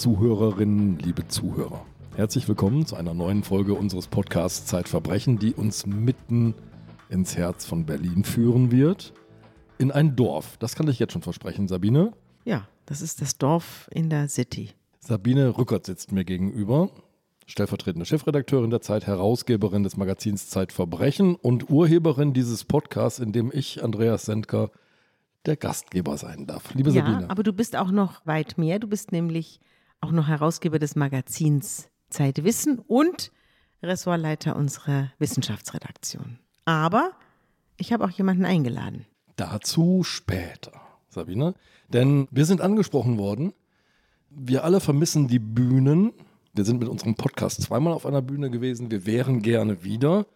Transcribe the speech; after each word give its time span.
Liebe 0.00 0.16
Zuhörerinnen, 0.16 0.98
liebe 0.98 1.28
Zuhörer, 1.28 1.84
herzlich 2.16 2.48
willkommen 2.48 2.86
zu 2.86 2.96
einer 2.96 3.12
neuen 3.12 3.44
Folge 3.44 3.74
unseres 3.74 4.06
Podcasts 4.06 4.64
Zeitverbrechen, 4.64 5.38
die 5.38 5.52
uns 5.52 5.84
mitten 5.84 6.54
ins 7.10 7.36
Herz 7.36 7.66
von 7.66 7.84
Berlin 7.84 8.24
führen 8.24 8.70
wird. 8.70 9.12
In 9.76 9.90
ein 9.90 10.16
Dorf. 10.16 10.56
Das 10.56 10.74
kann 10.74 10.88
ich 10.88 10.98
jetzt 11.00 11.12
schon 11.12 11.20
versprechen, 11.20 11.68
Sabine. 11.68 12.14
Ja, 12.46 12.66
das 12.86 13.02
ist 13.02 13.20
das 13.20 13.36
Dorf 13.36 13.90
in 13.92 14.08
der 14.08 14.30
City. 14.30 14.70
Sabine 15.00 15.58
Rückert 15.58 15.84
sitzt 15.84 16.12
mir 16.12 16.24
gegenüber, 16.24 16.88
stellvertretende 17.44 18.06
Chefredakteurin 18.06 18.70
der 18.70 18.80
Zeit, 18.80 19.06
Herausgeberin 19.06 19.82
des 19.82 19.98
Magazins 19.98 20.48
Zeitverbrechen 20.48 21.34
und 21.34 21.68
Urheberin 21.68 22.32
dieses 22.32 22.64
Podcasts, 22.64 23.18
in 23.18 23.32
dem 23.32 23.50
ich, 23.52 23.84
Andreas 23.84 24.24
Sendker, 24.24 24.70
der 25.44 25.56
Gastgeber 25.56 26.16
sein 26.16 26.46
darf. 26.46 26.72
Liebe 26.72 26.88
ja, 26.88 27.04
Sabine. 27.04 27.28
aber 27.28 27.42
du 27.42 27.52
bist 27.52 27.76
auch 27.76 27.90
noch 27.90 28.24
weit 28.24 28.56
mehr. 28.56 28.78
Du 28.78 28.86
bist 28.86 29.12
nämlich 29.12 29.60
auch 30.00 30.12
noch 30.12 30.28
Herausgeber 30.28 30.78
des 30.78 30.96
Magazins 30.96 31.88
Zeitwissen 32.10 32.78
und 32.78 33.30
Ressortleiter 33.82 34.56
unserer 34.56 35.12
Wissenschaftsredaktion. 35.18 36.38
Aber 36.64 37.12
ich 37.76 37.92
habe 37.92 38.04
auch 38.04 38.10
jemanden 38.10 38.44
eingeladen. 38.44 39.06
Dazu 39.36 40.02
später, 40.02 40.72
Sabine. 41.08 41.54
Denn 41.88 42.28
wir 42.30 42.44
sind 42.44 42.60
angesprochen 42.60 43.16
worden. 43.18 43.52
Wir 44.28 44.64
alle 44.64 44.80
vermissen 44.80 45.28
die 45.28 45.38
Bühnen. 45.38 46.12
Wir 46.52 46.64
sind 46.64 46.78
mit 46.78 46.88
unserem 46.88 47.14
Podcast 47.14 47.62
zweimal 47.62 47.92
auf 47.92 48.06
einer 48.06 48.22
Bühne 48.22 48.50
gewesen. 48.50 48.90
Wir 48.90 49.06
wären 49.06 49.40
gerne 49.40 49.82
wieder. 49.82 50.26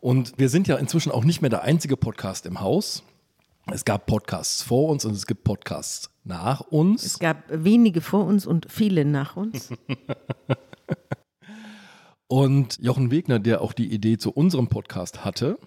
Und 0.00 0.38
wir 0.38 0.48
sind 0.48 0.68
ja 0.68 0.76
inzwischen 0.76 1.10
auch 1.10 1.24
nicht 1.24 1.40
mehr 1.40 1.50
der 1.50 1.62
einzige 1.62 1.96
Podcast 1.96 2.46
im 2.46 2.60
Haus. 2.60 3.02
Es 3.72 3.84
gab 3.84 4.06
Podcasts 4.06 4.62
vor 4.62 4.90
uns 4.90 5.04
und 5.04 5.12
es 5.12 5.26
gibt 5.26 5.42
Podcasts 5.42 6.10
nach 6.26 6.60
uns. 6.60 7.04
Es 7.04 7.18
gab 7.18 7.44
wenige 7.48 8.00
vor 8.00 8.24
uns 8.24 8.46
und 8.46 8.66
viele 8.70 9.04
nach 9.04 9.36
uns. 9.36 9.70
Und 12.28 12.78
Jochen 12.80 13.12
Wegner, 13.12 13.38
der 13.38 13.60
auch 13.60 13.72
die 13.72 13.92
Idee 13.92 14.18
zu 14.18 14.32
unserem 14.32 14.66
Podcast 14.66 15.24
hatte, 15.24 15.58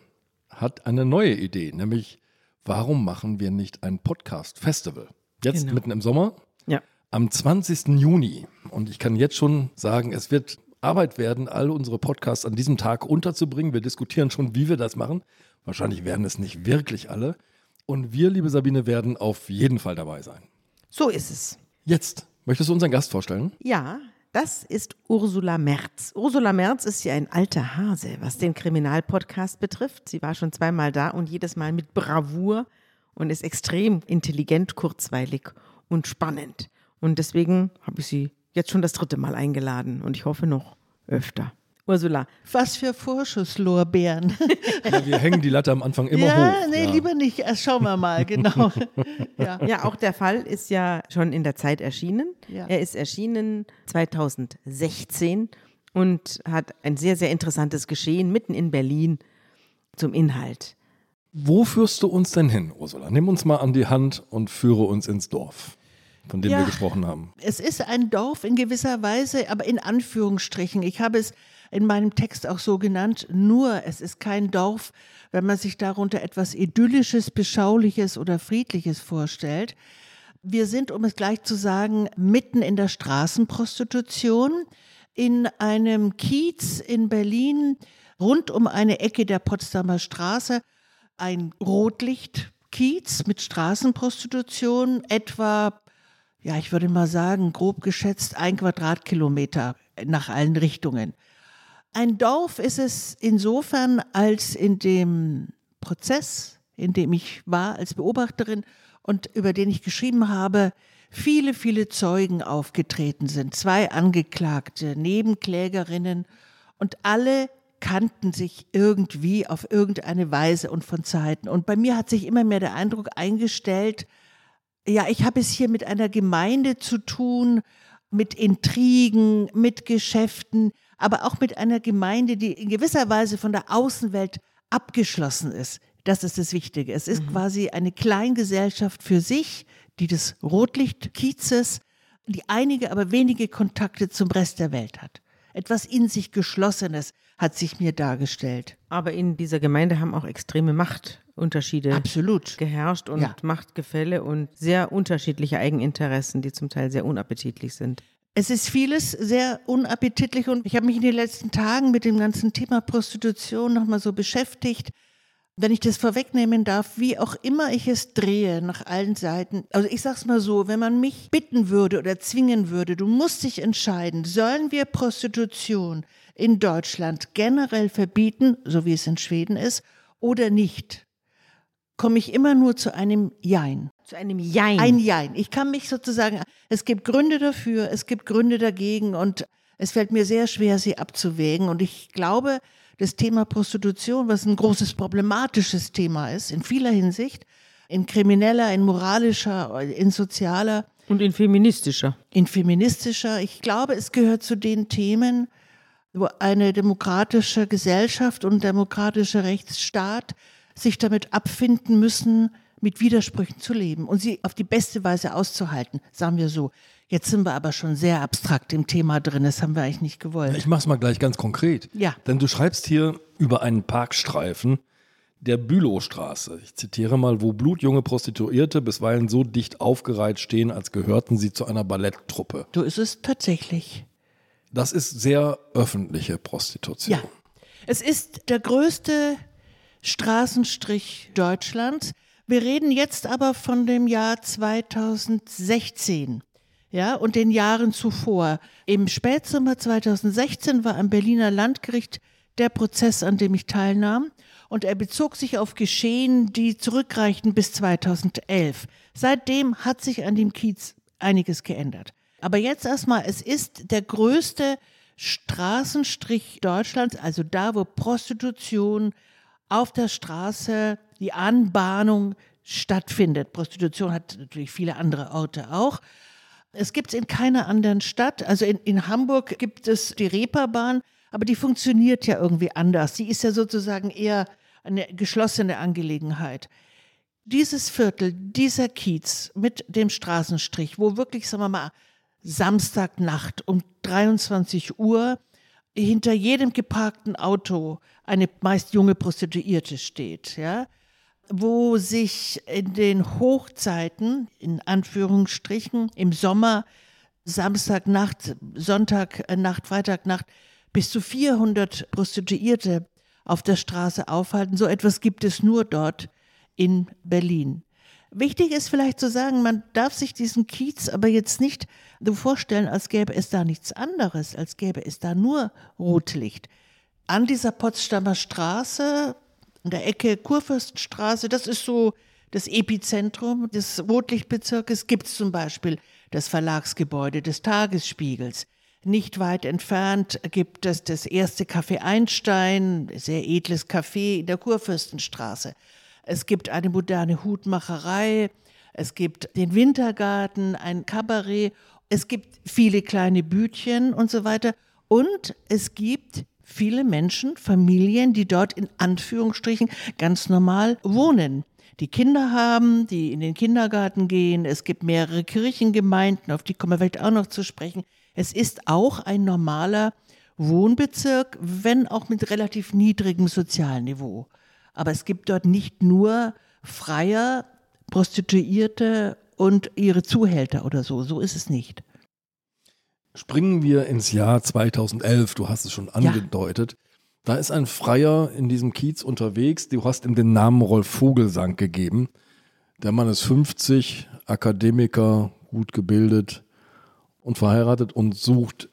hat 0.50 0.86
eine 0.86 1.06
neue 1.06 1.34
Idee, 1.34 1.72
nämlich 1.74 2.20
warum 2.66 3.06
machen 3.06 3.40
wir 3.40 3.50
nicht 3.50 3.84
ein 3.84 4.00
Podcast-Festival? 4.00 5.08
Jetzt 5.42 5.62
Genau. 5.62 5.74
mitten 5.76 5.92
im 5.92 6.02
Sommer, 6.02 6.36
ja. 6.68 6.82
am 7.12 7.32
20. 7.32 7.98
Juni. 7.98 8.46
Und 8.72 8.90
ich 8.90 9.00
kann 9.00 9.16
jetzt 9.16 9.38
schon 9.38 9.70
sagen, 9.76 10.12
es 10.12 10.32
wird 10.32 10.60
Arbeit 10.82 11.18
werden, 11.18 11.48
all 11.48 11.70
unsere 11.70 11.98
Podcasts 11.98 12.46
an 12.46 12.56
diesem 12.56 12.76
Tag 12.76 13.06
unterzubringen. 13.06 13.72
Wir 13.73 13.82
diskutieren 13.82 14.30
schon, 14.30 14.54
wie 14.54 14.68
wir 14.68 14.76
das 14.78 14.98
machen. 14.98 15.23
Wahrscheinlich 15.64 16.04
werden 16.04 16.26
es 16.26 16.40
nicht 16.40 16.66
wirklich 16.66 17.10
alle. 17.10 17.38
Und 17.90 18.14
wir, 18.14 18.30
liebe 18.30 18.52
Sabine, 18.52 18.86
werden 18.86 19.18
auf 19.18 19.50
jeden 19.50 19.80
Fall 19.80 19.95
dabei 19.95 20.22
sein. 20.22 20.44
So 20.92 21.09
ist 21.09 21.32
es. 21.32 21.58
Jetzt, 21.86 22.28
möchtest 22.45 22.70
du 22.70 22.73
unseren 22.73 22.92
Gast 22.92 23.09
vorstellen? 23.09 23.52
Ja, 23.64 24.00
das 24.32 24.64
ist 24.64 24.95
Ursula 25.08 25.58
Merz. 25.58 26.12
Ursula 26.14 26.54
Merz 26.54 26.86
ist 26.86 27.04
ja 27.04 27.16
ein 27.16 27.32
alter 27.32 27.78
Hase, 27.78 28.17
was 28.20 28.38
den 28.38 28.54
Kriminalpodcast 28.54 29.60
betrifft. 29.60 30.08
Sie 30.08 30.22
war 30.22 30.36
schon 30.36 30.52
zweimal 30.52 30.92
da 30.92 31.10
und 31.10 31.30
jedes 31.30 31.56
Mal 31.56 31.72
mit 31.72 31.95
Bravour 31.95 32.67
und 33.16 33.32
ist 33.32 33.44
extrem 33.44 34.02
intelligent, 34.06 34.76
kurzweilig 34.76 35.50
und 35.88 36.06
spannend. 36.06 36.70
Und 37.00 37.17
deswegen 37.17 37.72
habe 37.82 38.02
ich 38.02 38.06
sie 38.06 38.30
jetzt 38.52 38.70
schon 38.70 38.84
das 38.84 38.94
dritte 38.94 39.17
Mal 39.17 39.34
eingeladen 39.34 40.04
und 40.04 40.16
ich 40.16 40.26
hoffe 40.26 40.45
noch 40.45 40.78
öfter. 41.08 41.54
Ursula, 41.90 42.28
Was 42.52 42.78
für 42.78 42.94
Vorschusslorbeeren. 42.94 44.38
Ja, 44.89 45.04
wir 45.08 45.17
hängen 45.17 45.42
die 45.42 45.50
Latte 45.50 45.72
am 45.72 45.82
Anfang 45.82 46.08
immer 46.08 46.27
ja, 46.27 46.52
hoch. 46.54 46.67
nee, 46.70 46.86
lieber 46.86 47.16
nicht. 47.16 47.39
Erst 47.39 47.64
schauen 47.64 47.83
wir 47.83 47.98
mal, 47.98 48.26
genau. 48.26 48.72
ja. 49.38 49.60
Ja, 49.66 49.86
auch 49.86 49.95
der 49.95 50.14
Fall 50.14 50.36
ist 50.38 50.70
ja 50.70 51.02
schon 51.10 51.33
in 51.33 51.44
der 51.44 51.55
Zeit 51.55 51.82
erschienen. 51.82 52.36
Ja. 52.48 52.67
Er 52.67 52.80
ist 52.80 52.95
erschienen 52.95 53.66
2016 53.88 55.50
und 55.94 56.39
hat 56.48 56.76
ein 56.83 56.95
sehr, 56.95 57.16
sehr 57.16 57.32
interessantes 57.32 57.88
Geschehen 57.88 58.32
mitten 58.32 58.54
in 58.54 58.70
Berlin 58.70 59.17
zum 59.95 60.14
Inhalt. 60.14 60.76
Wo 61.33 61.64
führst 61.66 62.04
du 62.04 62.08
uns 62.08 62.32
denn 62.32 62.50
hin, 62.50 62.71
Ursula? 62.77 63.10
Nimm 63.10 63.27
uns 63.27 63.45
mal 63.45 63.58
an 63.58 63.73
die 63.73 63.88
Hand 63.88 64.23
und 64.30 64.52
führe 64.52 64.83
uns 64.83 65.08
ins 65.08 65.30
Dorf, 65.30 65.76
von 66.27 66.42
dem 66.44 66.52
Ja. 66.52 66.60
wir 66.60 66.66
gesprochen 66.66 67.06
haben. 67.08 67.33
Es 67.42 67.60
ist 67.60 67.82
ein 67.82 68.11
Dorf 68.11 68.44
in 68.44 68.56
gewisser 68.56 69.02
Weise, 69.02 69.50
aber 69.50 69.66
in 69.66 69.80
Anführungsstrichen. 69.80 70.83
Ich 70.83 71.02
habe 71.02 71.17
es 71.17 71.33
in 71.72 71.86
meinem 71.86 72.16
Text 72.16 72.48
auch 72.48 72.60
so 72.60 72.78
genannt. 72.78 73.28
Nur, 73.32 73.84
es 73.86 74.02
ist 74.02 74.20
kein 74.20 74.52
Dorf, 74.52 74.92
wenn 75.32 75.46
man 75.46 75.58
sich 75.58 75.78
darunter 75.78 76.22
etwas 76.22 76.56
Idyllisches, 76.56 77.32
Beschauliches 77.32 78.18
oder 78.18 78.40
Friedliches 78.40 79.00
vorstellt. 79.00 79.76
Wir 80.42 80.68
sind, 80.68 80.92
um 80.92 81.04
es 81.04 81.16
gleich 81.16 81.44
zu 81.44 81.56
sagen, 81.56 82.10
mitten 82.16 82.62
in 82.62 82.76
der 82.76 82.88
Straßenprostitution 82.88 84.66
in 85.14 85.48
einem 85.58 86.16
Kiez 86.16 86.80
in 86.80 87.10
Berlin, 87.10 87.78
rund 88.20 88.52
um 88.52 88.68
eine 88.68 89.02
Ecke 89.02 89.26
der 89.26 89.40
Potsdamer 89.40 90.00
Straße, 90.00 90.62
ein 91.18 91.54
Rotlichtkiez 91.62 93.28
mit 93.28 93.42
Straßenprostitution, 93.42 95.04
etwa, 95.10 95.82
ja, 96.42 96.58
ich 96.58 96.72
würde 96.72 96.88
mal 96.88 97.08
sagen, 97.08 97.52
grob 97.52 97.82
geschätzt 97.82 98.38
ein 98.38 98.56
Quadratkilometer 98.56 99.76
nach 100.06 100.30
allen 100.30 100.56
Richtungen. 100.56 101.14
Ein 101.94 102.17
Dorf 102.17 102.60
ist 102.60 102.80
es 102.80 103.17
insofern, 103.20 104.02
als 104.14 104.55
in 104.55 104.80
dem 104.80 105.50
Prozess, 105.82 106.60
in 106.76 106.94
dem 106.94 107.14
ich 107.14 107.42
war 107.45 107.77
als 107.77 107.94
Beobachterin 107.94 108.64
und 109.02 109.27
über 109.33 109.54
den 109.54 109.70
ich 109.70 109.82
geschrieben 109.82 110.30
habe, 110.30 110.72
viele, 111.10 111.54
viele 111.54 111.89
Zeugen 111.89 112.44
aufgetreten 112.44 113.27
sind. 113.27 113.55
Zwei 113.55 113.92
Angeklagte, 113.92 114.95
Nebenklägerinnen 114.95 116.26
und 116.77 116.98
alle 117.04 117.50
kannten 117.80 118.33
sich 118.33 118.67
irgendwie 118.71 119.48
auf 119.48 119.71
irgendeine 119.71 120.32
Weise 120.32 120.70
und 120.70 120.83
von 120.83 121.04
Zeiten. 121.04 121.50
Und 121.50 121.66
bei 121.66 121.76
mir 121.76 121.98
hat 121.98 122.10
sich 122.10 122.26
immer 122.26 122.44
mehr 122.44 122.60
der 122.60 122.76
Eindruck 122.76 123.10
eingestellt, 123.16 124.06
ja, 124.88 125.08
ich 125.08 125.23
habe 125.23 125.39
es 125.39 125.52
hier 125.52 125.70
mit 125.70 125.83
einer 125.83 126.10
Gemeinde 126.10 126.77
zu 126.77 126.98
tun, 126.98 127.61
mit 128.10 128.33
Intrigen, 128.33 129.50
mit 129.54 129.86
Geschäften, 129.86 130.71
aber 131.00 131.25
auch 131.25 131.39
mit 131.39 131.57
einer 131.57 131.80
Gemeinde, 131.80 132.38
die 132.38 132.54
in 132.54 132.69
gewisser 132.69 133.10
Weise 133.10 133.38
von 133.38 133.51
der 133.51 133.65
Außenwelt 133.71 134.38
abgeschlossen 134.69 135.51
ist. 135.51 135.80
Das 136.04 136.24
ist 136.24 136.38
das 136.38 136.54
Wichtige. 136.54 136.94
Es 136.94 137.07
ist 137.07 137.27
quasi 137.27 137.69
eine 137.69 137.92
Kleingesellschaft 137.92 139.01
für 139.04 139.21
sich, 139.21 139.65
die 140.00 140.07
des 140.07 140.36
Rotlichtkiezes, 140.44 141.80
die 142.27 142.44
einige, 142.48 142.92
aber 142.92 143.12
wenige 143.12 143.48
Kontakte 143.48 144.09
zum 144.09 144.30
Rest 144.30 144.59
der 144.59 144.71
Welt 144.71 145.01
hat. 145.01 145.21
Etwas 145.54 145.86
in 145.86 146.07
sich 146.07 146.31
Geschlossenes 146.31 147.13
hat 147.38 147.56
sich 147.56 147.80
mir 147.80 147.92
dargestellt. 147.92 148.77
Aber 148.89 149.13
in 149.13 149.36
dieser 149.36 149.59
Gemeinde 149.59 150.00
haben 150.00 150.13
auch 150.13 150.25
extreme 150.25 150.74
Machtunterschiede 150.74 151.95
Absolut. 151.95 152.57
geherrscht 152.57 153.09
und 153.09 153.21
Ja. 153.21 153.36
Machtgefälle 153.42 154.24
und 154.24 154.56
sehr 154.56 154.92
unterschiedliche 154.92 155.57
Eigeninteressen, 155.57 156.42
die 156.42 156.51
zum 156.51 156.69
Teil 156.69 156.92
sehr 156.92 157.06
unappetitlich 157.06 157.74
sind. 157.75 158.04
Es 158.36 158.50
ist 158.50 158.69
vieles 158.69 159.12
sehr 159.12 159.60
unappetitlich 159.66 160.48
und 160.48 160.66
ich 160.66 160.75
habe 160.75 160.86
mich 160.86 160.98
in 160.98 161.01
den 161.01 161.16
letzten 161.16 161.51
Tagen 161.51 161.92
mit 161.92 162.06
dem 162.06 162.18
ganzen 162.18 162.54
Thema 162.54 162.80
Prostitution 162.80 163.74
nochmal 163.74 164.00
so 164.00 164.13
beschäftigt. 164.13 164.90
Wenn 165.57 165.74
ich 165.74 165.81
das 165.81 165.98
vorwegnehmen 165.98 166.63
darf, 166.63 166.92
wie 166.95 167.18
auch 167.18 167.36
immer 167.42 167.74
ich 167.74 167.89
es 167.89 168.13
drehe 168.13 168.62
nach 168.62 168.86
allen 168.86 169.16
Seiten. 169.16 169.66
Also 169.74 169.89
ich 169.89 170.01
sag's 170.01 170.25
mal 170.25 170.39
so, 170.39 170.69
wenn 170.69 170.80
man 170.80 171.01
mich 171.01 171.30
bitten 171.31 171.68
würde 171.68 172.00
oder 172.00 172.18
zwingen 172.18 172.69
würde, 172.69 172.95
du 172.95 173.07
musst 173.07 173.44
dich 173.44 173.62
entscheiden, 173.62 174.24
sollen 174.24 174.71
wir 174.71 174.86
Prostitution 174.86 176.06
in 176.33 176.59
Deutschland 176.59 177.33
generell 177.33 177.89
verbieten, 177.89 178.56
so 178.63 178.86
wie 178.86 178.94
es 178.94 179.06
in 179.06 179.18
Schweden 179.18 179.57
ist, 179.57 179.83
oder 180.21 180.50
nicht, 180.50 181.07
komme 182.00 182.18
ich 182.18 182.34
immer 182.34 182.56
nur 182.56 182.78
zu 182.78 182.96
einem 182.96 183.34
Jein. 183.42 183.92
Zu 184.06 184.16
einem 184.16 184.40
Jein. 184.40 184.80
Ein 184.80 184.98
Jein. 184.98 185.36
Ich 185.36 185.51
kann 185.51 185.69
mich 185.69 185.90
sozusagen, 185.90 186.42
es 186.69 186.86
gibt 186.86 187.04
Gründe 187.04 187.40
dafür, 187.40 187.92
es 187.92 188.06
gibt 188.06 188.25
Gründe 188.25 188.57
dagegen 188.57 189.16
und 189.16 189.46
es 189.78 189.92
fällt 189.92 190.12
mir 190.12 190.25
sehr 190.25 190.48
schwer, 190.48 190.80
sie 190.80 190.98
abzuwägen. 190.98 191.68
Und 191.68 191.81
ich 191.81 192.10
glaube, 192.13 192.60
das 193.00 193.18
Thema 193.18 193.44
Prostitution, 193.44 194.30
was 194.30 194.46
ein 194.46 194.56
großes 194.56 194.94
problematisches 194.94 195.92
Thema 195.92 196.31
ist, 196.31 196.51
in 196.51 196.63
vieler 196.63 196.90
Hinsicht, 196.90 197.46
in 197.90 198.06
krimineller, 198.06 198.74
in 198.74 198.81
moralischer, 198.81 199.81
in 199.81 200.10
sozialer, 200.10 200.86
und 201.10 201.22
in 201.22 201.34
feministischer. 201.34 202.16
in 202.30 202.48
feministischer, 202.48 203.42
ich 203.42 203.62
glaube, 203.62 203.96
es 203.96 204.13
gehört 204.13 204.44
zu 204.44 204.56
den 204.56 204.88
Themen, 204.88 205.50
wo 206.13 206.30
eine 206.40 206.72
demokratische 206.72 207.68
Gesellschaft 207.68 208.46
und 208.46 208.63
demokratischer 208.63 209.44
Rechtsstaat 209.44 210.34
sich 210.79 210.97
damit 210.97 211.33
abfinden 211.33 211.99
müssen, 211.99 212.51
mit 212.81 212.99
Widersprüchen 213.01 213.59
zu 213.59 213.73
leben 213.73 214.07
und 214.07 214.21
sie 214.21 214.39
auf 214.43 214.53
die 214.53 214.63
beste 214.63 215.03
Weise 215.03 215.35
auszuhalten, 215.35 215.99
sagen 216.11 216.37
wir 216.37 216.49
so. 216.49 216.71
Jetzt 217.07 217.29
sind 217.29 217.43
wir 217.43 217.53
aber 217.53 217.71
schon 217.71 217.95
sehr 217.95 218.21
abstrakt 218.21 218.71
im 218.71 218.85
Thema 218.85 219.19
drin, 219.19 219.43
das 219.43 219.63
haben 219.63 219.75
wir 219.75 219.81
eigentlich 219.81 220.01
nicht 220.01 220.19
gewollt. 220.19 220.55
Ich 220.55 220.67
mach's 220.67 220.85
mal 220.85 220.97
gleich 220.97 221.17
ganz 221.17 221.37
konkret. 221.37 221.89
Ja. 221.93 222.15
Denn 222.27 222.37
du 222.37 222.47
schreibst 222.47 222.85
hier 222.85 223.19
über 223.39 223.63
einen 223.63 223.83
Parkstreifen, 223.83 224.77
der 225.39 225.57
Bülowstraße. 225.57 226.59
Ich 226.63 226.75
zitiere 226.75 227.17
mal, 227.17 227.41
wo 227.41 227.53
blutjunge 227.53 228.01
Prostituierte 228.01 228.81
bisweilen 228.81 229.27
so 229.27 229.43
dicht 229.43 229.81
aufgereiht 229.81 230.39
stehen, 230.39 230.69
als 230.69 230.91
gehörten 230.91 231.37
sie 231.37 231.51
zu 231.51 231.65
einer 231.65 231.83
Balletttruppe. 231.83 232.67
So 232.75 232.83
ist 232.83 232.97
es 232.97 233.21
tatsächlich. 233.21 234.05
Das 234.71 234.91
ist 234.91 235.19
sehr 235.19 235.57
öffentliche 235.73 236.37
Prostitution. 236.37 237.17
Ja. 237.17 237.23
Es 237.87 238.01
ist 238.01 238.49
der 238.49 238.59
größte 238.59 239.37
Straßenstrich 240.01 241.31
Deutschlands. 241.34 242.12
Wir 242.48 242.62
reden 242.62 242.92
jetzt 242.92 243.28
aber 243.28 243.54
von 243.54 243.86
dem 243.86 244.07
Jahr 244.07 244.42
2016. 244.42 246.44
Ja, 246.92 247.16
und 247.16 247.36
den 247.36 247.51
Jahren 247.51 247.94
zuvor. 247.94 248.60
Im 248.88 249.07
Spätsommer 249.07 249.78
2016 249.78 250.84
war 250.84 250.98
am 250.98 251.10
Berliner 251.10 251.51
Landgericht 251.51 252.19
der 252.57 252.69
Prozess, 252.69 253.22
an 253.22 253.38
dem 253.38 253.54
ich 253.54 253.68
teilnahm. 253.68 254.31
Und 254.69 254.84
er 254.84 254.96
bezog 254.96 255.36
sich 255.36 255.60
auf 255.60 255.75
Geschehen, 255.75 256.51
die 256.54 256.78
zurückreichten 256.78 257.54
bis 257.54 257.74
2011. 257.74 258.88
Seitdem 259.13 259.75
hat 259.75 260.01
sich 260.01 260.25
an 260.25 260.36
dem 260.36 260.54
Kiez 260.54 260.96
einiges 261.19 261.63
geändert. 261.63 262.13
Aber 262.42 262.57
jetzt 262.57 262.86
erstmal, 262.86 263.24
es 263.25 263.42
ist 263.42 263.92
der 263.92 264.01
größte 264.01 264.78
Straßenstrich 265.16 266.60
Deutschlands, 266.62 267.18
also 267.18 267.44
da, 267.44 267.75
wo 267.75 267.84
Prostitution 267.84 269.13
auf 269.69 269.92
der 269.92 270.07
Straße, 270.07 270.98
die 271.19 271.31
Anbahnung 271.31 272.36
stattfindet. 272.63 273.54
Prostitution 273.54 274.12
hat 274.12 274.38
natürlich 274.39 274.71
viele 274.71 274.95
andere 274.95 275.31
Orte 275.31 275.71
auch. 275.71 276.01
Es 276.71 276.94
gibt 276.94 277.13
es 277.13 277.19
in 277.19 277.27
keiner 277.27 277.68
anderen 277.68 278.01
Stadt. 278.01 278.44
Also 278.44 278.66
in, 278.66 278.77
in 278.80 279.07
Hamburg 279.07 279.57
gibt 279.57 279.88
es 279.88 280.16
die 280.16 280.27
Reeperbahn, 280.27 281.01
aber 281.31 281.45
die 281.45 281.56
funktioniert 281.56 282.27
ja 282.27 282.39
irgendwie 282.39 282.75
anders. 282.75 283.16
Sie 283.16 283.27
ist 283.27 283.44
ja 283.44 283.51
sozusagen 283.51 284.10
eher 284.10 284.45
eine 284.83 285.07
geschlossene 285.07 285.77
Angelegenheit. 285.77 286.69
Dieses 287.45 287.89
Viertel, 287.89 288.33
dieser 288.33 288.88
Kiez 288.89 289.51
mit 289.56 289.83
dem 289.88 290.10
Straßenstrich, 290.10 291.00
wo 291.00 291.18
wirklich, 291.18 291.50
sagen 291.50 291.63
wir 291.63 291.69
mal, 291.69 291.92
Samstagnacht 292.42 293.68
um 293.68 293.81
23 294.04 295.00
Uhr 295.00 295.39
hinter 295.95 296.31
jedem 296.31 296.72
geparkten 296.72 297.36
Auto 297.36 298.00
eine 298.29 298.47
meist 298.61 298.93
junge 298.93 299.15
Prostituierte 299.15 299.97
steht, 299.97 300.55
ja, 300.55 300.87
wo 301.49 301.97
sich 301.97 302.61
in 302.67 302.93
den 302.93 303.39
Hochzeiten, 303.39 304.47
in 304.59 304.81
Anführungsstrichen, 304.81 306.11
im 306.15 306.31
Sommer, 306.31 306.85
Samstagnacht, 307.43 308.55
Sonntagnacht, 308.75 309.87
Freitagnacht, 309.87 310.45
bis 310.93 311.09
zu 311.09 311.21
400 311.21 312.11
Prostituierte 312.11 313.07
auf 313.45 313.63
der 313.63 313.75
Straße 313.75 314.27
aufhalten. 314.27 314.77
So 314.77 314.85
etwas 314.85 315.21
gibt 315.21 315.43
es 315.43 315.63
nur 315.63 315.83
dort 315.83 316.29
in 316.75 317.07
Berlin. 317.23 317.83
Wichtig 318.31 318.71
ist 318.71 318.89
vielleicht 318.89 319.19
zu 319.19 319.31
sagen, 319.31 319.63
man 319.63 319.81
darf 319.93 320.13
sich 320.13 320.35
diesen 320.35 320.67
Kiez 320.67 321.09
aber 321.09 321.27
jetzt 321.27 321.59
nicht 321.59 321.87
so 322.19 322.35
vorstellen, 322.35 322.87
als 322.87 323.09
gäbe 323.09 323.33
es 323.33 323.49
da 323.49 323.63
nichts 323.63 323.91
anderes, 323.91 324.55
als 324.55 324.77
gäbe 324.77 325.03
es 325.03 325.17
da 325.17 325.33
nur 325.33 325.71
Rotlicht. 325.97 326.69
An 327.29 327.45
dieser 327.45 327.71
Potsdamer 327.71 328.33
Straße, 328.33 329.35
an 329.83 329.91
der 329.91 330.07
Ecke 330.07 330.35
Kurfürstenstraße, 330.35 331.47
das 331.47 331.67
ist 331.67 331.85
so 331.85 332.15
das 332.49 332.67
Epizentrum 332.67 333.69
des 333.69 334.03
Rotlichtbezirkes, 334.09 335.05
gibt 335.05 335.27
es 335.27 335.35
zum 335.35 335.51
Beispiel 335.51 335.99
das 336.31 336.47
Verlagsgebäude 336.47 337.43
des 337.43 337.61
Tagesspiegels. 337.61 338.65
Nicht 339.03 339.37
weit 339.37 339.65
entfernt 339.65 340.39
gibt 340.49 340.87
es 340.87 341.03
das 341.03 341.27
erste 341.27 341.65
Café 341.65 341.99
Einstein, 341.99 343.11
sehr 343.13 343.47
edles 343.47 343.87
Café 343.87 344.39
in 344.39 344.47
der 344.47 344.57
Kurfürstenstraße. 344.57 345.75
Es 346.23 346.47
gibt 346.47 346.69
eine 346.69 346.89
moderne 346.89 347.43
Hutmacherei, 347.43 348.49
es 348.93 349.13
gibt 349.13 349.55
den 349.55 349.75
Wintergarten, 349.75 350.75
ein 350.75 351.05
Kabarett, 351.05 351.73
es 352.09 352.27
gibt 352.27 352.59
viele 352.65 353.03
kleine 353.03 353.43
Bütchen 353.43 354.15
und 354.15 354.31
so 354.31 354.45
weiter. 354.45 354.73
Und 355.07 355.55
es 355.67 355.93
gibt 355.93 356.45
viele 356.69 357.04
Menschen, 357.04 357.57
Familien, 357.57 358.33
die 358.33 358.48
dort 358.48 358.74
in 358.74 358.88
Anführungsstrichen 358.98 359.89
ganz 360.18 360.50
normal 360.50 360.98
wohnen. 361.04 361.66
Die 362.00 362.07
Kinder 362.07 362.51
haben, 362.51 363.07
die 363.07 363.33
in 363.33 363.42
den 363.42 363.54
Kindergarten 363.54 364.27
gehen. 364.27 364.63
Es 364.63 364.83
gibt 364.83 365.04
mehrere 365.04 365.44
Kirchengemeinden, 365.44 366.54
auf 366.54 366.63
die 366.63 366.74
kommen 366.74 366.94
wir 366.94 366.98
vielleicht 367.00 367.21
auch 367.21 367.31
noch 367.31 367.48
zu 367.48 367.63
sprechen. 367.63 368.04
Es 368.36 368.54
ist 368.54 368.88
auch 368.88 369.19
ein 369.19 369.44
normaler 369.44 370.13
Wohnbezirk, 370.57 371.57
wenn 371.60 372.07
auch 372.07 372.30
mit 372.30 372.50
relativ 372.51 372.94
niedrigem 372.94 373.48
Sozialniveau. 373.48 374.48
Aber 374.94 375.12
es 375.12 375.25
gibt 375.25 375.50
dort 375.50 375.65
nicht 375.65 376.04
nur 376.04 376.54
Freier, 376.83 377.65
Prostituierte 378.12 379.38
und 379.57 379.92
ihre 379.95 380.24
Zuhälter 380.24 380.86
oder 380.86 381.04
so. 381.04 381.24
So 381.24 381.42
ist 381.42 381.56
es 381.56 381.69
nicht. 381.69 382.04
Springen 383.39 383.83
wir 383.83 384.06
ins 384.07 384.33
Jahr 384.33 384.62
2011. 384.62 385.56
Du 385.56 385.69
hast 385.69 385.86
es 385.86 385.94
schon 385.94 386.09
angedeutet. 386.09 386.91
Ja. 386.91 386.97
Da 387.45 387.56
ist 387.56 387.71
ein 387.71 387.86
Freier 387.86 388.51
in 388.51 388.68
diesem 388.68 388.91
Kiez 388.91 389.24
unterwegs. 389.24 389.88
Du 389.88 390.03
hast 390.03 390.25
ihm 390.25 390.36
den 390.36 390.51
Namen 390.51 390.81
Rolf 390.81 391.07
Vogelsang 391.07 391.77
gegeben. 391.77 392.27
Der 393.01 393.13
Mann 393.13 393.30
ist 393.30 393.44
50, 393.44 394.27
Akademiker, 394.45 395.53
gut 395.69 395.94
gebildet 395.94 396.65
und 397.39 397.57
verheiratet 397.57 398.12
und 398.12 398.36
sucht 398.36 398.89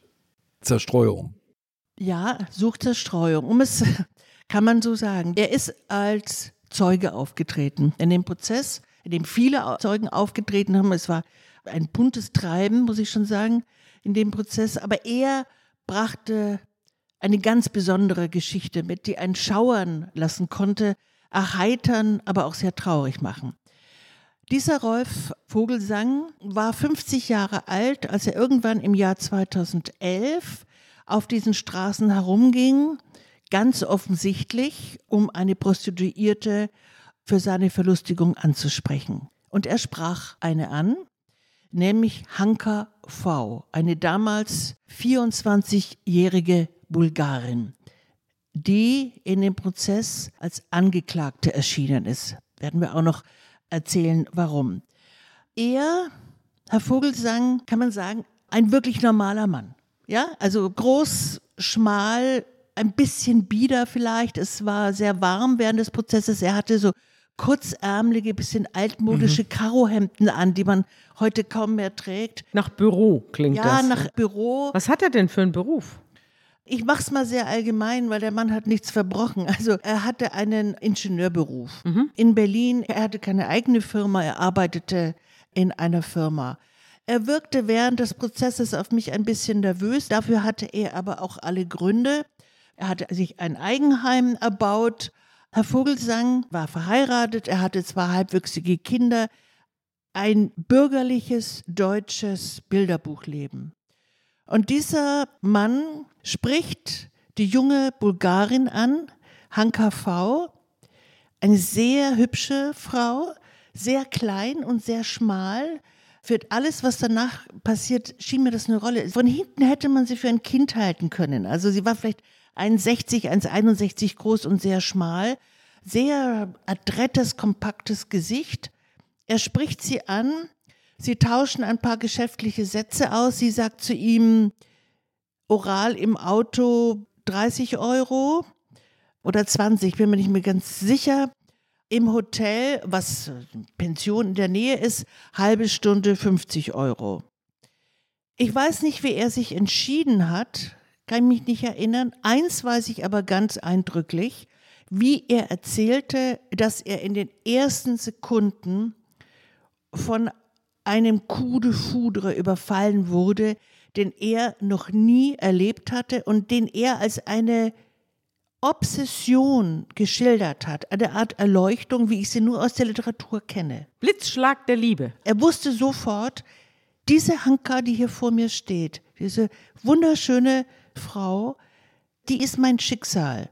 Zerstreuung. 0.60 1.34
Ja, 1.98 2.38
sucht 2.48 2.84
Zerstreuung. 2.84 3.46
Um 3.46 3.60
es 3.60 3.82
kann 4.48 4.62
man 4.62 4.80
so 4.80 4.94
sagen. 4.94 5.32
Er 5.34 5.50
ist 5.50 5.74
als 5.88 6.52
Zeuge 6.70 7.14
aufgetreten 7.14 7.94
in 7.98 8.10
dem 8.10 8.22
Prozess, 8.22 8.80
in 9.02 9.10
dem 9.10 9.24
viele 9.24 9.76
Zeugen 9.80 10.08
aufgetreten 10.08 10.76
haben. 10.76 10.92
Es 10.92 11.08
war 11.08 11.24
ein 11.64 11.88
buntes 11.88 12.30
Treiben, 12.30 12.82
muss 12.82 13.00
ich 13.00 13.10
schon 13.10 13.24
sagen, 13.24 13.64
in 14.06 14.14
dem 14.14 14.30
Prozess. 14.30 14.78
Aber 14.78 15.04
er 15.04 15.46
brachte 15.86 16.60
eine 17.20 17.38
ganz 17.38 17.68
besondere 17.68 18.28
Geschichte 18.28 18.82
mit, 18.82 19.06
die 19.06 19.18
einen 19.18 19.34
schauern 19.34 20.10
lassen 20.14 20.48
konnte, 20.48 20.96
erheitern, 21.30 22.22
aber 22.24 22.46
auch 22.46 22.54
sehr 22.54 22.74
traurig 22.74 23.20
machen. 23.20 23.54
Dieser 24.50 24.80
Rolf 24.80 25.32
Vogelsang 25.48 26.30
war 26.40 26.72
50 26.72 27.28
Jahre 27.28 27.66
alt, 27.66 28.08
als 28.08 28.28
er 28.28 28.36
irgendwann 28.36 28.80
im 28.80 28.94
Jahr 28.94 29.16
2011 29.16 30.64
auf 31.04 31.26
diesen 31.26 31.52
Straßen 31.52 32.10
herumging 32.10 32.98
ganz 33.50 33.82
offensichtlich, 33.82 34.98
um 35.08 35.30
eine 35.30 35.56
Prostituierte 35.56 36.70
für 37.22 37.40
seine 37.40 37.70
Verlustigung 37.70 38.36
anzusprechen. 38.36 39.28
Und 39.48 39.66
er 39.66 39.78
sprach 39.78 40.36
eine 40.40 40.70
an, 40.70 40.96
nämlich 41.70 42.24
Hanka 42.38 42.88
V., 43.06 43.64
eine 43.72 43.96
damals 43.96 44.76
24-jährige 44.90 46.68
Bulgarin, 46.88 47.72
die 48.54 49.20
in 49.24 49.40
dem 49.40 49.54
Prozess 49.54 50.30
als 50.38 50.62
Angeklagte 50.70 51.54
erschienen 51.54 52.06
ist. 52.06 52.36
Werden 52.58 52.80
wir 52.80 52.94
auch 52.94 53.02
noch 53.02 53.22
erzählen, 53.70 54.26
warum. 54.32 54.82
Er, 55.54 56.08
Herr 56.68 56.80
Vogelsang, 56.80 57.62
kann 57.66 57.78
man 57.78 57.92
sagen, 57.92 58.24
ein 58.48 58.72
wirklich 58.72 59.02
normaler 59.02 59.46
Mann. 59.46 59.74
Ja, 60.06 60.28
also 60.38 60.68
groß, 60.70 61.40
schmal, 61.58 62.44
ein 62.74 62.92
bisschen 62.92 63.46
bieder 63.46 63.86
vielleicht. 63.86 64.38
Es 64.38 64.64
war 64.64 64.92
sehr 64.92 65.20
warm 65.20 65.58
während 65.58 65.80
des 65.80 65.90
Prozesses. 65.90 66.42
Er 66.42 66.54
hatte 66.54 66.78
so 66.78 66.92
kurzärmelige, 67.36 68.34
bisschen 68.34 68.66
altmodische 68.72 69.42
mhm. 69.42 69.48
Karohemden 69.48 70.28
an, 70.28 70.54
die 70.54 70.64
man 70.64 70.84
heute 71.18 71.44
kaum 71.44 71.76
mehr 71.76 71.94
trägt. 71.94 72.44
Nach 72.52 72.68
Büro 72.68 73.20
klingt 73.32 73.56
ja, 73.56 73.62
das. 73.62 73.82
Ja, 73.82 73.82
nach 73.82 74.10
Büro. 74.12 74.70
Was 74.72 74.88
hat 74.88 75.02
er 75.02 75.10
denn 75.10 75.28
für 75.28 75.42
einen 75.42 75.52
Beruf? 75.52 76.00
Ich 76.64 76.84
mach's 76.84 77.12
mal 77.12 77.24
sehr 77.24 77.46
allgemein, 77.46 78.10
weil 78.10 78.18
der 78.18 78.32
Mann 78.32 78.52
hat 78.52 78.66
nichts 78.66 78.90
verbrochen. 78.90 79.46
Also 79.46 79.78
er 79.82 80.04
hatte 80.04 80.32
einen 80.32 80.74
Ingenieurberuf 80.74 81.84
mhm. 81.84 82.10
in 82.16 82.34
Berlin. 82.34 82.82
Er 82.82 83.02
hatte 83.02 83.20
keine 83.20 83.48
eigene 83.48 83.80
Firma, 83.80 84.24
er 84.24 84.40
arbeitete 84.40 85.14
in 85.54 85.70
einer 85.70 86.02
Firma. 86.02 86.58
Er 87.06 87.28
wirkte 87.28 87.68
während 87.68 88.00
des 88.00 88.14
Prozesses 88.14 88.74
auf 88.74 88.90
mich 88.90 89.12
ein 89.12 89.24
bisschen 89.24 89.60
nervös. 89.60 90.08
Dafür 90.08 90.42
hatte 90.42 90.66
er 90.66 90.94
aber 90.94 91.22
auch 91.22 91.38
alle 91.40 91.64
Gründe. 91.64 92.26
Er 92.74 92.88
hatte 92.88 93.14
sich 93.14 93.38
ein 93.38 93.56
Eigenheim 93.56 94.36
erbaut. 94.40 95.12
Herr 95.52 95.64
Vogelsang 95.64 96.44
war 96.50 96.66
verheiratet, 96.66 97.48
er 97.48 97.62
hatte 97.62 97.82
zwei 97.84 98.08
halbwüchsige 98.08 98.76
Kinder. 98.76 99.28
Ein 100.16 100.50
bürgerliches 100.56 101.62
deutsches 101.66 102.62
Bilderbuchleben. 102.62 103.74
Und 104.46 104.70
dieser 104.70 105.28
Mann 105.42 106.06
spricht 106.22 107.10
die 107.36 107.44
junge 107.44 107.90
Bulgarin 108.00 108.66
an, 108.66 109.12
Hanka 109.50 109.90
V., 109.90 110.48
eine 111.42 111.58
sehr 111.58 112.16
hübsche 112.16 112.72
Frau, 112.72 113.34
sehr 113.74 114.06
klein 114.06 114.64
und 114.64 114.82
sehr 114.82 115.04
schmal. 115.04 115.80
Für 116.22 116.38
alles, 116.48 116.82
was 116.82 116.96
danach 116.96 117.46
passiert, 117.62 118.14
schien 118.18 118.42
mir 118.42 118.52
das 118.52 118.70
eine 118.70 118.78
Rolle. 118.78 119.10
Von 119.10 119.26
hinten 119.26 119.66
hätte 119.66 119.90
man 119.90 120.06
sie 120.06 120.16
für 120.16 120.30
ein 120.30 120.42
Kind 120.42 120.76
halten 120.76 121.10
können. 121.10 121.44
Also 121.44 121.70
sie 121.70 121.84
war 121.84 121.94
vielleicht 121.94 122.22
1,60, 122.56 123.30
1,61 123.30 124.16
groß 124.16 124.46
und 124.46 124.62
sehr 124.62 124.80
schmal. 124.80 125.36
sehr 125.84 126.54
adrettes, 126.64 127.36
kompaktes 127.36 128.08
Gesicht. 128.08 128.70
Er 129.26 129.38
spricht 129.38 129.82
sie 129.82 130.06
an, 130.08 130.32
sie 130.98 131.16
tauschen 131.16 131.64
ein 131.64 131.78
paar 131.78 131.96
geschäftliche 131.96 132.64
Sätze 132.64 133.12
aus. 133.12 133.38
Sie 133.38 133.50
sagt 133.50 133.80
zu 133.80 133.92
ihm, 133.92 134.52
oral 135.48 135.96
im 135.96 136.16
Auto 136.16 137.06
30 137.26 137.78
Euro 137.78 138.44
oder 139.22 139.46
20, 139.46 139.96
bin 139.96 140.10
mir 140.10 140.16
nicht 140.16 140.30
mehr 140.30 140.42
ganz 140.42 140.80
sicher. 140.80 141.32
Im 141.88 142.12
Hotel, 142.12 142.80
was 142.84 143.30
Pension 143.78 144.28
in 144.28 144.34
der 144.34 144.48
Nähe 144.48 144.76
ist, 144.76 145.04
halbe 145.34 145.68
Stunde 145.68 146.16
50 146.16 146.74
Euro. 146.74 147.22
Ich 148.36 148.52
weiß 148.52 148.82
nicht, 148.82 149.02
wie 149.02 149.14
er 149.14 149.30
sich 149.30 149.52
entschieden 149.52 150.30
hat, 150.30 150.76
kann 151.06 151.28
mich 151.28 151.46
nicht 151.46 151.62
erinnern. 151.62 152.12
Eins 152.22 152.64
weiß 152.64 152.88
ich 152.88 153.04
aber 153.04 153.22
ganz 153.22 153.56
eindrücklich, 153.56 154.48
wie 154.90 155.24
er 155.28 155.50
erzählte, 155.50 156.40
dass 156.50 156.80
er 156.80 157.02
in 157.02 157.14
den 157.14 157.30
ersten 157.46 157.96
Sekunden 157.96 158.95
von 159.94 160.30
einem 160.84 161.26
Coup 161.26 161.60
de 161.60 161.72
Foudre 161.72 162.34
überfallen 162.34 163.08
wurde, 163.08 163.56
den 163.96 164.12
er 164.12 164.56
noch 164.60 164.90
nie 164.90 165.34
erlebt 165.36 165.90
hatte 165.90 166.22
und 166.24 166.50
den 166.50 166.66
er 166.68 166.98
als 166.98 167.26
eine 167.26 167.72
Obsession 168.60 169.86
geschildert 169.94 170.66
hat, 170.66 170.90
eine 170.90 171.12
Art 171.12 171.38
Erleuchtung, 171.38 172.08
wie 172.10 172.20
ich 172.20 172.30
sie 172.30 172.40
nur 172.40 172.62
aus 172.62 172.74
der 172.74 172.86
Literatur 172.86 173.40
kenne. 173.40 173.86
Blitzschlag 174.00 174.66
der 174.66 174.76
Liebe. 174.76 175.12
Er 175.24 175.40
wusste 175.40 175.72
sofort, 175.72 176.42
diese 177.08 177.44
Hanka, 177.44 177.82
die 177.82 177.94
hier 177.94 178.08
vor 178.08 178.30
mir 178.30 178.48
steht, 178.48 179.02
diese 179.18 179.48
wunderschöne 179.82 180.66
Frau, 180.94 181.56
die 182.28 182.42
ist 182.42 182.58
mein 182.58 182.78
Schicksal. 182.78 183.50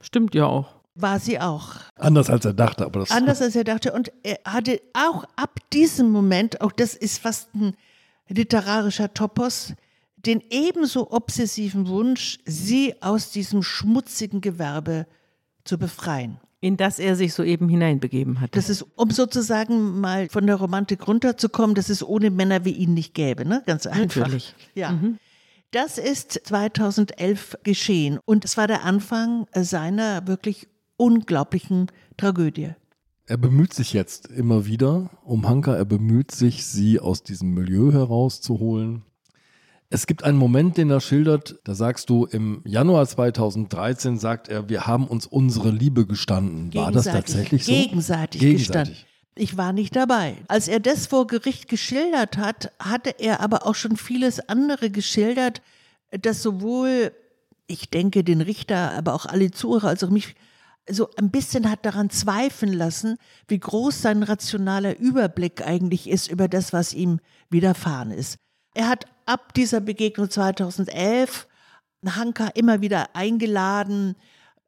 Stimmt 0.00 0.34
ja 0.34 0.46
auch. 0.46 0.79
War 1.00 1.20
sie 1.20 1.40
auch. 1.40 1.76
Anders 1.96 2.30
als 2.30 2.44
er 2.44 2.52
dachte, 2.52 2.84
aber 2.84 3.00
das 3.00 3.10
Anders 3.10 3.40
als 3.42 3.56
er 3.56 3.64
dachte. 3.64 3.92
Und 3.92 4.12
er 4.22 4.38
hatte 4.44 4.80
auch 4.92 5.24
ab 5.36 5.58
diesem 5.72 6.10
Moment, 6.10 6.60
auch 6.60 6.72
das 6.72 6.94
ist 6.94 7.18
fast 7.18 7.54
ein 7.54 7.74
literarischer 8.28 9.12
Topos, 9.12 9.74
den 10.16 10.42
ebenso 10.50 11.10
obsessiven 11.10 11.88
Wunsch, 11.88 12.38
sie 12.44 12.94
aus 13.00 13.30
diesem 13.30 13.62
schmutzigen 13.62 14.40
Gewerbe 14.40 15.06
zu 15.64 15.78
befreien. 15.78 16.38
In 16.62 16.76
das 16.76 16.98
er 16.98 17.16
sich 17.16 17.32
soeben 17.32 17.70
hineinbegeben 17.70 18.40
hat. 18.40 18.54
Das 18.54 18.68
ist, 18.68 18.84
um 18.96 19.10
sozusagen 19.10 19.98
mal 20.00 20.28
von 20.28 20.46
der 20.46 20.56
Romantik 20.56 21.08
runterzukommen, 21.08 21.74
dass 21.74 21.88
es 21.88 22.06
ohne 22.06 22.30
Männer 22.30 22.66
wie 22.66 22.72
ihn 22.72 22.92
nicht 22.92 23.14
gäbe, 23.14 23.46
ne? 23.46 23.62
Ganz 23.64 23.86
einfach. 23.86 24.22
Natürlich. 24.22 24.54
Ja. 24.74 24.94
Das 25.70 25.96
ist 25.96 26.32
2011 26.44 27.58
geschehen 27.62 28.18
und 28.24 28.44
es 28.44 28.58
war 28.58 28.66
der 28.66 28.84
Anfang 28.84 29.46
seiner 29.54 30.26
wirklich 30.26 30.68
unglaublichen 31.00 31.86
Tragödie. 32.16 32.70
Er 33.26 33.36
bemüht 33.36 33.72
sich 33.72 33.92
jetzt 33.92 34.26
immer 34.26 34.66
wieder 34.66 35.10
um 35.24 35.48
Hanka, 35.48 35.74
er 35.74 35.84
bemüht 35.84 36.30
sich, 36.32 36.66
sie 36.66 37.00
aus 37.00 37.22
diesem 37.22 37.54
Milieu 37.54 37.92
herauszuholen. 37.92 39.02
Es 39.88 40.06
gibt 40.06 40.22
einen 40.22 40.38
Moment, 40.38 40.76
den 40.76 40.90
er 40.90 41.00
schildert, 41.00 41.58
da 41.64 41.74
sagst 41.74 42.10
du, 42.10 42.24
im 42.26 42.60
Januar 42.64 43.06
2013 43.06 44.18
sagt 44.18 44.48
er, 44.48 44.68
wir 44.68 44.86
haben 44.86 45.06
uns 45.06 45.26
unsere 45.26 45.70
Liebe 45.70 46.06
gestanden. 46.06 46.72
War 46.74 46.92
das 46.92 47.04
Gegenseitig- 47.04 47.32
tatsächlich 47.34 47.64
so? 47.64 47.72
Gegenseitig, 47.72 48.40
gestanden. 48.40 48.96
Ich 49.36 49.56
war 49.56 49.72
nicht 49.72 49.96
dabei. 49.96 50.36
Als 50.48 50.68
er 50.68 50.80
das 50.80 51.06
vor 51.06 51.26
Gericht 51.26 51.68
geschildert 51.68 52.36
hat, 52.36 52.72
hatte 52.78 53.14
er 53.18 53.40
aber 53.40 53.66
auch 53.66 53.74
schon 53.74 53.96
vieles 53.96 54.48
andere 54.48 54.90
geschildert, 54.90 55.62
das 56.10 56.42
sowohl, 56.42 57.12
ich 57.66 57.90
denke, 57.90 58.22
den 58.22 58.40
Richter, 58.40 58.92
aber 58.92 59.14
auch 59.14 59.26
alle 59.26 59.50
Zuhörer, 59.50 59.88
als 59.88 60.04
auch 60.04 60.10
mich, 60.10 60.34
so 60.92 61.08
ein 61.16 61.30
bisschen 61.30 61.70
hat 61.70 61.84
daran 61.86 62.10
zweifeln 62.10 62.72
lassen, 62.72 63.16
wie 63.48 63.58
groß 63.58 64.02
sein 64.02 64.22
rationaler 64.22 64.98
Überblick 64.98 65.66
eigentlich 65.66 66.08
ist 66.08 66.30
über 66.30 66.48
das, 66.48 66.72
was 66.72 66.94
ihm 66.94 67.20
widerfahren 67.50 68.10
ist. 68.10 68.38
Er 68.74 68.88
hat 68.88 69.06
ab 69.26 69.54
dieser 69.54 69.80
Begegnung 69.80 70.30
2011 70.30 71.48
Hanka 72.06 72.48
immer 72.54 72.80
wieder 72.80 73.14
eingeladen, 73.14 74.16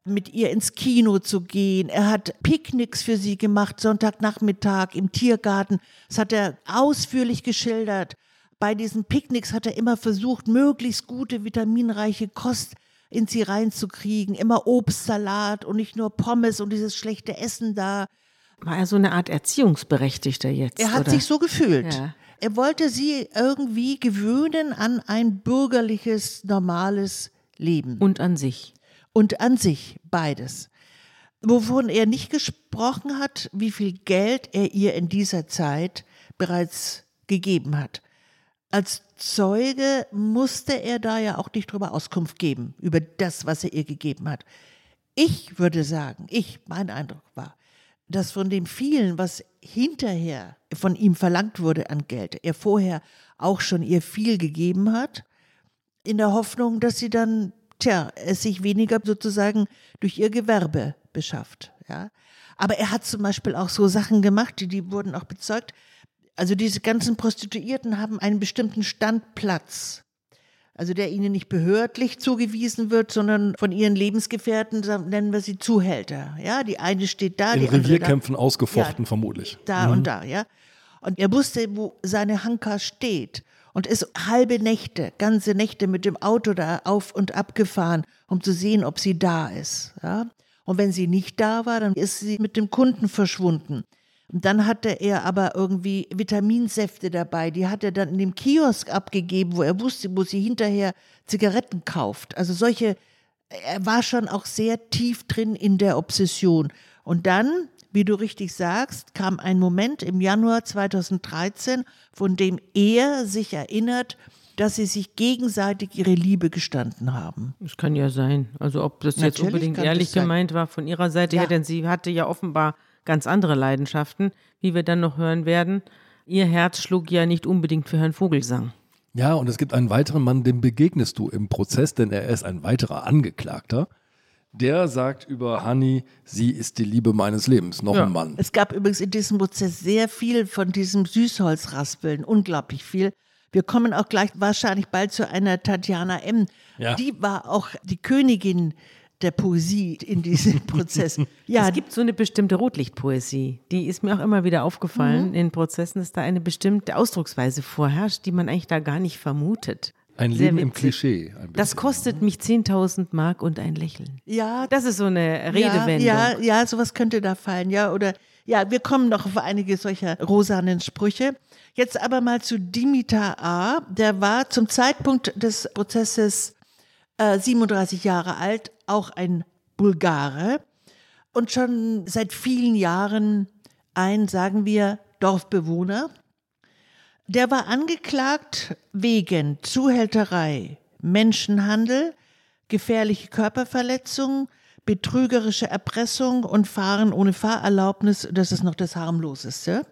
mit 0.05 0.33
ihr 0.33 0.51
ins 0.51 0.73
Kino 0.73 1.19
zu 1.19 1.41
gehen. 1.41 1.89
Er 1.89 2.09
hat 2.09 2.35
Picknicks 2.43 3.01
für 3.01 3.17
sie 3.17 3.37
gemacht, 3.37 3.79
Sonntagnachmittag 3.79 4.95
im 4.95 5.11
Tiergarten. 5.11 5.79
Das 6.09 6.17
hat 6.17 6.33
er 6.33 6.57
ausführlich 6.67 7.43
geschildert. 7.43 8.15
Bei 8.59 8.75
diesen 8.75 9.05
Picknicks 9.05 9.53
hat 9.53 9.65
er 9.65 9.77
immer 9.77 9.97
versucht, 9.97 10.47
möglichst 10.47 11.07
gute, 11.07 11.43
vitaminreiche 11.43 12.27
Kost 12.27 12.75
in 13.13 13.27
sie 13.27 13.43
reinzukriegen. 13.43 14.35
Immer 14.35 14.67
Obstsalat 14.67 15.65
und 15.65 15.75
nicht 15.75 15.95
nur 15.95 16.09
Pommes 16.09 16.59
und 16.59 16.71
dieses 16.71 16.95
schlechte 16.95 17.37
Essen 17.37 17.75
da. 17.75 18.07
War 18.61 18.77
er 18.77 18.85
so 18.85 18.95
eine 18.95 19.11
Art 19.11 19.29
Erziehungsberechtigter 19.29 20.49
jetzt? 20.49 20.79
Er 20.79 20.93
hat 20.93 21.01
oder? 21.01 21.11
sich 21.11 21.25
so 21.25 21.39
gefühlt. 21.39 21.93
Ja. 21.93 22.15
Er 22.39 22.55
wollte 22.55 22.89
sie 22.89 23.29
irgendwie 23.35 23.99
gewöhnen 23.99 24.73
an 24.73 25.01
ein 25.07 25.39
bürgerliches, 25.41 26.43
normales 26.43 27.31
Leben. 27.57 27.97
Und 27.99 28.19
an 28.19 28.35
sich. 28.35 28.73
und 29.13 29.39
an 29.39 29.57
sich 29.57 29.99
beides. 30.03 30.69
Wovon 31.41 31.89
er 31.89 32.05
nicht 32.05 32.29
gesprochen 32.31 33.19
hat, 33.19 33.49
wie 33.53 33.71
viel 33.71 33.93
Geld 33.93 34.49
er 34.53 34.73
ihr 34.73 34.93
in 34.95 35.07
dieser 35.07 35.47
Zeit 35.47 36.03
bereits 36.37 37.03
gegeben 37.27 37.77
hat. 37.77 38.01
Als 38.71 39.03
Zeuge 39.23 40.05
musste 40.11 40.73
er 40.73 40.99
da 40.99 41.17
ja 41.17 41.37
auch 41.37 41.47
nicht 41.55 41.71
drüber 41.71 41.93
Auskunft 41.93 42.37
geben, 42.39 42.75
über 42.81 42.99
das, 42.99 43.45
was 43.45 43.63
er 43.63 43.71
ihr 43.71 43.85
gegeben 43.85 44.27
hat. 44.29 44.43
Ich 45.15 45.57
würde 45.57 45.85
sagen, 45.85 46.27
ich, 46.29 46.59
mein 46.65 46.89
Eindruck 46.89 47.23
war, 47.33 47.55
dass 48.09 48.31
von 48.31 48.49
dem 48.49 48.65
vielen, 48.65 49.17
was 49.17 49.45
hinterher 49.63 50.57
von 50.73 50.97
ihm 50.97 51.15
verlangt 51.15 51.61
wurde 51.61 51.89
an 51.89 52.05
Geld, 52.09 52.43
er 52.43 52.53
vorher 52.53 53.01
auch 53.37 53.61
schon 53.61 53.81
ihr 53.81 54.01
viel 54.01 54.37
gegeben 54.37 54.91
hat, 54.91 55.23
in 56.03 56.17
der 56.17 56.33
Hoffnung, 56.33 56.81
dass 56.81 56.99
sie 56.99 57.09
dann, 57.09 57.53
tja, 57.79 58.11
es 58.15 58.41
sich 58.41 58.61
weniger 58.61 58.99
sozusagen 59.01 59.67
durch 60.01 60.17
ihr 60.17 60.31
Gewerbe 60.31 60.95
beschafft. 61.13 61.71
Ja. 61.87 62.11
Aber 62.57 62.77
er 62.77 62.91
hat 62.91 63.05
zum 63.05 63.21
Beispiel 63.21 63.55
auch 63.55 63.69
so 63.69 63.87
Sachen 63.87 64.21
gemacht, 64.21 64.59
die, 64.59 64.67
die 64.67 64.91
wurden 64.91 65.15
auch 65.15 65.23
bezeugt. 65.23 65.71
Also 66.35 66.55
diese 66.55 66.79
ganzen 66.79 67.15
Prostituierten 67.15 67.99
haben 67.99 68.19
einen 68.19 68.39
bestimmten 68.39 68.83
Standplatz. 68.83 70.03
Also 70.75 70.95
der 70.95 71.11
ihnen 71.11 71.31
nicht 71.31 71.49
behördlich 71.49 72.17
zugewiesen 72.19 72.89
wird, 72.89 73.11
sondern 73.11 73.53
von 73.59 73.71
ihren 73.71 73.95
Lebensgefährten, 73.95 74.81
da 74.81 74.97
nennen 74.97 75.31
wir 75.31 75.41
sie 75.41 75.59
Zuhälter. 75.59 76.35
Ja, 76.43 76.63
die 76.63 76.79
eine 76.79 77.05
steht 77.05 77.39
da, 77.39 77.53
In 77.53 77.59
die 77.59 77.67
andere 77.67 77.81
da 77.81 77.87
Revierkämpfen 77.87 78.35
ausgefochten, 78.35 79.05
vermutlich. 79.05 79.59
da 79.65 79.91
und 79.91 80.07
da, 80.07 80.23
ja. 80.23 80.45
Und 81.01 81.19
er 81.19 81.31
wusste, 81.31 81.67
wo 81.75 81.99
seine 82.01 82.43
Hanka 82.43 82.79
steht 82.79 83.43
und 83.73 83.85
ist 83.85 84.09
halbe 84.27 84.57
Nächte, 84.57 85.13
ganze 85.19 85.53
Nächte 85.53 85.85
mit 85.85 86.05
dem 86.05 86.17
Auto 86.17 86.55
da 86.55 86.81
auf 86.85 87.13
und 87.13 87.35
ab 87.35 87.53
gefahren, 87.53 88.03
um 88.27 88.41
zu 88.41 88.51
sehen, 88.51 88.83
ob 88.83 88.99
sie 88.99 89.19
da 89.19 89.49
ist, 89.49 89.93
ja. 90.01 90.27
Und 90.65 90.77
wenn 90.77 90.91
sie 90.91 91.07
nicht 91.07 91.39
da 91.39 91.65
war, 91.67 91.81
dann 91.81 91.93
ist 91.93 92.19
sie 92.19 92.39
mit 92.39 92.55
dem 92.55 92.69
Kunden 92.69 93.09
verschwunden. 93.09 93.83
Und 94.33 94.45
dann 94.45 94.65
hatte 94.65 94.89
er 94.89 95.25
aber 95.25 95.55
irgendwie 95.55 96.07
Vitaminsäfte 96.11 97.11
dabei, 97.11 97.51
die 97.51 97.67
hat 97.67 97.83
er 97.83 97.91
dann 97.91 98.09
in 98.09 98.17
dem 98.17 98.33
Kiosk 98.33 98.91
abgegeben, 98.91 99.55
wo 99.55 99.61
er 99.61 99.79
wusste, 99.79 100.09
wo 100.17 100.23
sie 100.23 100.41
hinterher 100.41 100.93
Zigaretten 101.27 101.85
kauft. 101.85 102.35
Also 102.35 102.51
solche, 102.53 102.97
er 103.49 103.85
war 103.85 104.01
schon 104.01 104.27
auch 104.27 104.45
sehr 104.45 104.89
tief 104.89 105.23
drin 105.25 105.55
in 105.55 105.77
der 105.77 105.99
Obsession. 105.99 106.73
Und 107.03 107.27
dann, 107.27 107.69
wie 107.91 108.05
du 108.05 108.15
richtig 108.15 108.55
sagst, 108.55 109.13
kam 109.13 109.39
ein 109.39 109.59
Moment 109.59 110.01
im 110.01 110.19
Januar 110.19 110.65
2013, 110.65 111.83
von 112.11 112.35
dem 112.35 112.57
er 112.73 113.27
sich 113.27 113.53
erinnert, 113.53 114.17
dass 114.55 114.77
sie 114.77 114.87
sich 114.87 115.15
gegenseitig 115.15 115.89
ihre 115.93 116.13
Liebe 116.13 116.49
gestanden 116.49 117.13
haben. 117.13 117.53
Das 117.59 117.77
kann 117.77 117.95
ja 117.95 118.09
sein. 118.09 118.49
Also 118.59 118.83
ob 118.83 119.01
das 119.01 119.15
jetzt 119.17 119.21
Natürlich 119.37 119.53
unbedingt 119.53 119.75
kann 119.75 119.85
ehrlich 119.85 120.11
gemeint 120.11 120.55
war 120.55 120.65
von 120.65 120.87
ihrer 120.87 121.11
Seite 121.11 121.35
Ja. 121.35 121.43
her, 121.43 121.49
denn 121.49 121.63
sie 121.63 121.87
hatte 121.87 122.09
ja 122.09 122.27
offenbar 122.27 122.75
ganz 123.05 123.27
andere 123.27 123.55
Leidenschaften, 123.55 124.31
wie 124.59 124.73
wir 124.73 124.83
dann 124.83 124.99
noch 124.99 125.17
hören 125.17 125.45
werden. 125.45 125.81
Ihr 126.25 126.45
Herz 126.45 126.79
schlug 126.79 127.11
ja 127.11 127.25
nicht 127.25 127.45
unbedingt 127.45 127.89
für 127.89 127.97
Herrn 127.97 128.13
Vogelsang. 128.13 128.71
Ja, 129.13 129.33
und 129.33 129.47
es 129.47 129.57
gibt 129.57 129.73
einen 129.73 129.89
weiteren 129.89 130.23
Mann, 130.23 130.43
dem 130.43 130.61
begegnest 130.61 131.19
du 131.19 131.29
im 131.29 131.47
Prozess, 131.49 131.93
denn 131.93 132.11
er 132.11 132.27
ist 132.27 132.43
ein 132.43 132.63
weiterer 132.63 133.05
Angeklagter. 133.05 133.87
Der 134.53 134.87
sagt 134.87 135.25
über 135.27 135.63
Hani, 135.63 136.03
sie 136.23 136.51
ist 136.51 136.77
die 136.77 136.83
Liebe 136.83 137.13
meines 137.13 137.47
Lebens. 137.47 137.81
Noch 137.83 137.95
Ja. 137.95 138.05
ein 138.05 138.11
Mann. 138.11 138.35
Es 138.37 138.51
gab 138.51 138.71
übrigens 138.71 139.01
in 139.01 139.09
diesem 139.11 139.37
Prozess 139.39 139.79
sehr 139.79 140.07
viel 140.07 140.45
von 140.45 140.71
diesem 140.71 141.05
Süßholzraspeln, 141.05 142.23
unglaublich 142.23 142.83
viel. 142.83 143.13
Wir 143.51 143.63
kommen 143.63 143.93
auch 143.93 144.09
gleich 144.09 144.29
wahrscheinlich 144.35 144.87
bald 144.87 145.11
zu 145.11 145.27
einer 145.29 145.61
Tatjana 145.61 146.19
M. 146.23 146.47
Ja. 146.77 146.95
Die 146.95 147.13
war 147.21 147.49
auch 147.49 147.69
die 147.83 147.97
Königin 147.97 148.73
der 149.23 149.31
Poesie 149.31 149.95
in 149.95 150.21
diesem 150.21 150.59
Prozess. 150.67 151.17
Ja, 151.47 151.67
Es 151.69 151.73
gibt 151.73 151.91
so 151.91 152.01
eine 152.01 152.13
bestimmte 152.13 152.55
Rotlichtpoesie, 152.55 153.59
die 153.71 153.87
ist 153.87 154.03
mir 154.03 154.15
auch 154.15 154.19
immer 154.23 154.43
wieder 154.43 154.63
aufgefallen 154.63 155.29
Mhm. 155.29 155.33
in 155.35 155.51
Prozessen, 155.51 155.99
dass 155.99 156.11
da 156.11 156.21
eine 156.21 156.41
bestimmte 156.41 156.95
Ausdrucksweise 156.97 157.61
vorherrscht, 157.61 158.25
die 158.25 158.31
man 158.31 158.49
eigentlich 158.49 158.67
da 158.67 158.79
gar 158.79 158.99
nicht 158.99 159.17
vermutet. 159.17 159.93
Ein 160.15 160.31
Sehr 160.31 160.45
Leben 160.47 160.57
im 160.59 160.67
witzig. 160.69 160.79
Klischee. 160.81 161.33
Ein 161.41 161.49
Das 161.53 161.75
kostet 161.75 162.21
mich 162.21 162.35
10.000 162.35 163.07
Mark 163.11 163.41
und 163.41 163.57
ein 163.57 163.73
Lächeln. 163.73 164.21
Ja, 164.25 164.67
Das 164.67 164.83
ist 164.83 164.97
so 164.97 165.05
eine 165.05 165.51
Redewendung. 165.53 166.05
Ja, 166.05 166.33
ja, 166.33 166.39
ja, 166.39 166.67
sowas 166.67 166.93
könnte 166.93 167.19
da 167.19 167.33
fallen, 167.33 167.71
ja. 167.71 167.91
Oder 167.91 168.13
ja, 168.45 168.69
wir 168.69 168.79
kommen 168.79 169.09
noch 169.09 169.25
auf 169.25 169.37
einige 169.37 169.75
solcher 169.77 170.19
rosanen 170.19 170.81
Sprüche. 170.81 171.35
Jetzt 171.73 171.99
aber 171.99 172.21
mal 172.21 172.41
zu 172.41 172.59
Dimitar 172.59 173.37
A. 173.43 173.79
Der 173.89 174.21
war 174.21 174.47
zum 174.51 174.69
Zeitpunkt 174.69 175.33
des 175.41 175.67
Prozesses 175.73 176.53
äh, 177.17 177.39
37 177.39 178.03
Jahre 178.03 178.37
alt, 178.37 178.71
auch 178.87 179.09
ein 179.09 179.43
Bulgare 179.77 180.61
und 181.33 181.51
schon 181.51 182.05
seit 182.07 182.33
vielen 182.33 182.75
Jahren 182.75 183.47
ein, 183.93 184.27
sagen 184.27 184.65
wir, 184.65 184.99
Dorfbewohner. 185.19 186.09
Der 187.27 187.49
war 187.49 187.67
angeklagt 187.67 188.75
wegen 188.91 189.57
Zuhälterei, 189.61 190.77
Menschenhandel, 191.01 192.13
gefährliche 192.67 193.29
Körperverletzung, 193.29 194.49
betrügerische 194.85 195.69
Erpressung 195.69 196.43
und 196.43 196.67
Fahren 196.67 197.13
ohne 197.13 197.33
Fahrerlaubnis. 197.33 198.27
Das 198.31 198.51
ist 198.51 198.63
noch 198.63 198.75
das 198.75 198.95
harmloseste. 198.95 199.85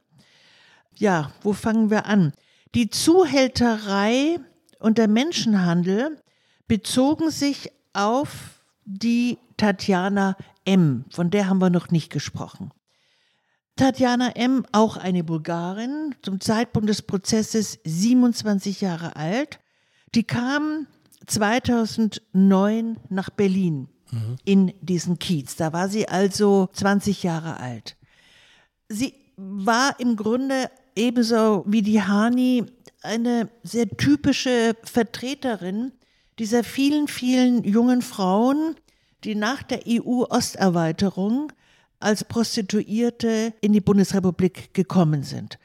Ja, 0.96 1.32
wo 1.42 1.54
fangen 1.54 1.90
wir 1.90 2.06
an? 2.06 2.34
Die 2.75 2.90
Zuhälterei 2.90 4.40
und 4.80 4.98
der 4.98 5.08
Menschenhandel 5.08 6.22
bezogen 6.68 7.32
sich 7.32 7.72
auf 7.94 8.62
die 8.86 9.38
Tatjana 9.58 10.36
M., 10.65 11.06
von 11.10 11.30
der 11.30 11.48
haben 11.48 11.60
wir 11.60 11.70
noch 11.70 11.89
nicht 11.89 12.12
gesprochen. 12.12 12.72
Tatjana 13.75 14.36
M., 14.36 14.65
auch 14.72 14.98
eine 14.98 15.24
Bulgarin, 15.24 16.15
zum 16.22 16.39
Zeitpunkt 16.39 16.89
des 16.89 17.01
Prozesses 17.01 17.80
27 17.84 18.82
Jahre 18.82 19.15
alt, 19.15 19.60
die 20.13 20.24
kam 20.24 20.88
2009 21.27 22.98
nach 23.10 23.30
Berlin 23.30 23.88
in 24.44 24.74
diesen 24.82 25.20
Kiez. 25.20 25.56
Da 25.56 25.72
war 25.72 25.88
sie 25.88 26.08
also 26.08 26.70
20 26.74 27.24
Jahre 27.24 27.60
alt. 27.60 27.96
Sie 28.89 29.13
war 29.38 30.00
im 30.00 30.18
Grunde 30.18 30.70
ebenso 30.96 31.63
wie 31.65 31.82
die 31.82 32.01
Hani 32.01 32.65
eine 33.01 33.50
sehr 33.63 33.88
typische 33.89 34.75
Vertreterin 34.84 35.94
dieser 36.40 36.64
vielen, 36.64 37.08
vielen 37.08 37.64
jungen 37.64 38.02
Frauen, 38.02 38.76
die 39.24 39.36
nach 39.36 39.64
der 39.64 39.82
EU-Osterweiterung 39.88 41.52
als 42.00 42.24
Prostituierte 42.24 43.54
in 43.62 43.74
die 43.74 43.82
Bundesrepublik 43.82 44.74
gekommen 44.74 45.24
sind. 45.24 45.60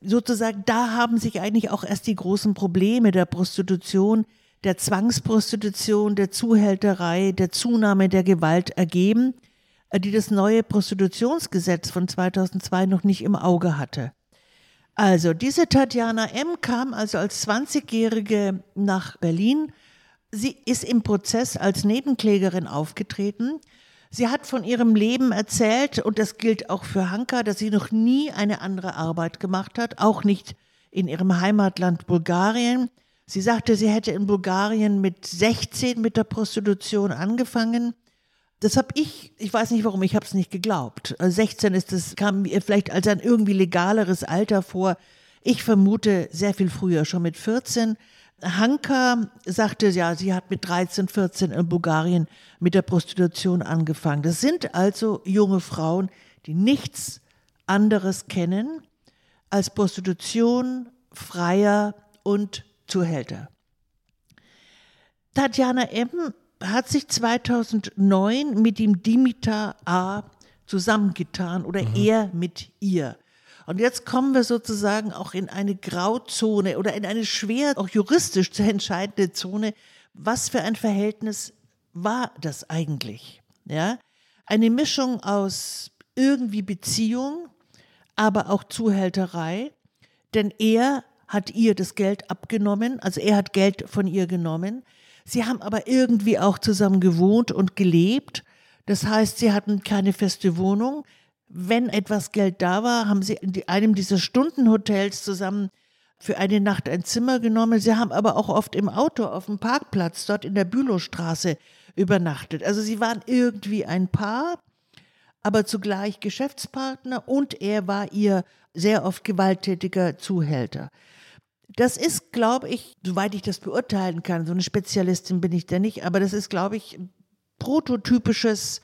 Sozusagen, 0.00 0.62
da 0.66 0.92
haben 0.92 1.18
sich 1.18 1.40
eigentlich 1.40 1.70
auch 1.70 1.84
erst 1.84 2.06
die 2.06 2.14
großen 2.14 2.54
Probleme 2.54 3.10
der 3.10 3.24
Prostitution, 3.24 4.24
der 4.64 4.76
Zwangsprostitution, 4.76 6.14
der 6.14 6.30
Zuhälterei, 6.30 7.32
der 7.32 7.50
Zunahme 7.50 8.08
der 8.08 8.22
Gewalt 8.22 8.70
ergeben, 8.70 9.34
äh, 9.90 10.00
die 10.00 10.10
das 10.10 10.30
neue 10.30 10.62
Prostitutionsgesetz 10.62 11.90
von 11.90 12.08
2002 12.08 12.86
noch 12.86 13.04
nicht 13.04 13.22
im 13.22 13.36
Auge 13.36 13.78
hatte. 13.78 14.12
Also, 14.94 15.32
diese 15.32 15.68
Tatjana 15.68 16.26
M. 16.26 16.60
kam 16.60 16.92
also 16.94 17.18
als 17.18 17.46
20-Jährige 17.48 18.62
nach 18.74 19.16
Berlin. 19.16 19.72
Sie 20.34 20.56
ist 20.64 20.82
im 20.82 21.02
Prozess 21.02 21.58
als 21.58 21.84
Nebenklägerin 21.84 22.66
aufgetreten. 22.66 23.60
Sie 24.10 24.28
hat 24.28 24.46
von 24.46 24.64
ihrem 24.64 24.94
Leben 24.94 25.30
erzählt, 25.30 25.98
und 25.98 26.18
das 26.18 26.38
gilt 26.38 26.70
auch 26.70 26.84
für 26.84 27.10
Hanka, 27.10 27.42
dass 27.42 27.58
sie 27.58 27.70
noch 27.70 27.90
nie 27.90 28.30
eine 28.30 28.62
andere 28.62 28.94
Arbeit 28.94 29.40
gemacht 29.40 29.78
hat, 29.78 29.98
auch 29.98 30.24
nicht 30.24 30.56
in 30.90 31.06
ihrem 31.06 31.40
Heimatland 31.40 32.06
Bulgarien. 32.06 32.90
Sie 33.26 33.42
sagte, 33.42 33.76
sie 33.76 33.88
hätte 33.88 34.12
in 34.12 34.26
Bulgarien 34.26 35.02
mit 35.02 35.26
16 35.26 36.00
mit 36.00 36.16
der 36.16 36.24
Prostitution 36.24 37.12
angefangen. 37.12 37.94
Das 38.60 38.76
habe 38.78 38.88
ich, 38.94 39.32
ich 39.38 39.52
weiß 39.52 39.70
nicht 39.72 39.84
warum, 39.84 40.02
ich 40.02 40.14
habe 40.14 40.24
es 40.24 40.34
nicht 40.34 40.50
geglaubt. 40.50 41.14
Also 41.18 41.34
16 41.36 41.74
ist 41.74 41.92
das, 41.92 42.16
kam 42.16 42.42
mir 42.42 42.62
vielleicht 42.62 42.90
als 42.90 43.06
ein 43.06 43.20
irgendwie 43.20 43.54
legaleres 43.54 44.24
Alter 44.24 44.62
vor. 44.62 44.96
Ich 45.42 45.62
vermute 45.62 46.28
sehr 46.32 46.54
viel 46.54 46.70
früher, 46.70 47.04
schon 47.04 47.22
mit 47.22 47.36
14. 47.36 47.96
Hanka 48.42 49.30
sagte, 49.46 49.88
ja, 49.88 50.14
sie 50.14 50.34
hat 50.34 50.50
mit 50.50 50.66
13, 50.68 51.08
14 51.08 51.52
in 51.52 51.68
Bulgarien 51.68 52.26
mit 52.58 52.74
der 52.74 52.82
Prostitution 52.82 53.62
angefangen. 53.62 54.22
Das 54.22 54.40
sind 54.40 54.74
also 54.74 55.22
junge 55.24 55.60
Frauen, 55.60 56.10
die 56.46 56.54
nichts 56.54 57.20
anderes 57.66 58.26
kennen 58.26 58.82
als 59.50 59.70
Prostitution, 59.70 60.88
Freier 61.12 61.94
und 62.22 62.64
Zuhälter. 62.86 63.48
Tatjana 65.34 65.84
M. 65.90 66.10
hat 66.62 66.88
sich 66.88 67.08
2009 67.08 68.60
mit 68.60 68.78
dem 68.78 69.02
Dimitar 69.02 69.76
A. 69.84 70.24
zusammengetan 70.66 71.64
oder 71.64 71.84
er 71.94 72.30
mit 72.32 72.70
ihr. 72.80 73.16
Und 73.66 73.78
jetzt 73.80 74.06
kommen 74.06 74.34
wir 74.34 74.44
sozusagen 74.44 75.12
auch 75.12 75.34
in 75.34 75.48
eine 75.48 75.74
Grauzone 75.74 76.78
oder 76.78 76.94
in 76.94 77.06
eine 77.06 77.24
schwer, 77.24 77.74
auch 77.76 77.88
juristisch 77.88 78.50
zu 78.50 78.62
entscheidende 78.62 79.32
Zone. 79.32 79.74
Was 80.14 80.48
für 80.48 80.60
ein 80.62 80.76
Verhältnis 80.76 81.52
war 81.92 82.32
das 82.40 82.68
eigentlich? 82.68 83.42
Ja? 83.64 83.98
Eine 84.46 84.70
Mischung 84.70 85.22
aus 85.22 85.90
irgendwie 86.14 86.62
Beziehung, 86.62 87.48
aber 88.16 88.50
auch 88.50 88.64
Zuhälterei, 88.64 89.72
denn 90.34 90.52
er 90.58 91.04
hat 91.28 91.50
ihr 91.50 91.74
das 91.74 91.94
Geld 91.94 92.30
abgenommen, 92.30 93.00
also 93.00 93.20
er 93.20 93.36
hat 93.36 93.54
Geld 93.54 93.84
von 93.88 94.06
ihr 94.06 94.26
genommen. 94.26 94.84
Sie 95.24 95.44
haben 95.44 95.62
aber 95.62 95.86
irgendwie 95.86 96.38
auch 96.38 96.58
zusammen 96.58 97.00
gewohnt 97.00 97.52
und 97.52 97.76
gelebt. 97.76 98.44
Das 98.86 99.06
heißt, 99.06 99.38
sie 99.38 99.52
hatten 99.52 99.82
keine 99.82 100.12
feste 100.12 100.56
Wohnung. 100.56 101.04
Wenn 101.54 101.90
etwas 101.90 102.32
Geld 102.32 102.62
da 102.62 102.82
war, 102.82 103.08
haben 103.08 103.22
sie 103.22 103.34
in 103.34 103.52
einem 103.66 103.94
dieser 103.94 104.16
Stundenhotels 104.16 105.22
zusammen 105.22 105.68
für 106.18 106.38
eine 106.38 106.60
Nacht 106.60 106.88
ein 106.88 107.04
Zimmer 107.04 107.40
genommen. 107.40 107.78
Sie 107.78 107.94
haben 107.94 108.10
aber 108.10 108.36
auch 108.36 108.48
oft 108.48 108.74
im 108.74 108.88
Auto 108.88 109.26
auf 109.26 109.46
dem 109.46 109.58
Parkplatz 109.58 110.24
dort 110.24 110.46
in 110.46 110.54
der 110.54 110.64
Bülowstraße 110.64 111.58
übernachtet. 111.94 112.62
Also 112.62 112.80
sie 112.80 113.00
waren 113.00 113.20
irgendwie 113.26 113.84
ein 113.84 114.08
Paar, 114.08 114.58
aber 115.42 115.66
zugleich 115.66 116.20
Geschäftspartner 116.20 117.28
und 117.28 117.60
er 117.60 117.86
war 117.86 118.12
ihr 118.12 118.44
sehr 118.72 119.04
oft 119.04 119.22
gewalttätiger 119.22 120.16
Zuhälter. 120.16 120.88
Das 121.76 121.98
ist, 121.98 122.32
glaube 122.32 122.68
ich, 122.70 122.94
soweit 123.04 123.34
ich 123.34 123.42
das 123.42 123.58
beurteilen 123.58 124.22
kann, 124.22 124.46
so 124.46 124.52
eine 124.52 124.62
Spezialistin 124.62 125.42
bin 125.42 125.52
ich 125.52 125.66
da 125.66 125.78
nicht, 125.78 126.06
aber 126.06 126.18
das 126.18 126.32
ist, 126.32 126.48
glaube 126.48 126.76
ich, 126.76 126.98
ein 126.98 127.12
prototypisches 127.58 128.80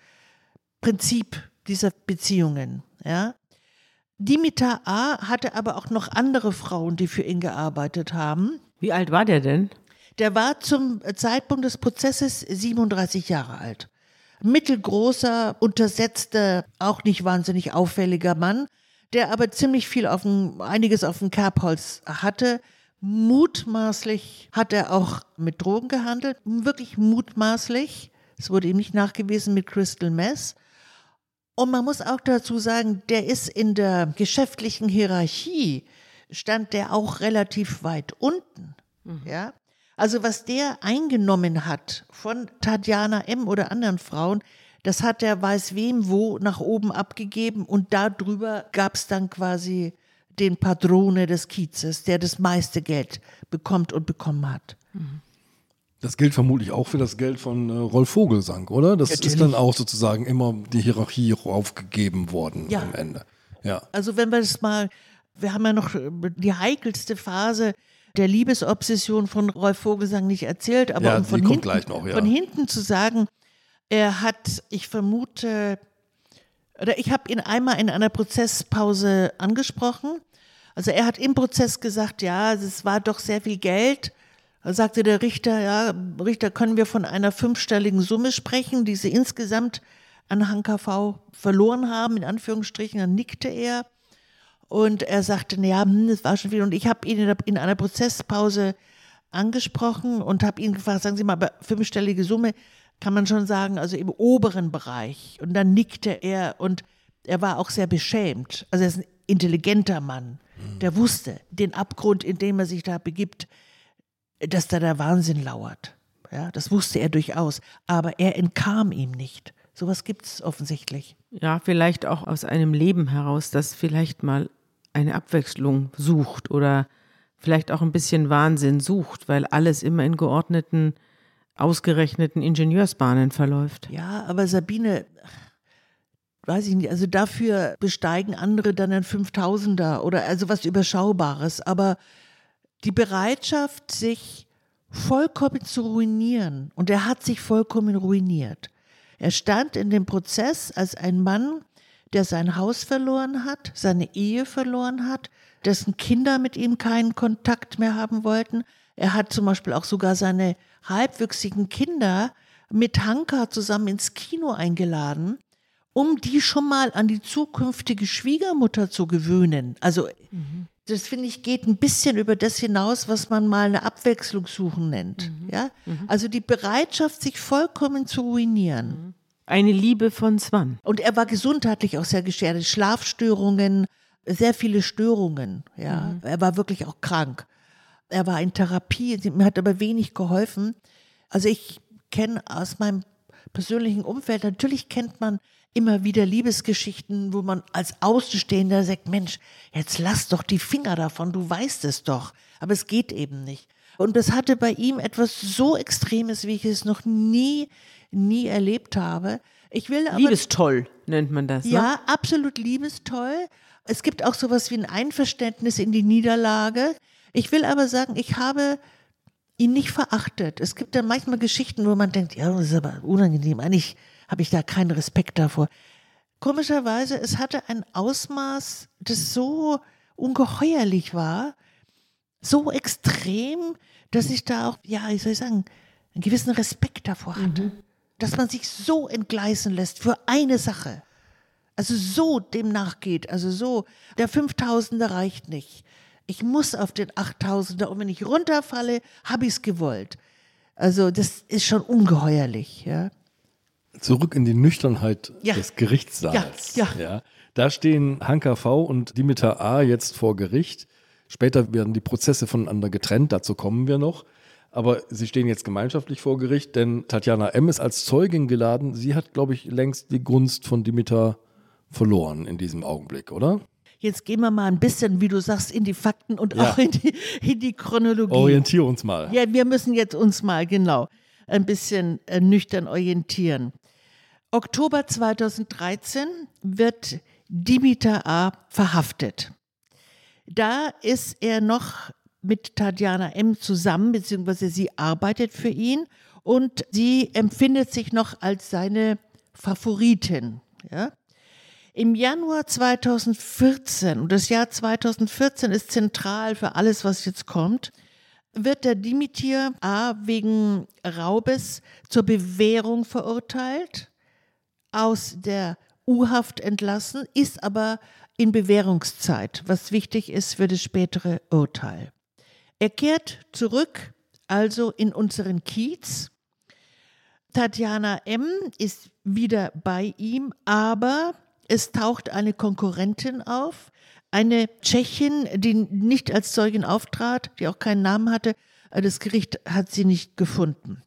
Prinzip 0.83 1.48
dieser 1.69 1.91
Beziehungen. 2.07 2.83
Ja? 3.05 3.35
Dimitar 4.19 4.81
A. 4.85 5.29
hatte 5.29 5.55
aber 5.55 5.77
auch 5.77 5.91
noch 5.91 6.09
andere 6.09 6.53
Frauen, 6.53 6.97
die 6.97 7.07
für 7.07 7.23
ihn 7.23 7.41
gearbeitet 7.41 8.13
haben. 8.13 8.59
Wie 8.81 8.93
alt 8.93 9.11
war 9.11 9.25
der 9.25 9.41
denn? 9.41 9.71
Der 10.19 10.35
war 10.35 10.59
zum 10.59 11.01
Zeitpunkt 11.15 11.65
des 11.65 11.79
Prozesses 11.79 12.41
37 12.41 13.29
Jahre 13.29 13.59
alt. 13.59 13.89
Mittelgroßer, 14.43 15.57
untersetzter, 15.61 16.65
auch 16.79 17.05
nicht 17.05 17.25
wahnsinnig 17.25 17.73
auffälliger 17.73 18.35
Mann, 18.35 18.67
der 19.13 19.33
aber 19.33 19.51
ziemlich 19.51 19.89
viel 19.89 20.07
auf 20.07 20.23
dem, 20.23 20.61
einiges 20.61 21.05
auf 21.05 21.21
dem 21.21 21.31
Kerbholz 21.31 22.03
hatte. 22.05 22.61
Mutmaßlich 23.01 24.49
hat 24.53 24.73
er 24.73 24.93
auch 24.93 25.21
mit 25.37 25.63
Drogen 25.63 25.89
gehandelt, 25.89 26.37
wirklich 26.45 26.99
mutmaßlich. 26.99 28.11
Es 28.37 28.51
wurde 28.51 28.69
ihm 28.69 28.77
nicht 28.77 28.95
nachgewiesen 28.95 29.55
mit 29.55 29.67
Crystal 29.67 30.11
Meth. 30.11 30.57
Und 31.59 31.73
man 31.73 31.85
muss 31.85 32.01
auch 32.01 32.21
dazu 32.21 32.61
sagen, 32.61 33.03
der 33.09 33.27
ist 33.27 33.49
in 33.49 33.75
der 33.75 34.07
geschäftlichen 34.15 34.89
Hierarchie, 34.89 35.83
stand 36.31 36.73
der 36.73 36.93
auch 36.93 37.19
relativ 37.19 37.83
weit 37.83 38.13
unten. 38.21 38.77
Ja? 39.25 39.53
Also 39.97 40.23
was 40.23 40.45
der 40.45 40.79
eingenommen 40.83 41.67
hat 41.67 42.05
von 42.11 42.49
Tatjana 42.61 43.23
M. 43.23 43.49
oder 43.49 43.73
anderen 43.73 43.99
Frauen, 43.99 44.45
das 44.85 45.03
hat 45.03 45.21
der 45.21 45.43
weiß 45.43 45.75
wem 45.75 46.09
wo 46.09 46.39
nach 46.39 46.61
oben 46.61 46.93
abgegeben 46.93 47.65
und 47.65 47.93
darüber 47.93 48.67
gab 48.71 48.95
es 48.95 49.09
dann 49.09 49.29
quasi 49.29 49.95
den 50.39 50.59
Padrone 50.59 51.27
des 51.27 51.49
Kiezes, 51.49 52.05
der 52.05 52.21
das 52.21 52.39
meiste 52.39 52.83
Geld 52.83 53.21
bekommt 53.51 53.93
und 53.93 54.07
bekommen 54.07 54.49
hat. 54.49 54.77
Das 56.01 56.17
gilt 56.17 56.33
vermutlich 56.35 56.71
auch 56.71 56.87
für 56.87 56.99
das 56.99 57.17
Geld 57.17 57.41
von 57.41 57.71
äh, 57.71 57.73
Rolf 57.73 58.11
Vogelsang, 58.11 58.69
oder? 58.69 58.97
Das 58.97 59.11
ist 59.11 59.17
Natürlich. 59.25 59.41
dann 59.41 59.55
auch 59.55 59.75
sozusagen 59.75 60.27
immer 60.27 60.55
die 60.73 60.81
Hierarchie 60.81 61.35
aufgegeben 61.35 62.31
worden 62.31 62.71
Ja. 62.71 62.83
am 62.83 62.95
Ende. 62.95 63.25
Ja. 63.65 63.83
Also 63.93 64.17
wenn 64.17 64.31
wir 64.31 64.39
das 64.41 64.63
mal, 64.63 64.89
wir 65.35 65.53
haben 65.53 65.67
ja 65.67 65.73
noch 65.73 65.95
äh, 65.97 66.11
die 66.37 66.55
heikelste 66.55 67.17
Phase 67.17 67.75
der 68.17 68.29
Liebesobsession 68.29 69.27
von 69.27 69.51
Rolf 69.51 69.79
Vogelsang 69.79 70.27
nicht 70.27 70.45
erzählt, 70.45 70.93
aber 70.93 71.07
Ja, 71.07 71.17
um 71.19 71.25
von, 71.25 71.43
kommt 71.43 71.65
hinten, 71.71 71.91
noch, 71.91 72.07
ja. 72.07 72.15
von 72.15 72.25
hinten 72.25 72.69
zu 72.69 72.81
sagen, 72.81 73.27
er 73.89 74.21
hat, 74.21 74.63
ich 74.71 74.87
vermute, 74.89 75.79
oder 76.81 76.97
ich 76.99 77.11
habe 77.11 77.31
ihn 77.33 77.41
einmal 77.41 77.81
in 77.81 77.91
einer 77.91 78.09
Prozesspause 78.09 79.33
angesprochen. 79.39 80.21
Also 80.75 80.93
er 80.93 81.07
hat 81.07 81.19
im 81.19 81.35
Prozess 81.35 81.81
gesagt, 81.81 82.23
ja, 82.23 82.53
es 82.53 82.85
war 82.85 83.01
doch 83.01 83.19
sehr 83.19 83.41
viel 83.41 83.57
Geld 83.57 84.13
Da 84.63 84.75
sagte 84.75 85.03
der 85.03 85.23
Richter, 85.23 85.61
ja, 85.61 85.95
Richter, 86.23 86.51
können 86.51 86.77
wir 86.77 86.87
von 86.87 87.05
einer 87.05 87.33
fünfstelligen 87.33 88.01
Summe 88.01 88.33
sprechen, 88.33 88.85
die 88.85 88.97
sie 88.97 89.11
insgesamt 89.11 89.81
an 90.29 90.49
HKV 90.49 91.15
verloren 91.33 91.89
haben, 91.89 92.17
in 92.17 92.25
Anführungsstrichen. 92.25 92.99
Dann 92.99 93.15
nickte 93.15 93.49
er 93.49 93.87
und 94.69 95.03
er 95.03 95.23
sagte, 95.23 95.61
ja, 95.61 95.83
hm, 95.83 96.09
das 96.09 96.25
war 96.25 96.37
schon 96.37 96.51
viel. 96.51 96.63
Und 96.63 96.75
ich 96.75 96.87
habe 96.87 97.09
ihn 97.09 97.35
in 97.47 97.59
einer 97.59 97.75
Prozesspause 97.77 98.75
angesprochen 99.31 100.23
und 100.23 100.43
habe 100.43 100.61
ihn 100.61 100.75
gefragt, 100.75 101.03
sagen 101.03 101.17
Sie 101.17 101.25
mal, 101.25 101.35
aber 101.35 101.53
fünfstellige 101.61 102.25
Summe 102.25 102.53
kann 103.01 103.15
man 103.15 103.27
schon 103.27 103.47
sagen, 103.47 103.79
also 103.79 103.97
im 103.97 104.11
oberen 104.11 104.73
Bereich. 104.73 105.39
Und 105.41 105.55
dann 105.55 105.73
nickte 105.73 106.11
er 106.11 106.57
und 106.59 106.83
er 107.25 107.41
war 107.41 107.59
auch 107.59 107.71
sehr 107.71 107.87
beschämt. 107.87 108.67
Also 108.71 108.85
er 108.85 108.89
ist 108.89 108.99
ein 108.99 109.05
intelligenter 109.27 110.01
Mann, 110.01 110.41
der 110.81 110.97
wusste 110.97 111.41
den 111.51 111.75
Abgrund, 111.75 112.25
in 112.25 112.39
dem 112.39 112.59
er 112.59 112.67
sich 112.67 112.83
da 112.83 112.99
begibt, 112.99 113.47
dass 114.41 114.69
da 114.69 114.81
der 114.81 114.99
Wahnsinn 114.99 115.43
lauert. 115.43 115.97
Ja, 116.31 116.51
das 116.51 116.71
wusste 116.71 116.99
er 116.99 117.09
durchaus. 117.09 117.61
Aber 117.87 118.19
er 118.19 118.37
entkam 118.37 118.93
ihm 118.93 119.13
nicht. 119.13 119.55
Sowas 119.75 120.05
gibt 120.05 120.27
es 120.27 120.43
offensichtlich. 120.43 121.17
Ja, 121.31 121.61
vielleicht 121.63 122.05
auch 122.07 122.27
aus 122.27 122.45
einem 122.45 122.75
Leben 122.75 123.09
heraus, 123.09 123.51
das 123.51 123.75
vielleicht 123.75 124.23
mal 124.23 124.51
eine 124.93 125.15
Abwechslung 125.15 125.91
sucht 125.97 126.51
oder 126.51 126.89
vielleicht 127.37 127.71
auch 127.71 127.83
ein 127.83 127.93
bisschen 127.93 128.31
Wahnsinn 128.31 128.81
sucht, 128.81 129.29
weil 129.29 129.47
alles 129.47 129.83
immer 129.83 130.05
in 130.05 130.17
geordneten, 130.17 130.95
ausgerechneten 131.55 132.43
Ingenieursbahnen 132.43 133.31
verläuft. 133.31 133.89
Ja, 133.91 134.25
aber 134.27 134.47
Sabine, 134.47 135.07
weiß 136.47 136.67
ich 136.67 136.75
nicht, 136.75 136.91
also 136.91 137.07
dafür 137.07 137.77
besteigen 137.79 138.35
andere 138.35 138.75
dann 138.75 138.93
ein 138.93 139.05
5000er 139.05 140.01
oder 140.01 140.25
also 140.25 140.49
was 140.49 140.65
Überschaubares. 140.65 141.61
Aber 141.61 141.97
die 142.85 142.93
Bereitschaft, 142.93 143.91
sich 143.91 144.47
vollkommen 144.91 145.65
zu 145.65 145.83
ruinieren, 145.83 146.71
und 146.75 146.91
er 146.91 147.05
hat 147.05 147.23
sich 147.23 147.41
vollkommen 147.41 147.97
ruiniert. 147.97 148.71
Er 149.19 149.31
stand 149.31 149.77
in 149.77 149.91
dem 149.91 150.07
Prozess 150.07 150.71
als 150.71 150.95
ein 150.95 151.21
Mann, 151.21 151.63
der 152.13 152.25
sein 152.25 152.57
Haus 152.57 152.85
verloren 152.85 153.45
hat, 153.45 153.73
seine 153.75 154.15
Ehe 154.15 154.47
verloren 154.47 155.09
hat, 155.09 155.31
dessen 155.65 155.97
Kinder 155.97 156.39
mit 156.39 156.57
ihm 156.57 156.79
keinen 156.79 157.15
Kontakt 157.15 157.79
mehr 157.79 157.95
haben 157.95 158.25
wollten. 158.25 158.65
Er 158.97 159.15
hat 159.15 159.33
zum 159.33 159.45
Beispiel 159.45 159.73
auch 159.73 159.85
sogar 159.85 160.17
seine 160.17 160.57
halbwüchsigen 160.85 161.69
Kinder 161.69 162.33
mit 162.71 163.05
Hanka 163.05 163.51
zusammen 163.51 163.89
ins 163.89 164.15
Kino 164.15 164.53
eingeladen, 164.53 165.39
um 165.93 166.21
die 166.21 166.41
schon 166.41 166.69
mal 166.69 166.93
an 166.93 167.09
die 167.09 167.21
zukünftige 167.21 168.07
Schwiegermutter 168.07 168.91
zu 168.91 169.07
gewöhnen. 169.07 169.75
Also 169.81 170.09
mhm. 170.31 170.69
Das 170.89 171.07
finde 171.07 171.27
ich 171.27 171.43
geht 171.43 171.67
ein 171.67 171.77
bisschen 171.77 172.17
über 172.17 172.37
das 172.37 172.59
hinaus, 172.59 173.09
was 173.09 173.31
man 173.31 173.47
mal 173.47 173.67
eine 173.67 173.83
Abwechslung 173.83 174.47
suchen 174.47 174.91
nennt. 174.91 175.31
Mhm. 175.31 175.49
Ja? 175.53 175.71
Mhm. 175.87 176.05
Also 176.07 176.29
die 176.29 176.41
Bereitschaft, 176.41 177.23
sich 177.23 177.39
vollkommen 177.39 178.07
zu 178.07 178.23
ruinieren. 178.23 178.89
Mhm. 178.89 179.15
Eine 179.47 179.73
Liebe 179.73 180.11
von 180.11 180.39
Swan. 180.39 180.79
Und 180.83 181.01
er 181.01 181.17
war 181.17 181.27
gesundheitlich 181.27 181.99
auch 181.99 182.05
sehr 182.05 182.23
geschädigt. 182.23 182.69
Schlafstörungen, 182.69 183.87
sehr 184.27 184.53
viele 184.53 184.83
Störungen. 184.83 185.65
Ja, 185.77 186.01
mhm. 186.01 186.21
er 186.23 186.41
war 186.41 186.57
wirklich 186.57 186.87
auch 186.87 187.01
krank. 187.01 187.47
Er 188.09 188.27
war 188.27 188.41
in 188.41 188.53
Therapie, 188.53 189.19
mir 189.31 189.45
hat 189.45 189.59
aber 189.59 189.81
wenig 189.81 190.15
geholfen. 190.15 190.75
Also 191.29 191.49
ich 191.49 191.81
kenne 192.11 192.43
aus 192.47 192.79
meinem 192.79 193.05
persönlichen 193.53 194.03
Umfeld, 194.03 194.45
natürlich 194.45 194.89
kennt 194.89 195.21
man 195.21 195.41
immer 195.75 196.05
wieder 196.05 196.27
Liebesgeschichten, 196.27 197.33
wo 197.33 197.43
man 197.43 197.63
als 197.73 197.95
Außenstehender 198.01 198.85
sagt, 198.85 199.09
Mensch, 199.09 199.39
jetzt 199.73 199.99
lass 199.99 200.29
doch 200.29 200.43
die 200.43 200.59
Finger 200.59 200.97
davon, 200.97 201.33
du 201.33 201.49
weißt 201.49 201.85
es 201.85 202.03
doch. 202.03 202.33
Aber 202.61 202.73
es 202.73 202.87
geht 202.87 203.13
eben 203.13 203.45
nicht. 203.45 203.69
Und 203.97 204.17
das 204.17 204.33
hatte 204.33 204.57
bei 204.57 204.73
ihm 204.73 204.99
etwas 204.99 205.41
so 205.41 205.77
Extremes, 205.77 206.47
wie 206.47 206.55
ich 206.55 206.65
es 206.65 206.85
noch 206.85 207.05
nie, 207.05 207.69
nie 208.11 208.47
erlebt 208.47 208.97
habe. 208.97 209.41
Ich 209.71 209.91
will 209.91 210.09
aber, 210.09 210.19
Liebestoll 210.19 210.87
nennt 211.07 211.31
man 211.31 211.47
das. 211.47 211.65
Ne? 211.65 211.73
Ja, 211.73 212.01
absolut 212.07 212.59
liebestoll. 212.59 213.47
Es 213.85 214.03
gibt 214.03 214.25
auch 214.25 214.35
sowas 214.35 214.71
wie 214.71 214.77
ein 214.77 214.85
Einverständnis 214.85 215.79
in 215.79 215.93
die 215.93 216.03
Niederlage. 216.03 216.95
Ich 217.33 217.53
will 217.53 217.65
aber 217.65 217.89
sagen, 217.89 218.15
ich 218.17 218.37
habe 218.37 218.79
ihn 219.57 219.73
nicht 219.73 219.91
verachtet. 219.91 220.61
Es 220.61 220.75
gibt 220.77 220.95
dann 220.95 221.07
manchmal 221.07 221.39
Geschichten, 221.39 221.85
wo 221.85 221.95
man 221.95 222.13
denkt, 222.13 222.37
ja, 222.37 222.51
das 222.51 222.67
ist 222.67 222.75
aber 222.75 223.01
unangenehm. 223.03 223.61
Eigentlich 223.61 223.97
habe 224.29 224.43
ich 224.43 224.51
da 224.51 224.63
keinen 224.63 224.91
Respekt 224.91 225.39
davor. 225.39 225.69
Komischerweise, 226.41 227.21
es 227.21 227.39
hatte 227.39 227.69
ein 227.69 227.85
Ausmaß, 227.93 228.89
das 229.01 229.35
so 229.35 229.81
ungeheuerlich 230.15 231.15
war, 231.15 231.57
so 232.41 232.71
extrem, 232.71 233.77
dass 234.13 234.31
ich 234.31 234.45
da 234.45 234.69
auch, 234.69 234.79
ja, 234.85 235.09
wie 235.09 235.19
soll 235.19 235.33
ich 235.33 235.39
sagen, 235.39 235.65
einen 236.15 236.23
gewissen 236.23 236.51
Respekt 236.51 237.09
davor 237.09 237.37
hatte. 237.37 237.63
Mhm. 237.63 237.73
Dass 238.19 238.37
man 238.37 238.49
sich 238.49 238.69
so 238.69 239.09
entgleisen 239.09 239.73
lässt 239.73 239.99
für 239.99 240.17
eine 240.27 240.59
Sache 240.59 241.03
also 241.79 241.95
so 241.95 242.41
dem 242.41 242.73
nachgeht, 242.73 243.31
also 243.31 243.53
so, 243.53 243.85
der 244.19 244.29
5000er 244.29 245.13
reicht 245.13 245.49
nicht. 245.49 245.85
Ich 246.27 246.43
muss 246.43 246.75
auf 246.75 246.91
den 246.91 247.09
8000er 247.13 247.85
und 247.85 248.01
wenn 248.01 248.09
ich 248.09 248.27
runterfalle, 248.27 249.01
habe 249.23 249.47
ich 249.47 249.53
es 249.53 249.63
gewollt. 249.63 250.19
Also 250.75 251.13
das 251.13 251.45
ist 251.47 251.65
schon 251.65 251.81
ungeheuerlich, 251.81 252.85
ja. 252.85 253.11
Zurück 254.01 254.35
in 254.35 254.45
die 254.45 254.55
Nüchternheit 254.55 255.33
ja. 255.43 255.55
des 255.55 255.77
Gerichtssaals. 255.77 256.77
Ja, 256.77 256.89
ja. 256.99 257.03
ja. 257.03 257.23
Da 257.55 257.71
stehen 257.71 258.19
Hanka 258.21 258.55
V 258.55 258.83
und 258.83 259.19
Dimitar 259.19 259.61
A 259.61 259.83
jetzt 259.83 260.17
vor 260.17 260.37
Gericht. 260.37 260.87
Später 261.27 261.73
werden 261.75 261.93
die 261.93 262.01
Prozesse 262.01 262.47
voneinander 262.47 262.91
getrennt, 262.91 263.33
dazu 263.33 263.55
kommen 263.55 263.89
wir 263.89 263.99
noch. 263.99 264.25
Aber 264.71 265.03
sie 265.09 265.27
stehen 265.27 265.49
jetzt 265.49 265.65
gemeinschaftlich 265.65 266.21
vor 266.21 266.39
Gericht, 266.39 266.77
denn 266.77 267.07
Tatjana 267.09 267.49
M. 267.49 267.69
ist 267.69 267.81
als 267.81 268.05
Zeugin 268.05 268.49
geladen. 268.49 268.95
Sie 268.95 269.15
hat, 269.15 269.33
glaube 269.33 269.55
ich, 269.55 269.65
längst 269.65 270.13
die 270.13 270.23
Gunst 270.23 270.67
von 270.67 270.85
Dimitar 270.85 271.39
verloren 271.91 272.47
in 272.47 272.59
diesem 272.59 272.85
Augenblick, 272.85 273.33
oder? 273.33 273.61
Jetzt 273.99 274.25
gehen 274.25 274.41
wir 274.41 274.51
mal 274.53 274.67
ein 274.67 274.79
bisschen, 274.79 275.21
wie 275.21 275.29
du 275.29 275.41
sagst, 275.41 275.73
in 275.73 275.83
die 275.83 275.95
Fakten 275.95 276.39
und 276.39 276.55
ja. 276.55 276.71
auch 276.71 276.79
in 276.79 276.91
die, 276.93 277.13
in 277.43 277.59
die 277.59 277.73
Chronologie. 277.73 278.33
Orientier 278.33 278.85
uns 278.85 279.03
mal. 279.03 279.29
Ja, 279.33 279.53
wir 279.53 279.65
müssen 279.65 279.95
jetzt 279.95 280.15
uns 280.15 280.43
mal 280.43 280.67
genau 280.67 281.09
ein 281.49 281.67
bisschen 281.67 282.21
äh, 282.27 282.41
nüchtern 282.41 282.87
orientieren. 282.87 283.73
Oktober 284.51 285.07
2013 285.07 286.27
wird 286.63 287.21
Dimitar 287.49 288.27
A. 288.27 288.53
verhaftet. 288.69 289.53
Da 290.47 290.89
ist 291.03 291.37
er 291.41 291.61
noch 291.61 292.11
mit 292.41 292.77
Tatjana 292.77 293.33
M. 293.33 293.59
zusammen, 293.59 294.13
beziehungsweise 294.13 294.71
sie 294.71 294.97
arbeitet 294.97 295.53
für 295.53 295.69
ihn 295.69 296.07
und 296.43 296.85
sie 296.91 297.31
empfindet 297.35 297.93
sich 297.93 298.13
noch 298.13 298.41
als 298.41 298.71
seine 298.71 299.19
Favoritin. 299.53 300.61
Ja? 300.91 301.13
Im 301.93 302.15
Januar 302.15 302.67
2014, 302.67 304.21
und 304.21 304.33
das 304.33 304.49
Jahr 304.49 304.71
2014 304.71 305.73
ist 305.73 305.91
zentral 305.91 306.55
für 306.55 306.75
alles, 306.75 307.05
was 307.05 307.25
jetzt 307.25 307.45
kommt, 307.45 307.93
wird 308.53 308.85
der 308.85 308.95
Dimitir 308.95 309.73
A. 309.81 310.15
wegen 310.23 310.87
Raubes 311.07 311.83
zur 312.09 312.23
Bewährung 312.23 313.05
verurteilt, 313.05 314.11
aus 314.91 315.35
der 315.37 315.77
U-Haft 316.07 316.61
entlassen, 316.61 317.27
ist 317.35 317.63
aber 317.63 318.01
in 318.37 318.53
Bewährungszeit, 318.53 319.63
was 319.67 319.93
wichtig 319.93 320.33
ist 320.33 320.55
für 320.55 320.69
das 320.69 320.83
spätere 320.83 321.43
Urteil. 321.51 322.13
Er 322.79 322.91
kehrt 322.91 323.41
zurück, 323.53 324.15
also 324.47 324.93
in 324.93 325.13
unseren 325.13 325.65
Kiez. 325.65 326.31
Tatjana 327.53 328.21
M. 328.25 328.47
ist 328.79 329.11
wieder 329.25 329.73
bei 329.83 330.15
ihm, 330.17 330.55
aber 330.65 331.35
es 331.67 331.93
taucht 331.93 332.31
eine 332.31 332.53
Konkurrentin 332.55 333.43
auf, 333.43 333.91
eine 334.31 334.69
Tschechin, 334.81 335.49
die 335.55 335.75
nicht 335.75 336.33
als 336.33 336.53
Zeugin 336.53 336.85
auftrat, 336.85 337.51
die 337.59 337.69
auch 337.69 337.79
keinen 337.79 338.03
Namen 338.03 338.31
hatte. 338.31 338.55
Das 338.91 339.21
Gericht 339.21 339.61
hat 339.69 339.91
sie 339.91 340.05
nicht 340.05 340.37
gefunden. 340.37 341.03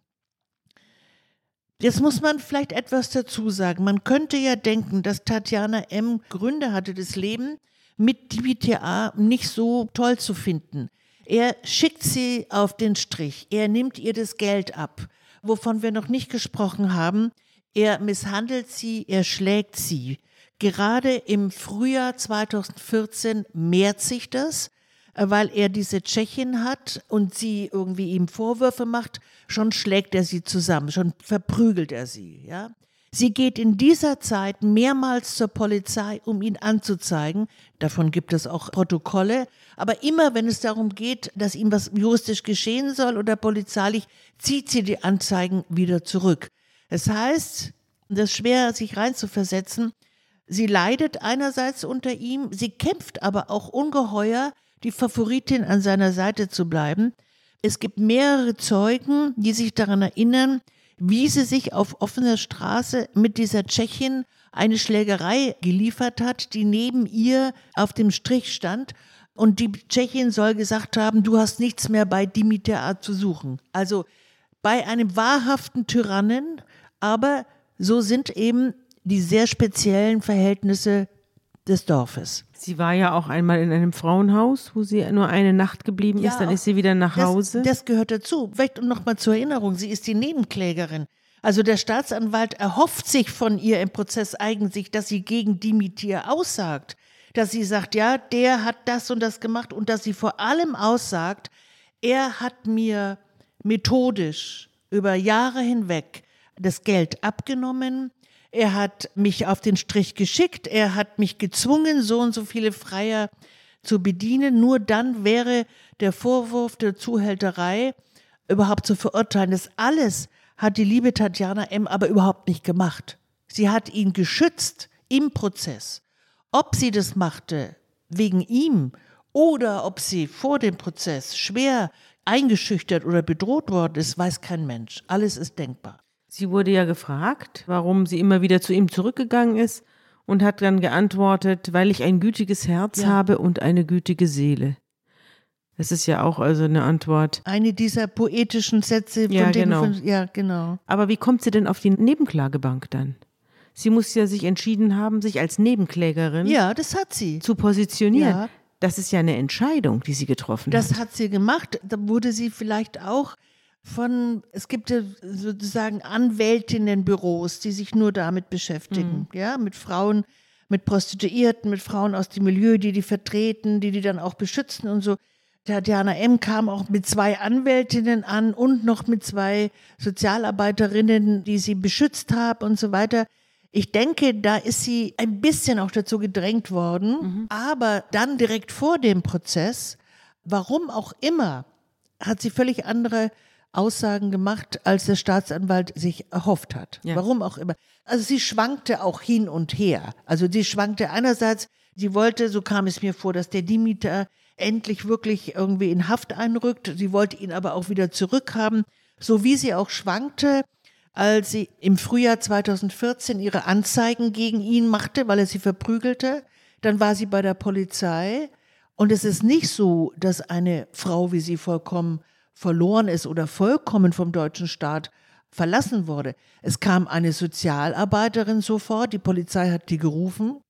Jetzt 1.81 1.99
muss 1.99 2.21
man 2.21 2.39
vielleicht 2.39 2.73
etwas 2.73 3.09
dazu 3.09 3.49
sagen. 3.49 3.83
Man 3.83 4.03
könnte 4.03 4.37
ja 4.37 4.55
denken, 4.55 5.01
dass 5.01 5.23
Tatjana 5.23 5.85
M. 5.89 6.21
Gründe 6.29 6.73
hatte, 6.73 6.93
das 6.93 7.15
Leben 7.15 7.57
mit 7.97 8.33
DBTA 8.33 9.13
nicht 9.17 9.47
so 9.47 9.89
toll 9.93 10.17
zu 10.19 10.33
finden. 10.35 10.89
Er 11.25 11.55
schickt 11.63 12.03
sie 12.03 12.45
auf 12.49 12.77
den 12.77 12.95
Strich. 12.95 13.47
Er 13.49 13.67
nimmt 13.67 13.97
ihr 13.97 14.13
das 14.13 14.37
Geld 14.37 14.77
ab. 14.77 15.07
Wovon 15.41 15.81
wir 15.81 15.91
noch 15.91 16.07
nicht 16.07 16.29
gesprochen 16.29 16.93
haben, 16.93 17.31
er 17.73 17.99
misshandelt 17.99 18.69
sie, 18.69 19.05
er 19.07 19.23
schlägt 19.23 19.75
sie. 19.75 20.19
Gerade 20.61 21.15
im 21.15 21.49
Frühjahr 21.49 22.17
2014 22.17 23.45
mehrt 23.51 23.99
sich 23.99 24.29
das, 24.29 24.69
äh, 25.15 25.25
weil 25.27 25.49
er 25.55 25.69
diese 25.69 26.03
Tschechin 26.03 26.63
hat 26.63 27.03
und 27.07 27.33
sie 27.33 27.67
irgendwie 27.73 28.11
ihm 28.11 28.27
Vorwürfe 28.27 28.85
macht, 28.85 29.21
schon 29.47 29.71
schlägt 29.71 30.13
er 30.13 30.23
sie 30.23 30.43
zusammen, 30.43 30.91
schon 30.91 31.13
verprügelt 31.23 31.91
er 31.91 32.05
sie, 32.05 32.45
ja. 32.45 32.69
Sie 33.11 33.33
geht 33.33 33.57
in 33.57 33.75
dieser 33.77 34.19
Zeit 34.19 34.61
mehrmals 34.61 35.35
zur 35.35 35.47
Polizei, 35.47 36.21
um 36.25 36.43
ihn 36.43 36.57
anzuzeigen. 36.57 37.47
Davon 37.79 38.11
gibt 38.11 38.31
es 38.31 38.45
auch 38.45 38.71
Protokolle. 38.71 39.47
Aber 39.77 40.03
immer, 40.03 40.35
wenn 40.35 40.47
es 40.47 40.59
darum 40.59 40.89
geht, 40.89 41.31
dass 41.33 41.55
ihm 41.55 41.71
was 41.71 41.89
juristisch 41.95 42.43
geschehen 42.43 42.93
soll 42.93 43.17
oder 43.17 43.35
polizeilich, 43.35 44.07
zieht 44.37 44.69
sie 44.69 44.83
die 44.83 45.03
Anzeigen 45.03 45.65
wieder 45.69 46.03
zurück. 46.03 46.49
Es 46.87 47.09
heißt, 47.09 47.73
das 48.09 48.29
ist 48.29 48.37
schwer, 48.37 48.73
sich 48.73 48.95
reinzuversetzen, 48.95 49.91
sie 50.51 50.67
leidet 50.67 51.21
einerseits 51.21 51.83
unter 51.85 52.13
ihm, 52.13 52.49
sie 52.51 52.69
kämpft 52.69 53.23
aber 53.23 53.49
auch 53.49 53.69
ungeheuer, 53.69 54.51
die 54.83 54.91
Favoritin 54.91 55.63
an 55.63 55.81
seiner 55.81 56.11
Seite 56.11 56.49
zu 56.49 56.67
bleiben. 56.67 57.13
Es 57.61 57.79
gibt 57.79 57.99
mehrere 57.99 58.55
Zeugen, 58.55 59.33
die 59.37 59.53
sich 59.53 59.73
daran 59.73 60.01
erinnern, 60.01 60.61
wie 60.97 61.29
sie 61.29 61.45
sich 61.45 61.73
auf 61.73 62.01
offener 62.01 62.35
Straße 62.35 63.07
mit 63.13 63.37
dieser 63.37 63.63
Tschechin 63.63 64.25
eine 64.51 64.77
Schlägerei 64.77 65.55
geliefert 65.61 66.19
hat, 66.19 66.53
die 66.53 66.65
neben 66.65 67.05
ihr 67.05 67.53
auf 67.75 67.93
dem 67.93 68.11
Strich 68.11 68.53
stand. 68.53 68.91
Und 69.33 69.59
die 69.59 69.71
Tschechin 69.71 70.31
soll 70.31 70.53
gesagt 70.53 70.97
haben, 70.97 71.23
du 71.23 71.37
hast 71.37 71.61
nichts 71.61 71.87
mehr 71.87 72.05
bei 72.05 72.25
Dimitar 72.25 72.99
zu 72.99 73.13
suchen. 73.13 73.61
Also 73.71 74.03
bei 74.61 74.85
einem 74.85 75.15
wahrhaften 75.15 75.87
Tyrannen, 75.87 76.61
aber 76.99 77.45
so 77.77 78.01
sind 78.01 78.31
eben 78.31 78.73
die 79.03 79.21
sehr 79.21 79.47
speziellen 79.47 80.21
Verhältnisse 80.21 81.07
des 81.67 81.85
Dorfes. 81.85 82.45
Sie 82.53 82.77
war 82.77 82.93
ja 82.93 83.13
auch 83.13 83.29
einmal 83.29 83.59
in 83.59 83.71
einem 83.71 83.93
Frauenhaus, 83.93 84.71
wo 84.75 84.83
sie 84.83 85.03
nur 85.11 85.27
eine 85.27 85.53
Nacht 85.53 85.83
geblieben 85.85 86.23
ist, 86.23 86.37
dann 86.37 86.49
ist 86.49 86.63
sie 86.63 86.75
wieder 86.75 86.95
nach 86.95 87.17
Hause. 87.17 87.61
Das, 87.61 87.77
das 87.77 87.85
gehört 87.85 88.11
dazu. 88.11 88.51
Vielleicht 88.53 88.81
nochmal 88.81 89.17
zur 89.17 89.35
Erinnerung, 89.35 89.75
sie 89.75 89.89
ist 89.89 90.07
die 90.07 90.15
Nebenklägerin. 90.15 91.05
Also 91.41 91.63
der 91.63 91.77
Staatsanwalt 91.77 92.55
erhofft 92.55 93.07
sich 93.07 93.31
von 93.31 93.57
ihr 93.57 93.81
im 93.81 93.89
Prozess 93.89 94.35
eigentlich, 94.35 94.91
dass 94.91 95.07
sie 95.07 95.23
gegen 95.23 95.59
Dimitir 95.59 96.31
aussagt. 96.31 96.97
Dass 97.33 97.51
sie 97.51 97.63
sagt, 97.63 97.95
ja, 97.95 98.17
der 98.17 98.63
hat 98.63 98.77
das 98.85 99.09
und 99.09 99.21
das 99.21 99.39
gemacht 99.39 99.73
und 99.73 99.89
dass 99.89 100.03
sie 100.03 100.13
vor 100.13 100.39
allem 100.39 100.75
aussagt, 100.75 101.49
er 102.01 102.39
hat 102.39 102.67
mir 102.67 103.17
methodisch 103.63 104.69
über 104.89 105.15
Jahre 105.15 105.61
hinweg 105.61 106.23
das 106.59 106.83
Geld 106.83 107.23
abgenommen, 107.23 108.11
er 108.51 108.73
hat 108.73 109.09
mich 109.15 109.47
auf 109.47 109.61
den 109.61 109.77
Strich 109.77 110.15
geschickt, 110.15 110.67
er 110.67 110.93
hat 110.95 111.19
mich 111.19 111.37
gezwungen, 111.37 112.01
so 112.03 112.19
und 112.19 112.33
so 112.33 112.43
viele 112.43 112.73
Freier 112.73 113.29
zu 113.81 114.03
bedienen. 114.03 114.59
Nur 114.59 114.79
dann 114.79 115.23
wäre 115.23 115.65
der 116.01 116.11
Vorwurf 116.11 116.75
der 116.75 116.95
Zuhälterei 116.95 117.93
überhaupt 118.49 118.85
zu 118.85 118.95
verurteilen. 118.95 119.51
Das 119.51 119.69
alles 119.77 120.27
hat 120.57 120.77
die 120.77 120.83
liebe 120.83 121.13
Tatjana 121.13 121.63
M. 121.71 121.87
aber 121.87 122.07
überhaupt 122.07 122.49
nicht 122.49 122.63
gemacht. 122.63 123.17
Sie 123.47 123.69
hat 123.69 123.89
ihn 123.89 124.13
geschützt 124.13 124.89
im 125.07 125.31
Prozess. 125.31 126.01
Ob 126.51 126.75
sie 126.75 126.91
das 126.91 127.15
machte 127.15 127.75
wegen 128.09 128.41
ihm 128.41 128.91
oder 129.31 129.85
ob 129.85 130.01
sie 130.01 130.27
vor 130.27 130.59
dem 130.59 130.75
Prozess 130.75 131.37
schwer 131.37 131.89
eingeschüchtert 132.25 133.05
oder 133.05 133.21
bedroht 133.21 133.71
worden 133.71 133.95
ist, 133.95 134.17
weiß 134.17 134.41
kein 134.41 134.67
Mensch. 134.67 135.03
Alles 135.07 135.37
ist 135.37 135.57
denkbar. 135.57 136.00
Sie 136.33 136.49
wurde 136.49 136.71
ja 136.71 136.85
gefragt, 136.85 137.65
warum 137.67 138.05
sie 138.05 138.17
immer 138.17 138.41
wieder 138.41 138.61
zu 138.61 138.71
ihm 138.71 138.89
zurückgegangen 138.89 139.57
ist 139.57 139.83
und 140.25 140.41
hat 140.41 140.61
dann 140.61 140.79
geantwortet, 140.79 141.73
weil 141.73 141.91
ich 141.91 142.03
ein 142.03 142.21
gütiges 142.21 142.69
Herz 142.69 143.01
ja. 143.01 143.09
habe 143.09 143.37
und 143.37 143.61
eine 143.61 143.83
gütige 143.83 144.29
Seele. 144.29 144.77
Das 145.75 145.91
ist 145.91 146.05
ja 146.05 146.23
auch 146.23 146.39
also 146.39 146.63
eine 146.63 146.83
Antwort. 146.83 147.41
Eine 147.43 147.73
dieser 147.73 148.07
poetischen 148.07 148.81
Sätze, 148.81 149.25
von 149.25 149.33
ja, 149.33 149.51
genau. 149.51 149.81
Von, 149.81 150.01
ja, 150.05 150.23
genau. 150.31 150.79
Aber 150.85 151.09
wie 151.09 151.17
kommt 151.17 151.41
sie 151.41 151.51
denn 151.51 151.67
auf 151.67 151.81
die 151.81 151.89
Nebenklagebank 151.89 152.89
dann? 152.91 153.17
Sie 153.73 153.89
muss 153.89 154.13
ja 154.13 154.25
sich 154.25 154.45
entschieden 154.45 154.95
haben, 154.95 155.21
sich 155.21 155.41
als 155.41 155.59
Nebenklägerin 155.59 156.47
ja, 156.47 156.73
das 156.73 156.95
hat 156.95 157.13
sie. 157.13 157.39
zu 157.39 157.55
positionieren. 157.55 158.29
Ja. 158.29 158.49
Das 158.79 158.97
ist 158.97 159.11
ja 159.11 159.19
eine 159.19 159.35
Entscheidung, 159.35 160.01
die 160.03 160.13
sie 160.13 160.27
getroffen 160.27 160.71
das 160.71 160.85
hat. 160.85 160.91
Das 160.91 160.99
hat 160.99 161.13
sie 161.13 161.29
gemacht. 161.29 161.81
Da 161.83 161.97
wurde 161.99 162.31
sie 162.31 162.49
vielleicht 162.49 163.01
auch 163.01 163.35
von, 163.83 164.43
es 164.51 164.67
gibt 164.67 164.89
ja 164.89 165.01
sozusagen 165.21 166.01
Anwältinnenbüros, 166.01 167.59
die 167.59 167.71
sich 167.71 167.95
nur 167.95 168.11
damit 168.11 168.49
beschäftigen, 168.49 169.27
mhm. 169.31 169.39
ja, 169.39 169.57
mit 169.57 169.75
Frauen, 169.75 170.23
mit 170.69 170.85
Prostituierten, 170.85 171.69
mit 171.69 171.81
Frauen 171.81 172.15
aus 172.15 172.29
dem 172.29 172.43
Milieu, 172.43 172.77
die 172.77 172.91
die 172.91 173.01
vertreten, 173.01 173.79
die 173.79 173.91
die 173.91 174.01
dann 174.01 174.19
auch 174.19 174.35
beschützen 174.35 174.89
und 174.89 175.01
so. 175.01 175.17
Tatjana 175.65 176.15
M. 176.15 176.39
kam 176.39 176.69
auch 176.69 176.89
mit 176.89 177.05
zwei 177.05 177.37
Anwältinnen 177.37 178.23
an 178.23 178.53
und 178.53 178.83
noch 178.83 179.05
mit 179.05 179.23
zwei 179.23 179.69
Sozialarbeiterinnen, 179.99 181.43
die 181.43 181.59
sie 181.59 181.75
beschützt 181.75 182.31
haben 182.33 182.65
und 182.65 182.79
so 182.79 182.91
weiter. 182.91 183.25
Ich 183.71 183.91
denke, 183.91 184.33
da 184.33 184.57
ist 184.57 184.83
sie 184.83 185.13
ein 185.17 185.39
bisschen 185.39 185.79
auch 185.79 185.91
dazu 185.91 186.19
gedrängt 186.19 186.71
worden, 186.71 187.17
mhm. 187.21 187.45
aber 187.49 188.03
dann 188.11 188.37
direkt 188.37 188.71
vor 188.71 188.97
dem 188.97 189.21
Prozess, 189.21 189.97
warum 190.43 190.89
auch 190.89 191.13
immer, 191.21 191.65
hat 192.19 192.41
sie 192.41 192.49
völlig 192.49 192.85
andere 192.85 193.31
Aussagen 193.73 194.31
gemacht, 194.31 194.81
als 194.83 195.05
der 195.05 195.15
Staatsanwalt 195.15 195.93
sich 195.95 196.25
erhofft 196.31 196.75
hat. 196.75 196.99
Ja. 197.03 197.15
Warum 197.15 197.41
auch 197.41 197.57
immer. 197.57 197.75
Also 198.03 198.23
sie 198.23 198.39
schwankte 198.39 199.03
auch 199.03 199.21
hin 199.21 199.47
und 199.47 199.73
her. 199.73 200.13
Also 200.25 200.47
sie 200.51 200.65
schwankte 200.65 201.09
einerseits, 201.09 201.69
sie 201.95 202.13
wollte, 202.13 202.49
so 202.49 202.61
kam 202.61 202.87
es 202.87 203.01
mir 203.01 203.13
vor, 203.13 203.33
dass 203.33 203.49
der 203.49 203.61
Dimitar 203.61 204.27
endlich 204.57 205.07
wirklich 205.07 205.55
irgendwie 205.55 205.91
in 205.91 206.07
Haft 206.07 206.33
einrückt. 206.33 206.91
Sie 206.95 207.11
wollte 207.11 207.37
ihn 207.37 207.51
aber 207.51 207.73
auch 207.73 207.89
wieder 207.89 208.11
zurückhaben. 208.11 208.83
So 209.19 209.43
wie 209.43 209.55
sie 209.55 209.73
auch 209.73 209.89
schwankte, 209.89 210.63
als 211.13 211.51
sie 211.51 211.69
im 211.79 211.97
Frühjahr 211.97 212.39
2014 212.39 213.39
ihre 213.39 213.65
Anzeigen 213.65 214.33
gegen 214.33 214.61
ihn 214.61 214.87
machte, 214.87 215.27
weil 215.27 215.39
er 215.39 215.45
sie 215.45 215.59
verprügelte. 215.59 216.43
Dann 216.81 216.99
war 216.99 217.15
sie 217.15 217.25
bei 217.25 217.41
der 217.41 217.53
Polizei. 217.53 218.49
Und 218.95 219.11
es 219.11 219.23
ist 219.23 219.43
nicht 219.43 219.69
so, 219.69 220.13
dass 220.17 220.41
eine 220.41 220.87
Frau 220.91 221.31
wie 221.31 221.39
sie 221.39 221.57
vollkommen 221.57 222.21
verloren 222.53 223.07
ist 223.07 223.27
oder 223.27 223.47
vollkommen 223.47 224.13
vom 224.13 224.31
deutschen 224.31 224.67
Staat 224.67 225.11
verlassen 225.49 226.07
wurde. 226.07 226.35
Es 226.61 226.79
kam 226.79 227.07
eine 227.07 227.33
Sozialarbeiterin 227.33 228.61
sofort, 228.61 229.13
die 229.13 229.19
Polizei 229.19 229.69
hat 229.69 229.89
die 229.89 229.97
gerufen. 229.97 230.61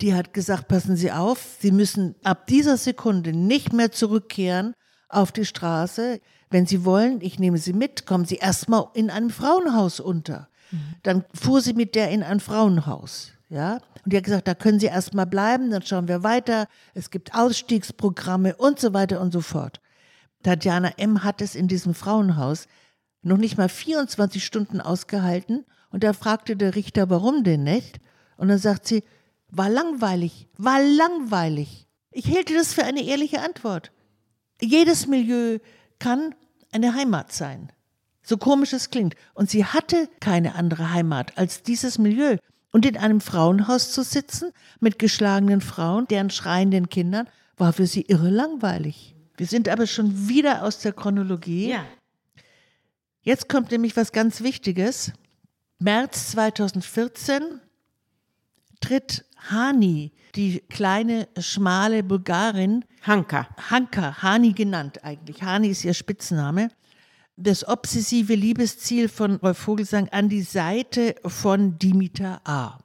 Die 0.00 0.14
hat 0.14 0.32
gesagt, 0.32 0.68
passen 0.68 0.96
Sie 0.96 1.12
auf, 1.12 1.56
Sie 1.60 1.72
müssen 1.72 2.14
ab 2.24 2.46
dieser 2.46 2.76
Sekunde 2.76 3.32
nicht 3.32 3.72
mehr 3.72 3.92
zurückkehren 3.92 4.74
auf 5.08 5.32
die 5.32 5.44
Straße. 5.44 6.20
Wenn 6.48 6.66
Sie 6.66 6.84
wollen, 6.84 7.20
ich 7.20 7.38
nehme 7.38 7.58
Sie 7.58 7.72
mit, 7.72 8.06
kommen 8.06 8.24
Sie 8.24 8.36
erstmal 8.36 8.86
in 8.94 9.10
einem 9.10 9.30
Frauenhaus 9.30 10.00
unter. 10.00 10.48
Mhm. 10.70 10.78
Dann 11.02 11.24
fuhr 11.34 11.60
sie 11.60 11.74
mit 11.74 11.94
der 11.94 12.10
in 12.10 12.22
ein 12.22 12.40
Frauenhaus. 12.40 13.32
Ja, 13.48 13.80
und 14.04 14.12
die 14.12 14.16
hat 14.16 14.24
gesagt, 14.24 14.46
da 14.46 14.54
können 14.54 14.78
Sie 14.78 14.86
erstmal 14.86 15.26
bleiben, 15.26 15.70
dann 15.70 15.82
schauen 15.82 16.06
wir 16.06 16.22
weiter. 16.22 16.66
Es 16.94 17.10
gibt 17.10 17.34
Ausstiegsprogramme 17.34 18.54
und 18.56 18.78
so 18.78 18.94
weiter 18.94 19.20
und 19.20 19.32
so 19.32 19.40
fort. 19.40 19.80
Tatjana 20.42 20.92
M. 20.96 21.24
hat 21.24 21.42
es 21.42 21.54
in 21.54 21.68
diesem 21.68 21.94
Frauenhaus 21.94 22.66
noch 23.22 23.36
nicht 23.36 23.58
mal 23.58 23.68
24 23.68 24.44
Stunden 24.44 24.80
ausgehalten 24.80 25.64
und 25.90 26.04
da 26.04 26.12
fragte 26.12 26.56
der 26.56 26.74
Richter, 26.74 27.10
warum 27.10 27.44
denn 27.44 27.64
nicht? 27.64 28.00
Und 28.36 28.48
dann 28.48 28.58
sagt 28.58 28.86
sie, 28.86 29.02
war 29.48 29.68
langweilig, 29.68 30.48
war 30.56 30.80
langweilig. 30.80 31.86
Ich 32.10 32.26
hielte 32.26 32.54
das 32.54 32.72
für 32.72 32.84
eine 32.84 33.04
ehrliche 33.04 33.42
Antwort. 33.42 33.92
Jedes 34.60 35.06
Milieu 35.06 35.58
kann 35.98 36.34
eine 36.72 36.94
Heimat 36.94 37.32
sein. 37.32 37.72
So 38.22 38.36
komisch 38.36 38.72
es 38.72 38.90
klingt. 38.90 39.14
Und 39.34 39.50
sie 39.50 39.64
hatte 39.64 40.08
keine 40.20 40.54
andere 40.54 40.92
Heimat 40.92 41.36
als 41.36 41.62
dieses 41.62 41.98
Milieu. 41.98 42.36
Und 42.72 42.86
in 42.86 42.96
einem 42.96 43.20
Frauenhaus 43.20 43.92
zu 43.92 44.02
sitzen 44.02 44.52
mit 44.78 44.98
geschlagenen 44.98 45.60
Frauen, 45.60 46.06
deren 46.06 46.30
schreienden 46.30 46.88
Kindern, 46.88 47.28
war 47.56 47.72
für 47.72 47.86
sie 47.86 48.02
irre 48.02 48.30
langweilig. 48.30 49.16
Wir 49.40 49.46
sind 49.46 49.70
aber 49.70 49.86
schon 49.86 50.28
wieder 50.28 50.64
aus 50.64 50.80
der 50.80 50.92
Chronologie. 50.92 51.70
Ja. 51.70 51.86
Jetzt 53.22 53.48
kommt 53.48 53.70
nämlich 53.70 53.96
was 53.96 54.12
ganz 54.12 54.42
Wichtiges. 54.42 55.12
März 55.78 56.32
2014 56.32 57.58
tritt 58.82 59.24
Hani, 59.48 60.12
die 60.34 60.60
kleine, 60.68 61.26
schmale 61.38 62.02
Bulgarin. 62.02 62.84
Hanka. 63.00 63.48
Hanka, 63.70 64.20
Hani 64.20 64.52
genannt 64.52 65.04
eigentlich. 65.04 65.42
Hani 65.42 65.68
ist 65.68 65.86
ihr 65.86 65.94
Spitzname. 65.94 66.68
Das 67.38 67.66
obsessive 67.66 68.34
Liebesziel 68.34 69.08
von 69.08 69.36
Rolf 69.36 69.56
Vogelsang 69.56 70.10
an 70.10 70.28
die 70.28 70.42
Seite 70.42 71.14
von 71.24 71.78
Dimitar 71.78 72.42
A. 72.44 72.78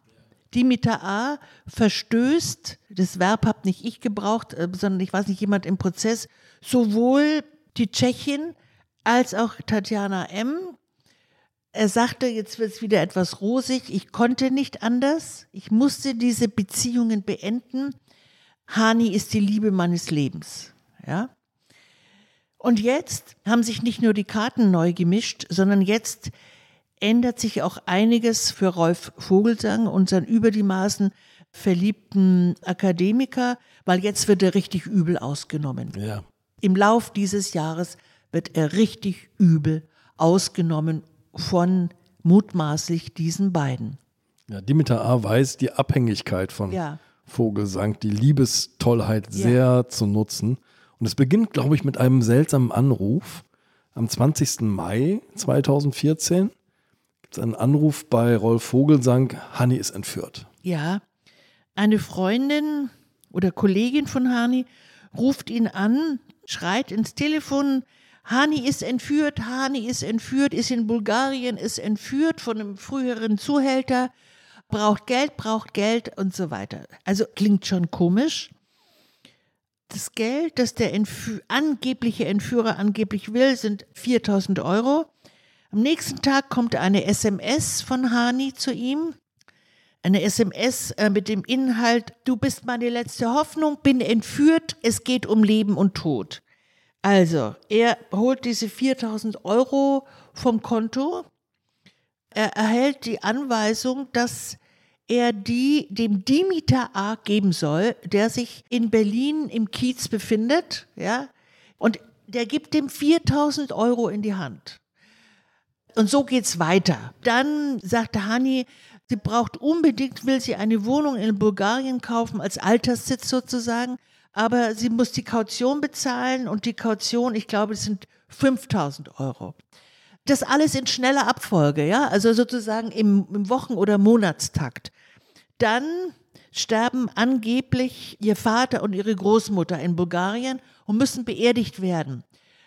Dimitar 0.56 1.04
A. 1.04 1.40
verstößt, 1.68 2.80
das 2.92 3.20
Verb 3.20 3.46
habe 3.46 3.60
nicht 3.66 3.84
ich 3.84 4.00
gebraucht, 4.00 4.54
äh, 4.54 4.70
sondern 4.72 5.02
ich 5.02 5.12
weiß 5.12 5.28
nicht, 5.28 5.42
jemand 5.42 5.66
im 5.66 5.78
Prozess, 5.78 6.30
sowohl 6.66 7.44
die 7.78 7.92
Tschechin 7.92 8.56
als 9.04 9.34
auch 9.34 9.56
Tatjana 9.66 10.26
M. 10.26 10.78
Er 11.72 11.90
sagte, 11.90 12.28
jetzt 12.28 12.58
wird 12.58 12.72
es 12.72 12.82
wieder 12.82 13.02
etwas 13.02 13.42
rosig, 13.42 13.94
ich 13.94 14.12
konnte 14.12 14.50
nicht 14.50 14.82
anders, 14.82 15.48
ich 15.52 15.72
musste 15.72 16.16
diese 16.16 16.48
Beziehungen 16.48 17.24
beenden. 17.24 17.94
Hani 18.68 19.10
ist 19.10 19.34
die 19.34 19.42
Liebe 19.42 19.72
meines 19.72 20.10
Lebens. 20.10 20.74
Ja? 21.06 21.30
Und 22.58 22.80
jetzt 22.80 23.36
haben 23.46 23.62
sich 23.62 23.84
nicht 23.84 24.02
nur 24.02 24.14
die 24.14 24.24
Karten 24.24 24.72
neu 24.72 24.94
gemischt, 24.94 25.46
sondern 25.50 25.82
jetzt 25.82 26.32
ändert 27.00 27.40
sich 27.40 27.62
auch 27.62 27.78
einiges 27.86 28.52
für 28.52 28.70
Rolf 28.70 29.12
Vogelsang, 29.18 29.86
unseren 29.86 30.24
über 30.24 30.50
die 30.50 30.64
Maßen 30.64 31.12
verliebten 31.52 32.56
Akademiker, 32.64 33.60
weil 33.86 34.00
jetzt 34.00 34.28
wird 34.28 34.42
er 34.42 34.56
richtig 34.56 34.86
übel 34.86 35.18
ausgenommen. 35.18 35.92
Ja. 35.98 36.24
Im 36.62 36.76
Lauf 36.76 37.12
dieses 37.12 37.54
Jahres 37.54 37.98
wird 38.32 38.56
er 38.58 38.74
richtig 38.74 39.30
übel 39.38 39.88
ausgenommen 40.18 41.04
von 41.36 41.90
mutmaßlich 42.24 43.14
diesen 43.14 43.52
beiden. 43.54 43.98
Ja, 44.50 44.62
Dimitar 44.62 45.04
A. 45.04 45.24
weiß 45.24 45.58
die 45.58 45.72
Abhängigkeit 45.72 46.52
von 46.52 46.72
Ja. 46.72 47.00
Vogelsang, 47.26 48.00
die 48.00 48.12
Liebestollheit 48.12 49.34
sehr 49.34 49.90
zu 49.90 50.06
nutzen. 50.06 50.58
Und 51.00 51.08
es 51.08 51.16
beginnt, 51.16 51.52
glaube 51.52 51.76
ich, 51.76 51.84
mit 51.84 51.98
einem 51.98 52.22
seltsamen 52.22 52.72
Anruf. 52.72 53.44
Am 53.96 54.08
20. 54.08 54.62
Mai 54.62 55.22
2014 55.36 56.52
gibt 57.22 57.38
es 57.38 57.44
einen 57.44 57.56
Anruf 57.56 58.08
bei 58.10 58.36
Rolf 58.38 58.64
Vogelsang, 58.64 59.36
Hanni 59.54 59.76
ist 59.78 59.90
entführt. 59.92 60.48
Ja, 60.62 61.02
eine 61.74 61.98
Freundin 62.00 62.90
oder 63.32 63.52
Kollegin 63.52 64.06
von 64.08 64.30
Hani 64.30 64.66
ruft 65.18 65.50
ihn 65.50 65.68
an, 65.68 66.20
schreit 66.46 66.92
ins 66.92 67.16
Telefon, 67.16 67.84
Hani 68.24 68.68
ist 68.68 68.82
entführt, 68.82 69.40
Hani 69.46 69.88
ist 69.88 70.02
entführt, 70.02 70.54
ist 70.54 70.72
in 70.72 70.88
Bulgarien, 70.88 71.58
ist 71.58 71.78
entführt 71.78 72.42
von 72.42 72.60
einem 72.60 72.78
früheren 72.78 73.38
Zuhälter, 73.38 74.12
braucht 74.68 75.06
Geld, 75.06 75.38
braucht 75.38 75.74
Geld 75.74 76.18
und 76.18 76.36
so 76.36 76.50
weiter. 76.50 76.86
Also 77.04 77.26
klingt 77.36 77.68
schon 77.68 77.92
komisch. 77.92 78.50
Das 79.90 80.14
Geld, 80.14 80.58
das 80.58 80.74
der 80.74 80.94
Entfü 80.94 81.42
angebliche 81.48 82.26
Entführer 82.26 82.80
angeblich 82.80 83.32
will, 83.32 83.56
sind 83.56 83.86
4000 83.94 84.60
Euro. 84.60 85.06
Am 85.70 85.82
nächsten 85.82 86.22
Tag 86.22 86.50
kommt 86.50 86.76
eine 86.76 87.06
SMS 87.06 87.82
von 87.82 88.12
Hani 88.12 88.54
zu 88.54 88.74
ihm 88.74 89.14
eine 90.06 90.22
SMS 90.22 90.92
äh, 90.92 91.10
mit 91.10 91.28
dem 91.28 91.44
Inhalt, 91.44 92.14
du 92.26 92.38
bist 92.38 92.64
meine 92.64 92.90
letzte 92.90 93.34
Hoffnung, 93.34 93.80
bin 93.82 94.02
entführt, 94.02 94.78
es 94.84 95.04
geht 95.04 95.26
um 95.26 95.44
Leben 95.44 95.78
und 95.78 95.96
Tod. 95.96 96.44
Also, 97.02 97.56
er 97.70 97.98
holt 98.12 98.46
diese 98.46 98.70
4000 98.70 99.46
Euro 99.46 100.06
vom 100.32 100.62
Konto, 100.62 101.26
er 102.30 102.56
erhält 102.56 103.06
die 103.06 103.24
Anweisung, 103.24 104.08
dass 104.14 104.58
er 105.08 105.34
die 105.34 105.88
dem 105.90 106.24
Dimitar 106.24 106.92
A 106.94 107.16
geben 107.16 107.52
soll, 107.52 107.96
der 108.04 108.30
sich 108.30 108.64
in 108.70 108.92
Berlin 108.92 109.50
im 109.50 109.72
Kiez 109.72 110.08
befindet, 110.08 110.88
ja, 110.96 111.30
und 111.80 112.00
der 112.28 112.46
gibt 112.46 112.76
dem 112.76 112.90
4000 112.90 113.72
Euro 113.72 114.10
in 114.10 114.22
die 114.22 114.36
Hand. 114.36 114.78
Und 115.96 116.10
so 116.10 116.26
geht's 116.26 116.60
weiter. 116.60 117.14
Dann 117.24 117.80
sagte 117.80 118.26
Hani, 118.26 118.66
sie 119.10 119.16
braucht 119.16 119.58
unbedingt, 119.58 120.26
will 120.26 120.42
sie 120.42 120.56
eine 120.56 120.86
Wohnung 120.86 121.16
in 121.16 121.38
Bulgarien 121.38 122.02
kaufen, 122.02 122.42
als 122.42 122.58
Alterssitz 122.58 123.30
sozusagen, 123.30 123.98
aber 124.34 124.76
sie 124.76 124.90
muss 124.90 125.12
die 125.12 125.24
Kaution 125.24 125.82
bezahlen 125.82 126.48
und 126.48 126.66
die 126.66 126.74
Kaution, 126.74 127.36
ich 127.36 127.48
glaube, 127.48 127.74
es 127.74 127.84
sind 127.84 128.08
5000 128.30 129.20
Euro. 129.20 129.56
Das 130.26 130.44
alles 130.44 130.76
in 130.76 130.88
schneller 130.88 131.28
Abfolge, 131.28 131.86
ja, 131.86 132.08
also 132.08 132.34
sozusagen 132.34 132.92
im, 132.92 133.28
im 133.34 133.50
Wochen- 133.50 133.76
oder 133.76 133.98
Monatstakt. 133.98 134.92
Dann 135.60 135.84
sterben 136.52 137.10
angeblich 137.16 138.18
ihr 138.22 138.36
Vater 138.36 138.82
und 138.82 138.94
ihre 138.94 139.16
Großmutter 139.16 139.80
in 139.80 139.96
Bulgarien 139.96 140.62
und 140.86 140.98
müssen 140.98 141.26
beerdigt 141.26 141.82
werden. 141.82 142.24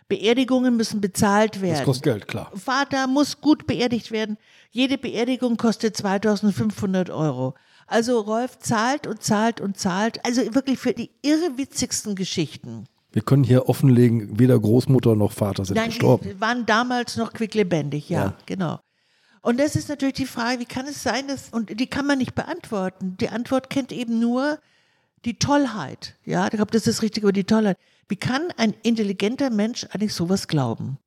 Beerdigungen 0.09 0.77
müssen 0.77 1.01
bezahlt 1.01 1.61
werden. 1.61 1.77
Das 1.77 1.85
kostet 1.85 2.05
Geld, 2.05 2.29
klar. 2.29 2.51
Vater 2.55 3.07
muss 3.07 3.41
gut 3.41 3.67
beerdigt 3.67 4.11
werden. 4.11 4.39
Jede 4.71 4.99
Beerdigung 4.99 5.57
kostet 5.57 5.97
2500 5.97 7.11
Euro. 7.11 7.55
Also 7.87 8.21
Rolf 8.21 8.59
zahlt 8.59 9.07
und 9.07 9.23
zahlt 9.23 9.61
und 9.61 9.79
zahlt. 9.79 10.25
Also 10.25 10.55
wirklich 10.55 10.79
für 10.79 10.93
die 10.93 11.11
irrwitzigsten 11.23 12.15
Geschichten. 12.15 12.85
Wir 13.13 13.23
können 13.23 13.45
hier 13.45 13.69
offenlegen, 13.69 14.39
weder 14.39 14.59
Großmutter 14.59 15.17
noch 15.17 15.33
Vater 15.33 15.65
sind 15.65 15.77
Nein, 15.77 15.89
gestorben. 15.89 16.29
die 16.29 16.41
waren 16.41 16.67
damals 16.67 17.17
noch 17.17 17.33
quicklebendig, 17.33 18.09
ja, 18.11 18.25
Ja. 18.27 18.35
genau. 18.47 18.81
Und 19.41 19.59
das 19.59 19.77
ist 19.77 19.89
natürlich 19.89 20.15
die 20.17 20.27
Frage, 20.27 20.61
wie 20.61 20.67
kann 20.67 20.87
es 20.87 21.03
sein, 21.03 21.27
dass, 21.29 21.49
und 21.51 21.81
die 21.81 21.87
kann 21.87 22.07
man 22.07 22.19
nicht 22.19 22.35
beantworten. 22.35 23.17
Die 23.19 23.31
Antwort 23.31 23.71
kennt 23.71 23.93
eben 23.93 24.19
nur 24.21 24.59
die 25.25 25.39
Tollheit. 25.39 26.17
Ja, 26.27 26.45
ich 26.47 26.51
glaube, 26.53 26.71
das 26.71 26.87
ist 26.87 27.01
richtig 27.03 27.23
über 27.23 27.33
die 27.33 27.45
Tollheit. 27.45 27.79
Wie 28.09 28.17
kann 28.17 28.53
ein 28.57 28.75
intelligenter 28.83 29.51
Mensch 29.51 29.85
eigentlich 29.91 30.15
sowas 30.15 30.49
glauben? 30.49 30.99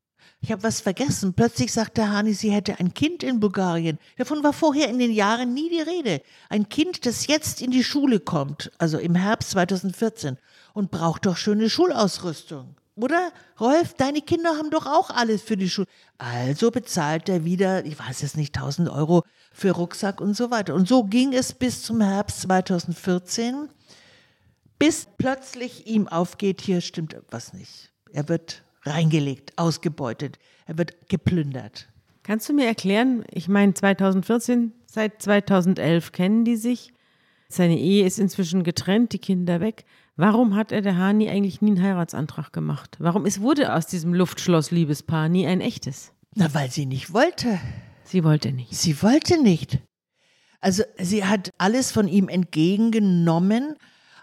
Ich 0.44 0.52
habe 0.52 0.64
was 0.64 0.82
vergessen. 0.82 1.34
Plötzlich 1.34 1.72
sagte 1.72 2.10
Hani, 2.10 2.34
sie 2.34 2.52
hätte 2.52 2.80
ein 2.80 2.94
Kind 2.94 3.22
in 3.22 3.40
Bulgarien. 3.40 4.00
Davon 4.18 4.44
war 4.44 4.54
vorher 4.54 4.90
in 4.90 4.98
den 4.98 5.12
Jahren 5.12 5.54
nie 5.54 5.70
die 5.70 5.82
Rede. 5.82 6.22
Ein 6.50 6.68
Kind, 6.68 7.06
das 7.06 7.28
jetzt 7.28 7.62
in 7.62 7.70
die 7.70 7.84
Schule 7.84 8.20
kommt, 8.20 8.72
also 8.80 8.98
im 8.98 9.16
Herbst 9.16 9.52
2014, 9.52 10.38
und 10.74 10.90
braucht 10.90 11.28
doch 11.28 11.38
schöne 11.38 11.70
Schulausrüstung. 11.70 12.76
Oder? 12.96 13.32
Rolf, 13.60 13.94
deine 13.94 14.22
Kinder 14.22 14.58
haben 14.58 14.70
doch 14.70 14.86
auch 14.86 15.12
alles 15.12 15.42
für 15.42 15.58
die 15.58 15.70
Schule. 15.70 15.88
Also 16.18 16.72
bezahlt 16.72 17.30
er 17.30 17.46
wieder, 17.46 17.86
ich 17.86 17.98
weiß 17.98 18.24
es 18.24 18.36
nicht, 18.36 18.56
1000 18.56 18.90
Euro 18.90 19.24
für 19.52 19.72
Rucksack 19.72 20.22
und 20.22 20.36
so 20.36 20.52
weiter. 20.52 20.74
Und 20.74 20.88
so 20.88 21.04
ging 21.04 21.34
es 21.34 21.54
bis 21.54 21.84
zum 21.84 22.02
Herbst 22.02 22.42
2014 22.42 23.70
bis 24.82 25.08
plötzlich 25.20 25.86
ihm 25.86 26.08
aufgeht, 26.08 26.60
hier 26.60 26.82
stimmt 26.82 27.15
was 27.30 27.54
nicht. 27.54 27.94
Er 28.12 28.28
wird 28.28 28.63
reingelegt, 28.82 29.56
ausgebeutet, 29.56 30.39
er 30.65 30.80
wird 30.80 31.08
geplündert. 31.08 31.88
Kannst 32.24 32.50
du 32.50 32.54
mir 32.54 32.65
erklären, 32.65 33.24
ich 33.32 33.48
meine 33.48 33.76
2014, 33.76 34.74
seit 34.88 35.22
2011 35.22 36.12
kennen 36.12 36.46
die 36.46 36.56
sich, 36.56 36.94
seine 37.48 37.78
Ehe 37.78 38.08
ist 38.08 38.17
inzwischen 38.17 38.63
getrennt, 38.63 39.13
die 39.13 39.20
Kinder 39.20 39.60
weg. 39.60 39.86
Warum 40.15 40.56
hat 40.56 40.72
er 40.72 40.82
der 40.82 40.98
Hani 40.98 41.30
eigentlich 41.30 41.62
nie 41.62 41.72
einen 41.72 41.84
Heiratsantrag 41.84 42.52
gemacht? 42.52 42.98
Warum 43.00 43.28
ist, 43.28 43.39
wurde 43.39 43.76
aus 43.76 43.86
diesem 43.86 44.15
Luftschloss-Liebespaar 44.15 45.30
nie 45.30 45.46
ein 45.46 45.62
echtes? 45.62 46.12
Na, 46.34 46.52
weil 46.56 46.72
sie 46.72 46.88
nicht 46.88 47.13
wollte. 47.13 47.60
Sie 48.04 48.24
wollte 48.24 48.52
nicht. 48.52 48.74
Sie 48.74 49.00
wollte 49.04 49.39
nicht. 49.44 49.80
Also 50.60 50.84
sie 50.98 51.26
hat 51.26 51.52
alles 51.60 51.91
von 51.91 52.08
ihm 52.08 52.30
entgegengenommen, 52.30 53.76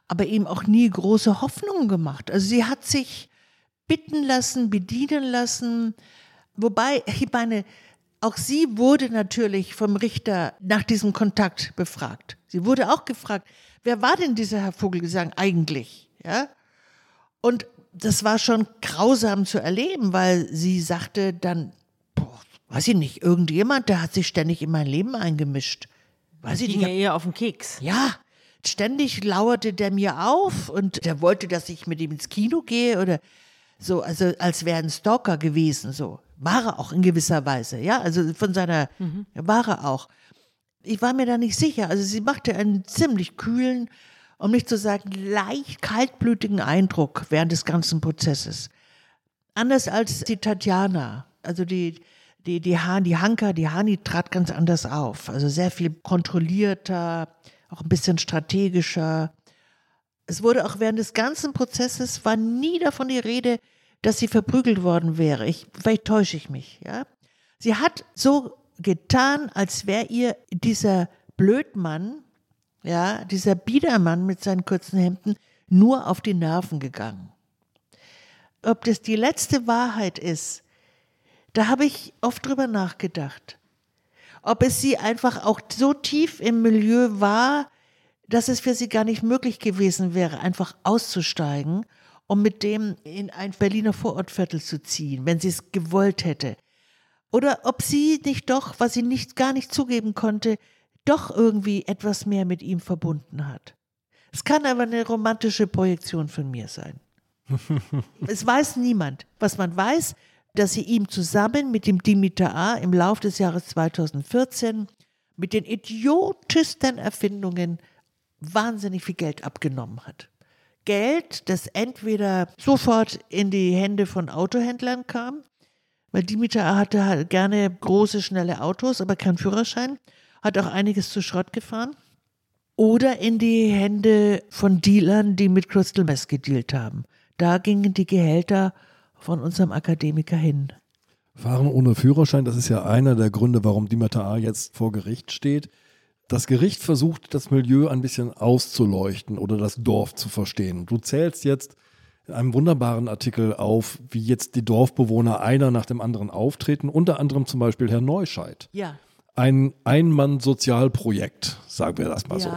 aber 0.09 0.25
ihm 0.27 0.47
auch 0.47 0.65
nie 0.65 0.89
große 0.89 1.41
Hoffnungen 1.43 1.89
gemacht. 1.89 2.31
Also 2.31 2.47
sie 2.49 2.65
hat 2.65 2.85
sich 2.85 3.29
bitten 3.87 4.25
lassen, 4.25 4.71
bedienen 4.71 5.25
lassen. 5.25 5.95
Wobei, 6.57 7.03
ich 7.07 7.31
meine, 7.33 7.65
auch 8.21 8.37
sie 8.37 8.67
wurde 8.77 9.11
natürlich 9.11 9.75
vom 9.75 9.97
Richter 9.97 10.55
nach 10.61 10.83
diesem 10.83 11.13
Kontakt 11.13 11.75
befragt. 11.77 12.37
Sie 12.47 12.65
wurde 12.65 12.93
auch 12.93 13.05
gefragt, 13.05 13.47
wer 13.85 14.03
war 14.03 14.17
denn 14.17 14.35
dieser 14.35 14.61
Herr 14.61 14.73
Vogelsang 14.73 15.33
eigentlich? 15.35 16.11
Ja? 16.25 16.49
Und 17.41 17.67
das 17.93 18.25
war 18.25 18.39
schon 18.39 18.67
grausam 18.83 19.47
zu 19.47 19.59
erleben, 19.59 20.13
weil 20.13 20.49
sie 20.53 20.81
sagte 20.81 21.33
dann, 21.33 21.73
boah, 22.15 22.41
weiß 22.69 22.89
ich 22.89 22.95
nicht, 22.95 23.23
irgendjemand, 23.23 23.89
der 23.89 24.03
hat 24.03 24.15
sich 24.15 24.27
ständig 24.27 24.63
in 24.63 24.71
mein 24.71 24.87
Leben 24.87 25.15
eingemischt. 25.15 25.89
Weiß 26.43 26.61
ich 26.61 26.69
Ging 26.69 26.79
nicht, 26.79 26.89
ja 26.89 26.95
eher 26.95 27.15
auf 27.15 27.25
den 27.25 27.35
Keks. 27.35 27.79
ja, 27.81 28.15
ständig 28.67 29.25
lauerte 29.25 29.73
der 29.73 29.91
mir 29.91 30.27
auf 30.29 30.69
und 30.69 31.05
der 31.05 31.21
wollte, 31.21 31.49
dass 31.49 31.69
ich 31.69 31.87
mit 31.87 32.01
ihm 32.01 32.13
ins 32.13 32.29
Kino 32.29 32.63
gehe 32.63 33.01
oder 33.01 33.21
so, 33.79 34.03
also 34.03 34.33
als 34.39 34.65
wäre 34.65 34.79
ein 34.79 34.91
Stalker 34.91 35.39
gewesen, 35.39 35.93
so. 35.93 36.21
War 36.41 36.67
er 36.67 36.79
auch 36.79 36.93
in 36.93 37.03
gewisser 37.03 37.45
Weise, 37.47 37.79
ja, 37.79 38.01
also 38.01 38.33
von 38.33 38.55
seiner, 38.55 38.89
war 39.35 39.67
er 39.67 39.85
auch. 39.85 40.09
Ich 40.83 41.03
war 41.03 41.13
mir 41.13 41.27
da 41.27 41.37
nicht 41.37 41.57
sicher, 41.57 41.91
also 41.91 42.03
sie 42.03 42.21
machte 42.21 42.55
einen 42.55 42.85
ziemlich 42.85 43.37
kühlen, 43.37 43.91
um 44.39 44.53
nicht 44.53 44.69
zu 44.69 44.79
sagen 44.79 45.11
leicht 45.11 45.83
kaltblütigen 45.83 46.61
Eindruck 46.61 47.27
während 47.31 47.51
des 47.51 47.65
ganzen 47.65 48.01
Prozesses. 48.01 48.71
Anders 49.55 49.89
als 49.89 50.21
die 50.21 50.37
Tatjana, 50.37 51.27
also 51.43 51.65
die, 51.65 52.01
die, 52.47 52.61
die, 52.61 52.79
Han, 52.79 53.03
die 53.03 53.17
Hanka, 53.17 53.53
die 53.53 53.69
Hani 53.69 53.99
trat 53.99 54.31
ganz 54.31 54.53
anders 54.53 54.87
auf. 54.87 55.29
Also 55.29 55.49
sehr 55.49 55.73
viel 55.73 55.91
kontrollierter, 55.91 57.29
auch 57.69 57.83
ein 57.83 57.89
bisschen 57.89 58.19
strategischer. 58.19 59.33
Es 60.27 60.43
wurde 60.43 60.65
auch 60.65 60.79
während 60.79 60.99
des 60.99 61.15
ganzen 61.15 61.53
Prozesses 61.53 62.25
war 62.25 62.37
nie 62.37 62.79
davon 62.79 63.09
die 63.09 63.19
Rede, 63.19 63.59
dass 64.03 64.19
sie 64.19 64.29
verprügelt 64.29 64.83
worden 64.83 65.19
wäre. 65.19 65.47
Ich, 65.47 65.67
vielleicht 65.73 66.05
täusche 66.05 66.37
ich 66.37 66.51
mich, 66.51 66.81
ja. 66.85 67.07
Sie 67.59 67.75
hat 67.75 68.05
so 68.15 68.57
getan, 68.79 69.51
als 69.55 69.87
wäre 69.87 70.07
ihr 70.07 70.37
dieser 70.53 71.09
Blödmann, 71.37 72.23
ja, 72.85 73.25
dieser 73.25 73.55
Biedermann 73.55 74.25
mit 74.27 74.43
seinen 74.43 74.65
kurzen 74.65 74.99
Hemden 74.99 75.37
nur 75.69 76.07
auf 76.07 76.21
die 76.21 76.35
Nerven 76.35 76.79
gegangen. 76.79 77.33
Ob 78.63 78.85
das 78.85 79.03
die 79.03 79.17
letzte 79.17 79.67
Wahrheit 79.67 80.19
ist, 80.19 80.63
da 81.53 81.67
habe 81.67 81.85
ich 81.85 82.15
oft 82.21 82.47
drüber 82.47 82.67
nachgedacht. 82.67 83.58
Ob 84.43 84.63
es 84.63 84.81
sie 84.81 84.99
einfach 84.99 85.45
auch 85.45 85.61
so 85.71 85.95
tief 85.95 86.41
im 86.41 86.63
Milieu 86.63 87.09
war, 87.21 87.71
dass 88.29 88.49
es 88.49 88.61
für 88.61 88.75
sie 88.75 88.89
gar 88.89 89.05
nicht 89.05 89.23
möglich 89.23 89.59
gewesen 89.59 90.15
wäre, 90.15 90.41
einfach 90.41 90.77
auszusteigen, 90.83 91.87
um 92.27 92.43
mit 92.43 92.63
dem 92.63 92.97
in 93.05 93.31
ein 93.31 93.53
Berliner 93.53 93.93
Vorortviertel 93.93 94.61
zu 94.61 94.83
ziehen, 94.83 95.25
wenn 95.25 95.41
sie 95.41 95.49
es 95.49 95.73
gewollt 95.73 96.25
hätte. 96.25 96.57
Oder 97.31 97.61
ob 97.65 97.83
sie 97.83 98.21
nicht 98.25 98.49
doch, 98.51 98.75
was 98.79 98.95
sie 98.95 99.03
nicht 99.03 99.37
gar 99.37 99.53
nicht 99.53 99.73
zugeben 99.73 100.15
konnte, 100.15 100.57
doch 101.05 101.35
irgendwie 101.35 101.87
etwas 101.87 102.27
mehr 102.27 102.45
mit 102.45 102.63
ihm 102.63 102.81
verbunden 102.81 103.47
hat. 103.49 103.75
Es 104.31 104.45
kann 104.45 104.67
aber 104.67 104.83
eine 104.83 105.07
romantische 105.07 105.67
Projektion 105.67 106.29
von 106.29 106.51
mir 106.51 106.69
sein. 106.69 107.01
es 108.27 108.45
weiß 108.45 108.77
niemand. 108.77 109.27
Was 109.39 109.57
man 109.57 109.75
weiß, 109.75 110.15
dass 110.59 110.73
sie 110.73 110.83
ihm 110.83 111.09
zusammen 111.09 111.71
mit 111.71 111.87
dem 111.87 112.03
Dimitar 112.03 112.55
A. 112.55 112.75
im 112.75 112.93
Lauf 112.93 113.21
des 113.21 113.39
Jahres 113.39 113.67
2014 113.67 114.89
mit 115.37 115.53
den 115.53 115.65
idiotesten 115.65 116.99
Erfindungen 116.99 117.79
wahnsinnig 118.41 119.05
viel 119.05 119.15
Geld 119.15 119.45
abgenommen 119.45 120.01
hat. 120.07 120.29
Geld, 120.85 121.49
das 121.49 121.69
entweder 121.69 122.49
sofort 122.59 123.21
in 123.29 123.51
die 123.51 123.73
Hände 123.73 124.07
von 124.07 124.29
Autohändlern 124.29 125.07
kam, 125.07 125.43
weil 126.11 126.25
Dimitar 126.25 126.77
hatte 126.77 127.05
halt 127.05 127.31
gerne 127.31 127.71
große, 127.71 128.21
schnelle 128.21 128.61
Autos, 128.61 129.01
aber 129.01 129.15
keinen 129.15 129.39
Führerschein, 129.39 129.99
hat 130.43 130.59
auch 130.59 130.67
einiges 130.67 131.11
zu 131.11 131.23
Schrott 131.23 131.53
gefahren, 131.53 131.95
oder 132.75 133.19
in 133.19 133.39
die 133.39 133.69
Hände 133.69 134.43
von 134.49 134.81
Dealern, 134.81 135.37
die 135.37 135.49
mit 135.49 135.69
Crystal 135.69 136.05
Meth 136.05 136.29
gedealt 136.29 136.73
haben. 136.73 137.05
Da 137.37 137.59
gingen 137.59 137.93
die 137.93 138.07
Gehälter 138.07 138.73
von 139.19 139.41
unserem 139.41 139.73
Akademiker 139.73 140.37
hin. 140.37 140.73
Fahren 141.35 141.69
ohne 141.69 141.95
Führerschein, 141.95 142.45
das 142.45 142.57
ist 142.57 142.69
ja 142.69 142.85
einer 142.85 143.15
der 143.15 143.31
Gründe, 143.31 143.65
warum 143.65 143.89
Dimitar 143.89 144.39
jetzt 144.39 144.77
vor 144.77 144.91
Gericht 144.91 145.31
steht. 145.31 145.71
Das 146.27 146.47
Gericht 146.47 146.83
versucht, 146.83 147.33
das 147.33 147.51
Milieu 147.51 147.89
ein 147.89 148.03
bisschen 148.03 148.33
auszuleuchten 148.33 149.39
oder 149.39 149.57
das 149.57 149.77
Dorf 149.77 150.15
zu 150.15 150.29
verstehen. 150.29 150.85
Du 150.85 150.99
zählst 150.99 151.45
jetzt 151.45 151.77
in 152.27 152.35
einem 152.35 152.55
wunderbaren 152.55 153.09
Artikel 153.09 153.55
auf, 153.55 153.99
wie 154.11 154.21
jetzt 154.21 154.55
die 154.55 154.65
Dorfbewohner 154.65 155.41
einer 155.41 155.71
nach 155.71 155.87
dem 155.87 156.01
anderen 156.01 156.29
auftreten, 156.29 156.89
unter 156.89 157.19
anderem 157.19 157.47
zum 157.47 157.61
Beispiel 157.61 157.91
Herr 157.91 158.03
Neuscheid. 158.03 158.69
Ja. 158.73 158.99
Ein 159.35 159.73
Ein-Mann-Sozialprojekt, 159.85 161.57
sagen 161.69 161.99
wir 161.99 162.09
das 162.09 162.29
mal 162.29 162.41
ja. 162.41 162.43
so. 162.43 162.51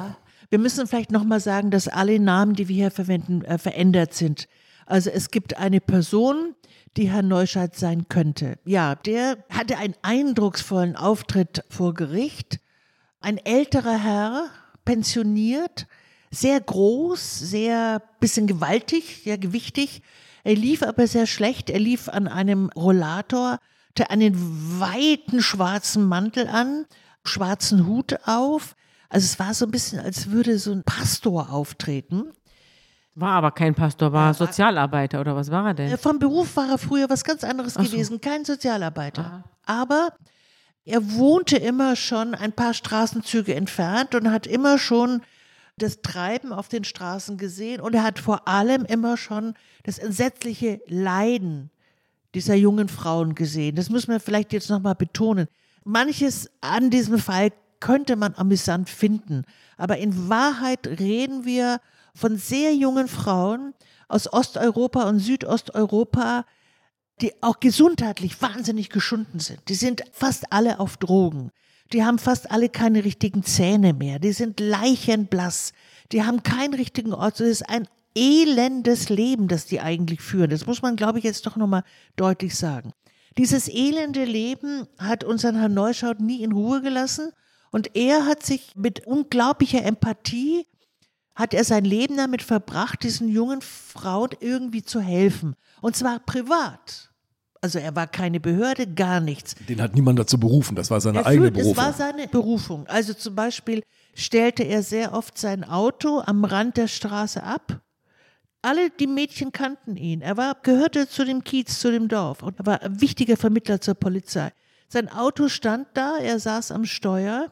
Wir 0.49 0.59
müssen 0.59 0.85
vielleicht 0.87 1.11
nochmal 1.11 1.39
sagen, 1.39 1.71
dass 1.71 1.87
alle 1.87 2.19
Namen, 2.19 2.55
die 2.55 2.67
wir 2.67 2.75
hier 2.75 2.91
verwenden, 2.91 3.43
äh, 3.45 3.57
verändert 3.57 4.13
sind. 4.13 4.49
Also 4.91 5.09
es 5.09 5.31
gibt 5.31 5.57
eine 5.57 5.81
Person, 5.81 6.55
die 6.97 7.09
Herr 7.09 7.21
Neuscheid 7.21 7.75
sein 7.75 8.09
könnte. 8.09 8.57
Ja, 8.65 8.95
der 8.95 9.37
hatte 9.49 9.77
einen 9.77 9.95
eindrucksvollen 10.01 10.95
Auftritt 10.95 11.63
vor 11.69 11.93
Gericht 11.93 12.59
ein 13.21 13.37
älterer 13.37 13.97
Herr, 13.97 14.49
pensioniert, 14.83 15.87
sehr 16.31 16.59
groß, 16.59 17.39
sehr 17.39 18.01
bisschen 18.19 18.47
gewaltig, 18.47 19.21
sehr 19.23 19.37
gewichtig. 19.37 20.01
Er 20.43 20.55
lief 20.55 20.81
aber 20.81 21.05
sehr 21.07 21.27
schlecht. 21.27 21.69
Er 21.69 21.79
lief 21.79 22.09
an 22.09 22.27
einem 22.27 22.69
Rollator, 22.75 23.59
hatte 23.89 24.09
einen 24.09 24.79
weiten 24.79 25.41
schwarzen 25.41 26.05
Mantel 26.05 26.47
an, 26.47 26.85
schwarzen 27.23 27.85
Hut 27.85 28.17
auf. 28.25 28.75
Also 29.09 29.25
es 29.25 29.39
war 29.39 29.53
so 29.53 29.65
ein 29.65 29.71
bisschen, 29.71 29.99
als 29.99 30.31
würde 30.31 30.57
so 30.57 30.71
ein 30.71 30.83
Pastor 30.83 31.51
auftreten. 31.51 32.31
War 33.13 33.31
aber 33.31 33.51
kein 33.51 33.75
Pastor, 33.75 34.13
war 34.13 34.33
Sozialarbeiter 34.33 35.19
oder 35.19 35.35
was 35.35 35.51
war 35.51 35.67
er 35.67 35.73
denn? 35.73 35.97
Vom 35.97 36.19
Beruf 36.19 36.55
war 36.55 36.69
er 36.69 36.77
früher 36.77 37.09
was 37.09 37.23
ganz 37.23 37.43
anderes 37.43 37.75
gewesen, 37.75 38.21
kein 38.21 38.45
Sozialarbeiter. 38.45 39.43
Aber 39.65 40.13
er 40.85 41.13
wohnte 41.13 41.57
immer 41.57 41.95
schon 41.95 42.33
ein 42.35 42.53
paar 42.53 42.73
Straßenzüge 42.73 43.53
entfernt 43.53 44.15
und 44.15 44.31
hat 44.31 44.47
immer 44.47 44.77
schon 44.77 45.21
das 45.77 46.01
Treiben 46.01 46.53
auf 46.53 46.69
den 46.69 46.83
Straßen 46.83 47.37
gesehen 47.37 47.81
und 47.81 47.95
er 47.95 48.03
hat 48.03 48.19
vor 48.19 48.47
allem 48.47 48.85
immer 48.85 49.17
schon 49.17 49.55
das 49.83 49.97
entsetzliche 49.99 50.79
Leiden 50.87 51.69
dieser 52.33 52.55
jungen 52.55 52.87
Frauen 52.87 53.35
gesehen. 53.35 53.75
Das 53.75 53.89
müssen 53.89 54.11
wir 54.11 54.19
vielleicht 54.19 54.53
jetzt 54.53 54.69
nochmal 54.69 54.95
betonen. 54.95 55.47
Manches 55.83 56.49
an 56.61 56.89
diesem 56.89 57.17
Fall 57.17 57.51
könnte 57.79 58.15
man 58.15 58.35
amüsant 58.35 58.89
finden, 58.89 59.43
aber 59.77 59.97
in 59.97 60.29
Wahrheit 60.29 60.87
reden 60.87 61.45
wir 61.45 61.79
von 62.15 62.37
sehr 62.37 62.73
jungen 62.73 63.07
Frauen 63.07 63.73
aus 64.07 64.31
Osteuropa 64.31 65.07
und 65.07 65.19
Südosteuropa, 65.19 66.45
die 67.21 67.33
auch 67.41 67.59
gesundheitlich 67.59 68.41
wahnsinnig 68.41 68.89
geschunden 68.89 69.39
sind. 69.39 69.59
Die 69.69 69.75
sind 69.75 70.03
fast 70.11 70.51
alle 70.51 70.79
auf 70.79 70.97
Drogen. 70.97 71.51
Die 71.93 72.03
haben 72.03 72.19
fast 72.19 72.51
alle 72.51 72.69
keine 72.69 73.03
richtigen 73.03 73.43
Zähne 73.43 73.93
mehr. 73.93 74.19
Die 74.19 74.31
sind 74.31 74.59
leichenblass. 74.59 75.73
Die 76.11 76.23
haben 76.23 76.41
keinen 76.43 76.73
richtigen 76.73 77.13
Ort. 77.13 77.39
Das 77.39 77.47
ist 77.47 77.69
ein 77.69 77.87
elendes 78.15 79.09
Leben, 79.09 79.47
das 79.47 79.65
die 79.65 79.81
eigentlich 79.81 80.21
führen. 80.21 80.49
Das 80.49 80.65
muss 80.65 80.81
man, 80.81 80.95
glaube 80.95 81.19
ich, 81.19 81.23
jetzt 81.23 81.45
doch 81.45 81.55
nochmal 81.55 81.83
deutlich 82.15 82.55
sagen. 82.55 82.93
Dieses 83.37 83.69
elende 83.69 84.25
Leben 84.25 84.87
hat 84.97 85.23
unseren 85.23 85.55
Herrn 85.55 85.73
Neuschaut 85.73 86.19
nie 86.19 86.43
in 86.43 86.51
Ruhe 86.51 86.81
gelassen 86.81 87.31
und 87.71 87.95
er 87.95 88.25
hat 88.25 88.43
sich 88.43 88.75
mit 88.75 89.07
unglaublicher 89.07 89.83
Empathie, 89.83 90.65
hat 91.41 91.53
er 91.53 91.63
sein 91.63 91.83
Leben 91.85 92.17
damit 92.17 92.41
verbracht, 92.43 93.03
diesen 93.03 93.27
jungen 93.27 93.61
Frauen 93.61 94.29
irgendwie 94.39 94.83
zu 94.83 94.99
helfen. 95.01 95.55
Und 95.81 95.95
zwar 95.95 96.19
privat. 96.19 97.09
Also 97.63 97.77
er 97.79 97.95
war 97.95 98.07
keine 98.07 98.39
Behörde, 98.39 98.87
gar 98.87 99.19
nichts. 99.19 99.55
Den 99.67 99.81
hat 99.81 99.93
niemand 99.95 100.17
dazu 100.17 100.39
berufen, 100.39 100.75
das 100.75 100.89
war 100.89 100.99
seine 101.01 101.19
Er 101.19 101.25
eigene 101.27 101.47
führt- 101.47 101.53
Berufung. 101.55 101.71
Es 101.71 101.77
war 101.77 101.93
seine 101.93 102.27
Berufung. 102.27 102.87
Also 102.87 103.13
zum 103.13 103.35
Beispiel 103.35 103.83
stellte 104.15 104.63
er 104.63 104.81
sehr 104.83 105.13
oft 105.13 105.37
sein 105.37 105.63
Auto 105.63 106.21
am 106.25 106.43
Rand 106.45 106.77
der 106.77 106.87
Straße 106.87 107.43
ab. 107.43 107.81
Alle 108.63 108.89
die 108.91 109.07
Mädchen 109.07 109.51
kannten 109.51 109.95
ihn. 109.95 110.21
Er 110.21 110.37
war, 110.37 110.55
gehörte 110.61 111.07
zu 111.07 111.25
dem 111.25 111.43
Kiez, 111.43 111.79
zu 111.79 111.91
dem 111.91 112.07
Dorf 112.07 112.41
und 112.43 112.59
er 112.59 112.65
war 112.65 112.81
ein 112.81 113.01
wichtiger 113.01 113.37
Vermittler 113.37 113.81
zur 113.81 113.95
Polizei. 113.95 114.51
Sein 114.87 115.09
Auto 115.09 115.47
stand 115.47 115.87
da, 115.95 116.17
er 116.17 116.39
saß 116.39 116.71
am 116.71 116.85
Steuer. 116.85 117.51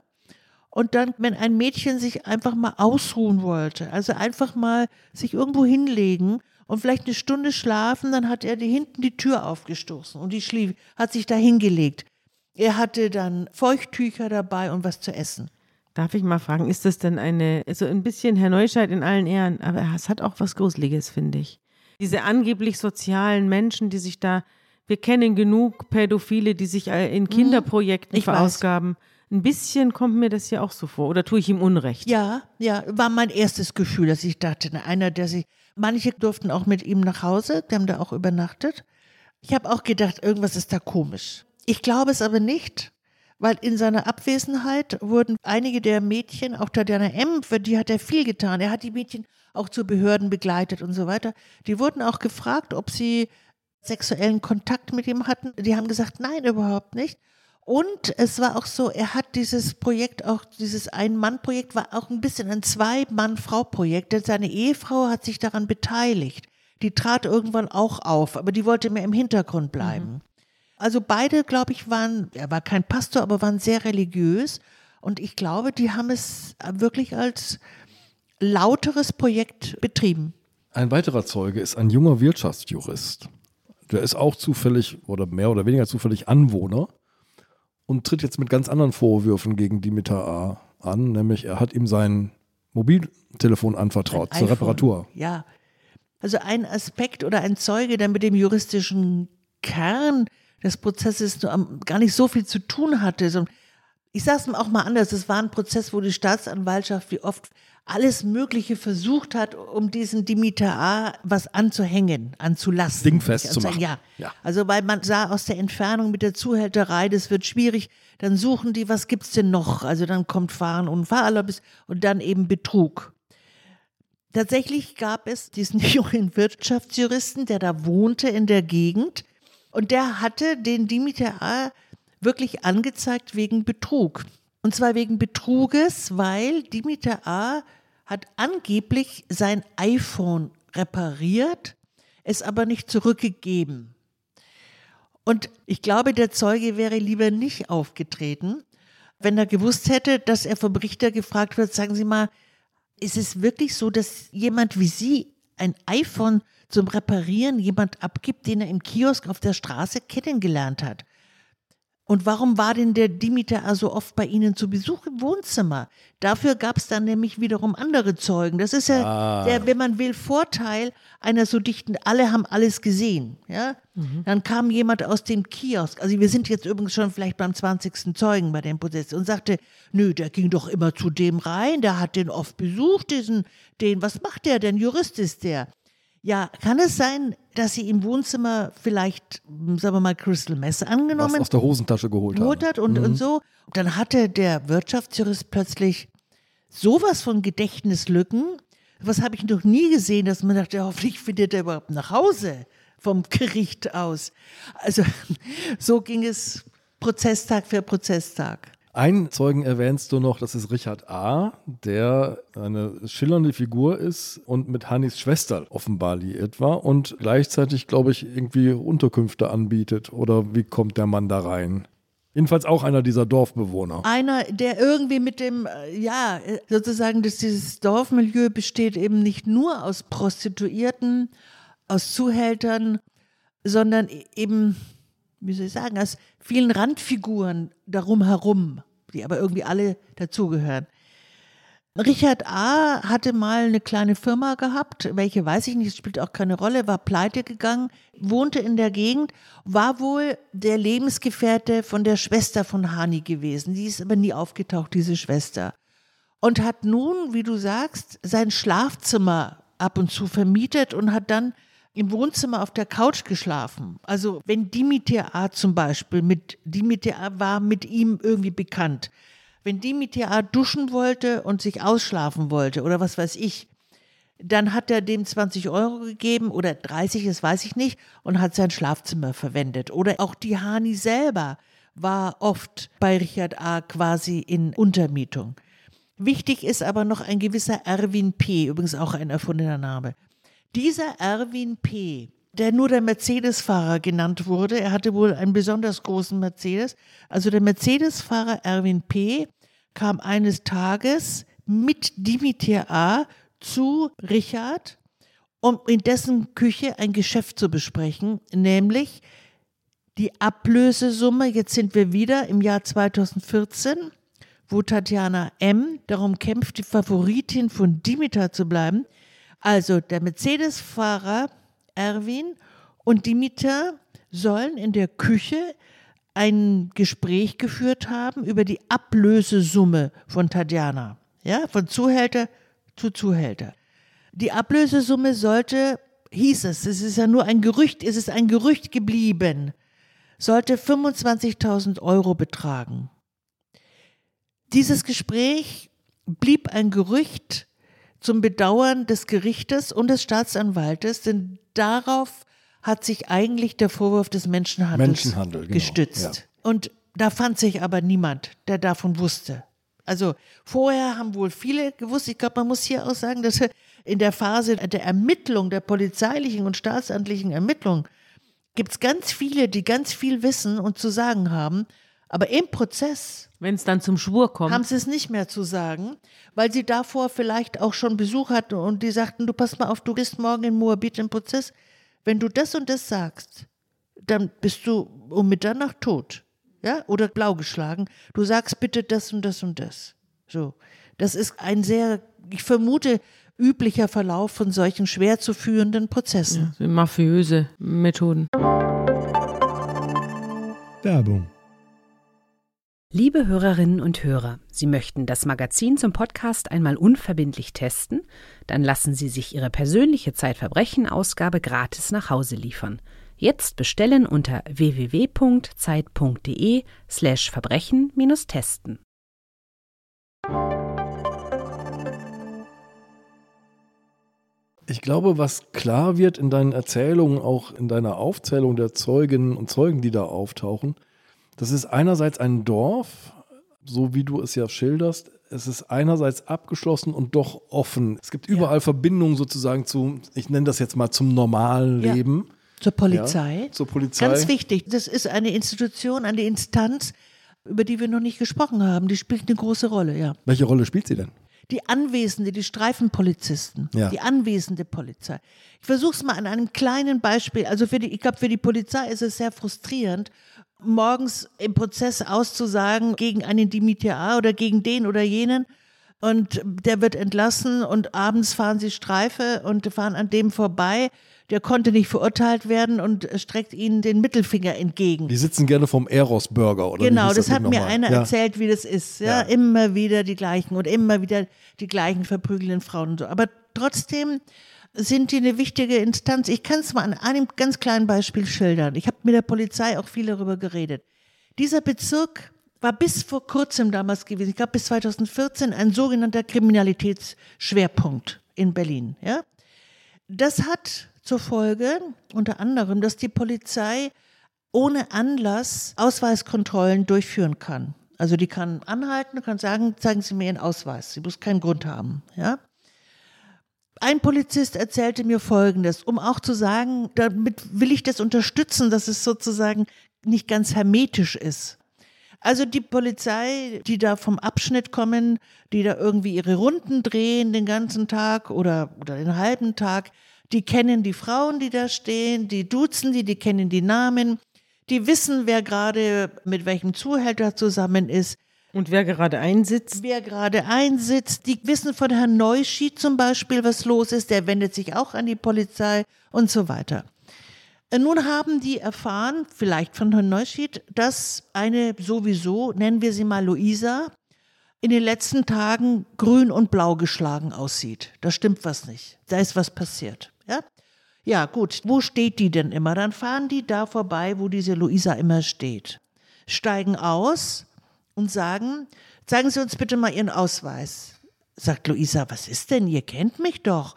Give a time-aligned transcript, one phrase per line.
[0.80, 5.66] Und dann, wenn ein Mädchen sich einfach mal ausruhen wollte, also einfach mal sich irgendwo
[5.66, 10.32] hinlegen und vielleicht eine Stunde schlafen, dann hat er die, hinten die Tür aufgestoßen und
[10.32, 12.06] die schlief, hat sich da hingelegt.
[12.54, 15.52] Er hatte dann Feuchttücher dabei und was zu essen.
[15.96, 19.28] Darf ich mal fragen, ist das denn eine, so ein bisschen Herr Neuscheid in allen
[19.28, 21.60] Ehren, aber es hat auch was Gruseliges, finde ich.
[22.00, 24.46] Diese angeblich sozialen Menschen, die sich da,
[24.88, 28.20] wir kennen genug Pädophile, die sich äh, in Kinderprojekten Mhm.
[28.20, 28.38] ich weiß.
[29.32, 31.08] Ein bisschen kommt mir das hier auch so vor.
[31.08, 32.10] Oder tue ich ihm Unrecht?
[32.10, 36.66] Ja, ja, war mein erstes Gefühl, dass ich dachte, einer, der sich, manche durften auch
[36.66, 38.86] mit ihm nach Hause, die haben da auch übernachtet.
[39.42, 41.46] Ich habe auch gedacht, irgendwas ist da komisch.
[41.66, 42.92] Ich glaube es aber nicht,
[43.38, 48.00] weil in seiner Abwesenheit wurden einige der Mädchen, auch Tatjana M., für die hat er
[48.00, 48.62] viel getan.
[48.62, 51.34] Er hat die Mädchen auch zu Behörden begleitet und so weiter.
[51.68, 53.30] Die wurden auch gefragt, ob sie
[53.82, 55.54] sexuellen Kontakt mit ihm hatten.
[55.58, 57.20] Die haben gesagt, nein, überhaupt nicht.
[57.70, 62.20] Und es war auch so, er hat dieses Projekt, auch dieses Ein-Mann-Projekt, war auch ein
[62.20, 66.48] bisschen ein Zwei-Mann-Frau-Projekt, denn seine Ehefrau hat sich daran beteiligt.
[66.82, 70.22] Die trat irgendwann auch auf, aber die wollte mehr im Hintergrund bleiben.
[70.78, 74.62] Also beide, glaube ich, waren, er war kein Pastor, aber waren sehr religiös.
[75.00, 77.60] Und ich glaube, die haben es wirklich als
[78.40, 80.34] lauteres Projekt betrieben.
[80.72, 83.30] Ein weiterer Zeuge ist ein junger Wirtschaftsjurist.
[83.92, 86.88] Der ist auch zufällig oder mehr oder weniger zufällig Anwohner
[87.90, 90.62] und tritt jetzt mit ganz anderen Vorwürfen gegen Dimitar A.
[90.80, 92.32] an, nämlich er hat ihm sein
[92.74, 94.50] Mobiltelefon anvertraut zur iPhone.
[94.50, 95.08] Reparatur.
[95.16, 95.44] Ja.
[96.20, 99.28] Also ein Aspekt oder ein Zeuge, der mit dem juristischen
[99.64, 100.26] Kern
[100.64, 101.40] des Prozesses
[101.84, 103.48] gar nicht so viel zu tun hatte.
[104.12, 107.50] Ich sage es auch mal anders, es war ein Prozess, wo die Staatsanwaltschaft wie oft
[107.90, 113.04] alles Mögliche versucht hat, um diesen Dimitar A was anzuhängen, anzulassen.
[113.04, 113.82] Dingfest zu Also, machen.
[113.82, 114.00] Ja.
[114.18, 114.34] Ja.
[114.44, 117.90] Also, weil man sah aus der Entfernung mit der Zuhälterei, das wird schwierig.
[118.20, 119.84] Dann suchen die, was gibt's denn noch?
[119.84, 123.14] Also, dann kommt Fahren und Fahrerlaubnis und dann eben Betrug.
[124.34, 129.24] Tatsächlich gab es diesen jungen Wirtschaftsjuristen, der da wohnte in der Gegend
[129.72, 131.72] und der hatte den Dimitar A
[132.22, 134.26] wirklich angezeigt wegen Betrug.
[134.62, 137.64] Und zwar wegen Betruges, weil Dimitar A
[138.10, 141.76] hat angeblich sein iPhone repariert,
[142.24, 143.94] es aber nicht zurückgegeben.
[145.24, 148.64] Und ich glaube, der Zeuge wäre lieber nicht aufgetreten,
[149.20, 152.30] wenn er gewusst hätte, dass er vom Richter gefragt wird, sagen Sie mal,
[153.00, 158.62] ist es wirklich so, dass jemand wie Sie ein iPhone zum Reparieren jemand abgibt, den
[158.62, 161.06] er im Kiosk auf der Straße kennengelernt hat?
[162.10, 165.90] Und warum war denn der Dimitar A so oft bei Ihnen zu Besuch im Wohnzimmer?
[166.20, 168.58] Dafür gab es dann nämlich wiederum andere Zeugen.
[168.58, 173.38] Das ist ja der, wenn man will, Vorteil einer so dichten, alle haben alles gesehen.
[173.48, 173.76] Ja?
[174.26, 178.18] Dann kam jemand aus dem Kiosk, also wir sind jetzt übrigens schon vielleicht beim 20.
[178.18, 179.58] Zeugen bei dem Prozess und sagte,
[179.92, 183.44] nö, der ging doch immer zu dem rein, der hat den oft besucht, diesen,
[183.82, 184.78] den, was macht der denn?
[184.78, 185.68] Jurist ist der.
[186.22, 189.42] Ja, kann es sein, dass sie im Wohnzimmer vielleicht,
[189.78, 193.16] sagen wir mal, Crystal Mess Was angenommen aus der Hosentasche geholt geholt hat und, und
[193.16, 193.42] so.
[193.74, 196.10] Dann hatte der Wirtschaftsjurist plötzlich
[196.68, 198.58] sowas von Gedächtnislücken.
[199.00, 202.66] Was habe ich noch nie gesehen, dass man dachte, hoffentlich findet er überhaupt nach Hause
[202.98, 204.34] vom Gericht aus.
[204.76, 205.04] Also
[205.78, 206.66] so ging es
[207.00, 208.72] Prozesstag für Prozesstag.
[209.00, 214.68] Einen Zeugen erwähnst du noch, das ist Richard A., der eine schillernde Figur ist und
[214.68, 220.12] mit Hannis Schwester offenbar liiert war und gleichzeitig, glaube ich, irgendwie Unterkünfte anbietet.
[220.12, 221.88] Oder wie kommt der Mann da rein?
[222.34, 224.02] Jedenfalls auch einer dieser Dorfbewohner.
[224.04, 229.48] Einer, der irgendwie mit dem, äh, ja, äh, sozusagen, dass dieses Dorfmilieu besteht eben nicht
[229.48, 231.30] nur aus Prostituierten,
[231.88, 233.00] aus Zuhältern,
[233.64, 234.76] sondern e- eben,
[235.40, 238.82] wie soll ich sagen, aus vielen Randfiguren darum herum,
[239.12, 240.88] die aber irgendwie alle dazugehören.
[241.98, 243.02] Richard A.
[243.04, 246.98] hatte mal eine kleine Firma gehabt, welche weiß ich nicht, spielt auch keine Rolle, war
[246.98, 249.34] pleite gegangen, wohnte in der Gegend,
[249.66, 253.74] war wohl der Lebensgefährte von der Schwester von Hani gewesen.
[253.74, 255.74] Die ist aber nie aufgetaucht, diese Schwester.
[256.40, 261.54] Und hat nun, wie du sagst, sein Schlafzimmer ab und zu vermietet und hat dann
[261.94, 264.00] im Wohnzimmer auf der Couch geschlafen.
[264.04, 265.50] Also wenn Dimitir A.
[265.50, 267.40] zum Beispiel mit Dimitir A.
[267.40, 269.12] war mit ihm irgendwie bekannt.
[269.64, 270.42] Wenn Dimitir A.
[270.42, 273.68] duschen wollte und sich ausschlafen wollte oder was weiß ich,
[274.42, 278.56] dann hat er dem 20 Euro gegeben oder 30, das weiß ich nicht, und hat
[278.56, 279.92] sein Schlafzimmer verwendet.
[279.92, 281.58] Oder auch die Hani selber
[281.96, 283.82] war oft bei Richard A.
[283.82, 285.56] quasi in Untermietung.
[286.18, 290.16] Wichtig ist aber noch ein gewisser Erwin P., übrigens auch ein erfundener Name.
[290.76, 296.40] Dieser Erwin P., der nur der Mercedes-Fahrer genannt wurde, er hatte wohl einen besonders großen
[296.40, 296.96] Mercedes,
[297.28, 299.48] also der Mercedes-Fahrer Erwin P.
[299.94, 303.26] kam eines Tages mit Dimitir A.
[303.60, 304.98] zu Richard,
[305.60, 309.22] um in dessen Küche ein Geschäft zu besprechen, nämlich
[310.18, 314.12] die Ablösesumme, jetzt sind wir wieder im Jahr 2014,
[314.68, 316.00] wo Tatjana M.
[316.08, 319.06] darum kämpft, die Favoritin von Dimitar zu bleiben.
[319.60, 321.50] Also der Mercedes-Fahrer
[321.96, 322.56] Erwin
[323.04, 323.94] und Dimitar
[324.32, 325.76] sollen in der Küche
[326.34, 331.18] ein Gespräch geführt haben über die Ablösesumme von Tatjana.
[331.44, 332.48] Ja, von Zuhälter
[332.96, 333.74] zu Zuhälter.
[334.32, 336.00] Die Ablösesumme sollte,
[336.32, 339.74] hieß es, es ist ja nur ein Gerücht, es ist ein Gerücht geblieben,
[340.38, 343.10] sollte 25.000 Euro betragen.
[344.72, 345.90] Dieses Gespräch
[346.26, 347.68] blieb ein Gerücht
[348.20, 352.46] zum Bedauern des Gerichtes und des Staatsanwaltes, denn darauf
[352.82, 356.48] hat sich eigentlich der Vorwurf des Menschenhandels Menschenhandel, genau, gestützt.
[356.62, 359.64] Und da fand sich aber niemand, der davon wusste.
[360.06, 363.60] Also vorher haben wohl viele gewusst, ich glaube, man muss hier auch sagen, dass
[364.06, 368.08] in der Phase der Ermittlung, der polizeilichen und staatsamtlichen Ermittlung,
[368.76, 371.86] gibt es ganz viele, die ganz viel wissen und zu sagen haben,
[372.30, 374.72] aber im Prozess Wenn es dann zum Schwur kommt.
[374.74, 376.16] haben sie es nicht mehr zu sagen,
[376.56, 380.02] weil sie davor vielleicht auch schon Besuch hatten und die sagten, du pass mal auf,
[380.02, 381.74] du gehst morgen in Moabit im Prozess.
[382.24, 383.66] Wenn du das und das sagst,
[384.22, 386.44] dann bist du um Mitternacht tot.
[386.82, 388.06] Ja, oder blau geschlagen.
[388.34, 390.16] Du sagst bitte das und das und das.
[390.48, 390.76] So.
[391.18, 393.20] Das ist ein sehr, ich vermute,
[393.58, 396.74] üblicher Verlauf von solchen schwer zu führenden Prozessen.
[396.80, 398.48] Ja, mafiöse Methoden.
[401.04, 401.48] Werbung
[403.12, 408.22] Liebe Hörerinnen und Hörer, Sie möchten das Magazin zum Podcast einmal unverbindlich testen?
[408.68, 413.02] Dann lassen Sie sich Ihre persönliche Zeitverbrechen-Ausgabe gratis nach Hause liefern.
[413.36, 415.24] Jetzt bestellen unter www.zeit.de
[417.10, 419.00] slash Verbrechen-testen.
[424.88, 429.72] Ich glaube, was klar wird in deinen Erzählungen, auch in deiner Aufzählung der Zeuginnen und
[429.72, 430.94] Zeugen, die da auftauchen,
[431.60, 433.34] das ist einerseits ein Dorf,
[433.84, 435.30] so wie du es ja schilderst.
[435.50, 438.18] Es ist einerseits abgeschlossen und doch offen.
[438.24, 438.80] Es gibt überall ja.
[438.80, 442.14] Verbindungen sozusagen zu, ich nenne das jetzt mal zum normalen ja.
[442.14, 442.48] Leben.
[442.80, 443.64] Zur Polizei.
[443.66, 444.26] Ja, zur Polizei.
[444.26, 444.86] Ganz wichtig.
[444.88, 447.12] Das ist eine Institution, eine Instanz,
[447.66, 449.10] über die wir noch nicht gesprochen haben.
[449.10, 450.34] Die spielt eine große Rolle, ja.
[450.46, 451.32] Welche Rolle spielt sie denn?
[451.72, 454.10] die Anwesende, die Streifenpolizisten, ja.
[454.10, 455.40] die anwesende Polizei.
[455.80, 457.66] Ich versuche es mal an einem kleinen Beispiel.
[457.66, 460.32] Also für die, ich glaube, für die Polizei ist es sehr frustrierend,
[460.84, 464.38] morgens im Prozess auszusagen gegen einen Dimitri A.
[464.38, 465.66] oder gegen den oder jenen.
[466.22, 471.10] Und der wird entlassen und abends fahren sie Streife und fahren an dem vorbei
[471.50, 475.28] der konnte nicht verurteilt werden und streckt ihnen den Mittelfinger entgegen.
[475.28, 477.08] Die sitzen gerne vom Eros-Burger, oder?
[477.08, 478.20] Genau, das, das hat mir einer ja.
[478.20, 479.20] erzählt, wie das ist.
[479.20, 479.42] Ja?
[479.42, 481.48] ja, immer wieder die gleichen und immer wieder
[481.80, 483.26] die gleichen verprügelnden Frauen und so.
[483.26, 484.42] Aber trotzdem
[484.94, 486.48] sind die eine wichtige Instanz.
[486.48, 488.96] Ich kann es mal an einem ganz kleinen Beispiel schildern.
[488.96, 491.04] Ich habe mit der Polizei auch viel darüber geredet.
[491.58, 498.40] Dieser Bezirk war bis vor kurzem damals gewesen, ich glaube bis 2014, ein sogenannter Kriminalitätsschwerpunkt
[498.56, 499.16] in Berlin.
[499.22, 499.42] Ja?
[500.28, 502.00] Das hat zur Folge,
[502.34, 504.12] unter anderem, dass die Polizei
[504.72, 507.96] ohne Anlass Ausweiskontrollen durchführen kann.
[508.18, 511.14] Also die kann anhalten, kann sagen, zeigen Sie mir Ihren Ausweis.
[511.14, 512.22] Sie muss keinen Grund haben.
[512.36, 512.60] Ja?
[514.02, 519.08] Ein Polizist erzählte mir Folgendes, um auch zu sagen, damit will ich das unterstützen, dass
[519.08, 519.88] es sozusagen
[520.24, 521.78] nicht ganz hermetisch ist.
[522.42, 525.40] Also die Polizei, die da vom Abschnitt kommen,
[525.74, 530.12] die da irgendwie ihre Runden drehen den ganzen Tag oder, oder den halben Tag,
[530.54, 534.40] die kennen die Frauen, die da stehen, die duzen die, die kennen die Namen,
[534.90, 538.38] die wissen, wer gerade mit welchem Zuhälter zusammen ist.
[538.72, 540.04] Und wer gerade einsitzt?
[540.04, 541.48] Wer gerade einsitzt.
[541.48, 544.30] Die wissen von Herrn Neuschied zum Beispiel, was los ist.
[544.30, 547.04] Der wendet sich auch an die Polizei und so weiter.
[547.92, 553.44] Nun haben die erfahren, vielleicht von Herrn Neuschied, dass eine sowieso, nennen wir sie mal
[553.44, 554.12] Luisa,
[554.82, 558.12] in den letzten Tagen grün und blau geschlagen aussieht.
[558.22, 559.18] Da stimmt was nicht.
[559.28, 560.32] Da ist was passiert.
[560.48, 560.60] Ja?
[561.26, 561.82] Ja, gut.
[561.84, 562.94] Wo steht die denn immer?
[562.94, 566.00] Dann fahren die da vorbei, wo diese Luisa immer steht.
[566.48, 567.66] Steigen aus
[568.20, 568.88] und sagen,
[569.26, 571.16] zeigen Sie uns bitte mal Ihren Ausweis.
[571.56, 572.88] Sagt Luisa, was ist denn?
[572.88, 573.96] Ihr kennt mich doch.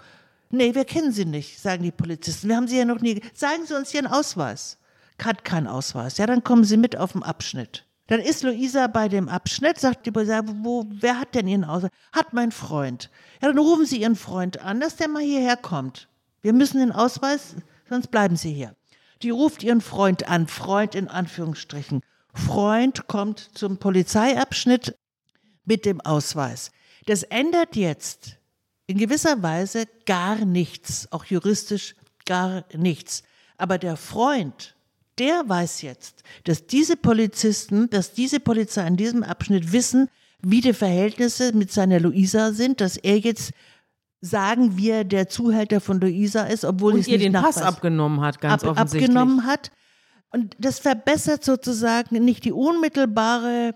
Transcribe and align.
Nee, 0.51 0.75
wir 0.75 0.85
kennen 0.85 1.13
Sie 1.13 1.25
nicht, 1.25 1.61
sagen 1.61 1.83
die 1.83 1.91
Polizisten. 1.91 2.49
Wir 2.49 2.57
haben 2.57 2.69
Sie 2.69 2.79
ja 2.79 2.85
noch 2.85 3.01
nie. 3.01 3.21
Zeigen 3.35 3.67
Sie 3.67 3.77
uns 3.77 3.93
Ihren 3.93 4.07
Ausweis. 4.07 4.79
Hat 5.23 5.45
keinen 5.45 5.67
Ausweis. 5.67 6.19
Ja, 6.19 6.27
dann 6.27 6.43
kommen 6.43 6.65
Sie 6.65 6.77
mit 6.77 6.97
auf 6.97 7.13
den 7.13 7.23
Abschnitt. 7.23 7.85
Dann 8.09 8.21
ist 8.21 8.43
Luisa 8.43 8.89
bei 8.89 9.09
dem 9.09 9.29
Abschnitt, 9.29 9.79
sagt 9.79 10.07
die 10.07 10.11
Polizei, 10.11 10.41
wo, 10.45 10.85
wer 10.89 11.19
hat 11.21 11.35
denn 11.35 11.47
Ihren 11.47 11.65
Ausweis? 11.65 11.91
Hat 12.13 12.33
mein 12.33 12.51
Freund. 12.51 13.11
Ja, 13.41 13.49
dann 13.49 13.59
rufen 13.59 13.87
Sie 13.87 14.01
Ihren 14.01 14.17
Freund 14.17 14.61
an, 14.61 14.81
dass 14.81 14.97
der 14.97 15.09
mal 15.09 15.23
hierher 15.23 15.57
kommt. 15.57 16.09
Wir 16.43 16.53
müssen 16.53 16.79
den 16.79 16.93
Ausweis, 16.93 17.55
sonst 17.89 18.11
bleiben 18.11 18.37
Sie 18.37 18.53
hier. 18.53 18.75
Die 19.23 19.31
ruft 19.31 19.63
ihren 19.63 19.81
Freund 19.81 20.29
an, 20.29 20.49
Freund 20.49 20.95
in 20.95 21.09
Anführungsstrichen. 21.09 22.03
Freund 22.33 23.07
kommt 23.09 23.51
zum 23.55 23.79
Polizeiabschnitt 23.79 24.97
mit 25.65 25.85
dem 25.85 26.01
Ausweis. 26.01 26.71
Das 27.07 27.23
ändert 27.25 27.77
jetzt 27.77 28.39
in 28.87 28.99
gewisser 28.99 29.43
Weise 29.43 29.85
gar 30.07 30.45
nichts, 30.45 31.11
auch 31.13 31.25
juristisch 31.25 31.95
gar 32.27 32.65
nichts. 32.75 33.23
Aber 33.57 33.79
der 33.79 33.97
Freund, 33.97 34.77
der 35.19 35.43
weiß 35.47 35.83
jetzt, 35.83 36.23
dass 36.45 36.67
diese 36.67 36.97
Polizisten, 36.97 37.91
dass 37.91 38.13
diese 38.13 38.41
Polizei 38.41 38.87
in 38.87 38.97
diesem 38.97 39.23
Abschnitt 39.23 39.73
wissen, 39.73 40.09
wie 40.41 40.61
die 40.61 40.73
Verhältnisse 40.73 41.53
mit 41.53 41.71
seiner 41.71 42.01
Luisa 42.01 42.53
sind, 42.53 42.81
dass 42.81 42.97
er 42.97 43.19
jetzt 43.19 43.53
sagen 44.21 44.77
wir, 44.77 45.05
der 45.05 45.29
Zuhälter 45.29 45.81
von 45.81 46.01
Luisa 46.01 46.45
ist, 46.45 46.65
obwohl 46.65 46.99
es 46.99 47.09
ihr 47.09 47.19
den 47.19 47.33
Pass 47.33 47.59
abgenommen 47.59 48.21
hat, 48.21 48.41
ganz 48.41 48.63
ab, 48.63 48.71
offensichtlich. 48.71 49.11
Abgenommen 49.11 49.47
hat. 49.47 49.71
Und 50.33 50.57
das 50.59 50.79
verbessert 50.79 51.45
sozusagen 51.45 52.25
nicht 52.25 52.45
die 52.45 52.53
unmittelbare 52.53 53.75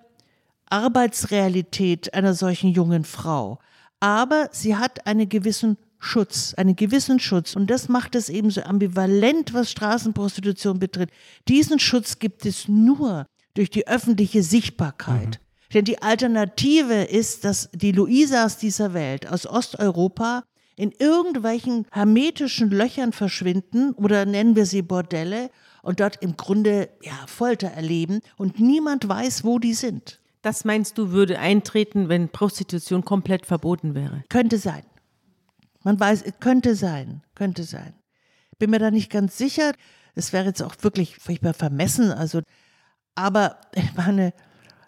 Arbeitsrealität 0.66 2.12
einer 2.14 2.34
solchen 2.34 2.70
jungen 2.70 3.04
Frau. 3.04 3.58
Aber 4.00 4.48
sie 4.52 4.76
hat 4.76 5.06
einen 5.06 5.28
gewissen 5.28 5.76
Schutz, 5.98 6.54
einen 6.54 6.76
gewissen 6.76 7.20
Schutz. 7.20 7.56
Und 7.56 7.70
das 7.70 7.88
macht 7.88 8.14
es 8.14 8.28
eben 8.28 8.50
so 8.50 8.62
ambivalent, 8.62 9.54
was 9.54 9.70
Straßenprostitution 9.70 10.78
betrifft. 10.78 11.12
Diesen 11.48 11.78
Schutz 11.78 12.18
gibt 12.18 12.46
es 12.46 12.68
nur 12.68 13.26
durch 13.54 13.70
die 13.70 13.86
öffentliche 13.86 14.42
Sichtbarkeit. 14.42 15.40
Mhm. 15.40 15.72
Denn 15.74 15.84
die 15.84 16.00
Alternative 16.00 17.04
ist, 17.04 17.44
dass 17.44 17.70
die 17.72 17.92
Luisas 17.92 18.58
dieser 18.58 18.94
Welt 18.94 19.28
aus 19.28 19.46
Osteuropa 19.46 20.44
in 20.76 20.92
irgendwelchen 20.92 21.86
hermetischen 21.90 22.70
Löchern 22.70 23.12
verschwinden 23.12 23.92
oder 23.92 24.26
nennen 24.26 24.56
wir 24.56 24.66
sie 24.66 24.82
Bordelle 24.82 25.50
und 25.86 26.00
dort 26.00 26.20
im 26.20 26.36
Grunde 26.36 26.88
ja, 27.00 27.14
Folter 27.28 27.68
erleben 27.68 28.20
und 28.36 28.58
niemand 28.58 29.08
weiß, 29.08 29.44
wo 29.44 29.60
die 29.60 29.72
sind. 29.72 30.20
Das 30.42 30.64
meinst 30.64 30.98
du, 30.98 31.12
würde 31.12 31.38
eintreten, 31.38 32.08
wenn 32.08 32.28
Prostitution 32.28 33.04
komplett 33.04 33.46
verboten 33.46 33.94
wäre? 33.94 34.24
Könnte 34.28 34.58
sein. 34.58 34.82
Man 35.84 35.98
weiß, 35.98 36.24
könnte 36.40 36.74
sein, 36.74 37.22
könnte 37.36 37.62
sein. 37.62 37.94
Bin 38.58 38.70
mir 38.70 38.80
da 38.80 38.90
nicht 38.90 39.10
ganz 39.10 39.38
sicher. 39.38 39.72
Es 40.16 40.32
wäre 40.32 40.46
jetzt 40.46 40.60
auch 40.60 40.74
wirklich 40.80 41.18
furchtbar 41.18 41.54
vermessen. 41.54 42.10
Also, 42.10 42.42
aber 43.14 43.60
meine, 43.96 44.32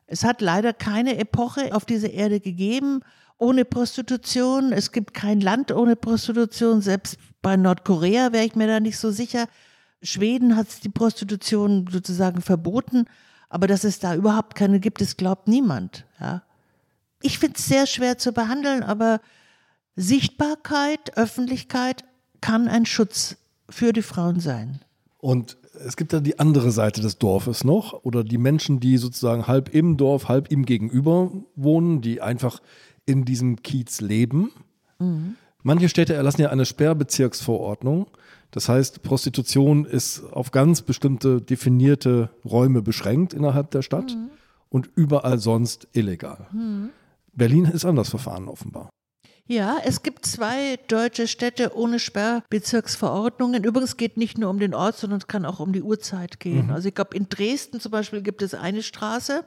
es 0.08 0.24
hat 0.24 0.40
leider 0.40 0.72
keine 0.72 1.16
Epoche 1.16 1.76
auf 1.76 1.84
dieser 1.84 2.10
Erde 2.10 2.40
gegeben 2.40 3.02
ohne 3.36 3.64
Prostitution. 3.64 4.72
Es 4.72 4.90
gibt 4.90 5.14
kein 5.14 5.40
Land 5.40 5.70
ohne 5.70 5.94
Prostitution. 5.94 6.82
Selbst 6.82 7.18
bei 7.40 7.56
Nordkorea 7.56 8.32
wäre 8.32 8.44
ich 8.44 8.56
mir 8.56 8.66
da 8.66 8.80
nicht 8.80 8.98
so 8.98 9.12
sicher. 9.12 9.46
Schweden 10.02 10.56
hat 10.56 10.84
die 10.84 10.88
Prostitution 10.88 11.86
sozusagen 11.90 12.40
verboten. 12.40 13.06
Aber 13.48 13.66
dass 13.66 13.84
es 13.84 13.98
da 13.98 14.14
überhaupt 14.14 14.54
keine 14.54 14.80
gibt, 14.80 15.00
das 15.00 15.16
glaubt 15.16 15.48
niemand. 15.48 16.04
Ja. 16.20 16.42
Ich 17.22 17.38
finde 17.38 17.56
es 17.58 17.66
sehr 17.66 17.86
schwer 17.86 18.18
zu 18.18 18.32
behandeln, 18.32 18.82
aber 18.82 19.20
Sichtbarkeit, 19.96 21.16
Öffentlichkeit 21.16 22.04
kann 22.40 22.68
ein 22.68 22.86
Schutz 22.86 23.36
für 23.68 23.92
die 23.92 24.02
Frauen 24.02 24.38
sein. 24.40 24.80
Und 25.18 25.56
es 25.84 25.96
gibt 25.96 26.12
ja 26.12 26.20
die 26.20 26.38
andere 26.38 26.70
Seite 26.70 27.00
des 27.00 27.18
Dorfes 27.18 27.64
noch 27.64 28.04
oder 28.04 28.22
die 28.22 28.38
Menschen, 28.38 28.80
die 28.80 28.98
sozusagen 28.98 29.46
halb 29.46 29.74
im 29.74 29.96
Dorf, 29.96 30.28
halb 30.28 30.52
ihm 30.52 30.64
gegenüber 30.64 31.30
wohnen, 31.56 32.00
die 32.00 32.20
einfach 32.20 32.60
in 33.06 33.24
diesem 33.24 33.62
Kiez 33.62 34.00
leben. 34.00 34.52
Mhm. 34.98 35.36
Manche 35.62 35.88
Städte 35.88 36.14
erlassen 36.14 36.42
ja 36.42 36.50
eine 36.50 36.64
Sperrbezirksverordnung. 36.64 38.06
Das 38.50 38.68
heißt, 38.68 39.02
Prostitution 39.02 39.84
ist 39.84 40.22
auf 40.32 40.50
ganz 40.50 40.82
bestimmte 40.82 41.42
definierte 41.42 42.30
Räume 42.44 42.82
beschränkt 42.82 43.34
innerhalb 43.34 43.70
der 43.70 43.82
Stadt 43.82 44.14
mhm. 44.14 44.30
und 44.68 44.90
überall 44.94 45.38
sonst 45.38 45.88
illegal. 45.92 46.46
Mhm. 46.52 46.90
Berlin 47.32 47.66
ist 47.66 47.84
anders 47.84 48.08
verfahren 48.08 48.48
offenbar. 48.48 48.90
Ja, 49.50 49.78
es 49.82 50.02
gibt 50.02 50.26
zwei 50.26 50.76
deutsche 50.88 51.26
Städte 51.26 51.74
ohne 51.74 51.98
Sperrbezirksverordnungen. 51.98 53.64
Übrigens 53.64 53.96
geht 53.96 54.18
nicht 54.18 54.36
nur 54.36 54.50
um 54.50 54.58
den 54.58 54.74
Ort, 54.74 54.98
sondern 54.98 55.20
es 55.20 55.26
kann 55.26 55.46
auch 55.46 55.58
um 55.58 55.72
die 55.72 55.82
Uhrzeit 55.82 56.38
gehen. 56.38 56.66
Mhm. 56.66 56.72
Also 56.72 56.88
ich 56.88 56.94
glaube, 56.94 57.16
in 57.16 57.30
Dresden 57.30 57.80
zum 57.80 57.90
Beispiel 57.90 58.20
gibt 58.20 58.42
es 58.42 58.52
eine 58.52 58.82
Straße, 58.82 59.44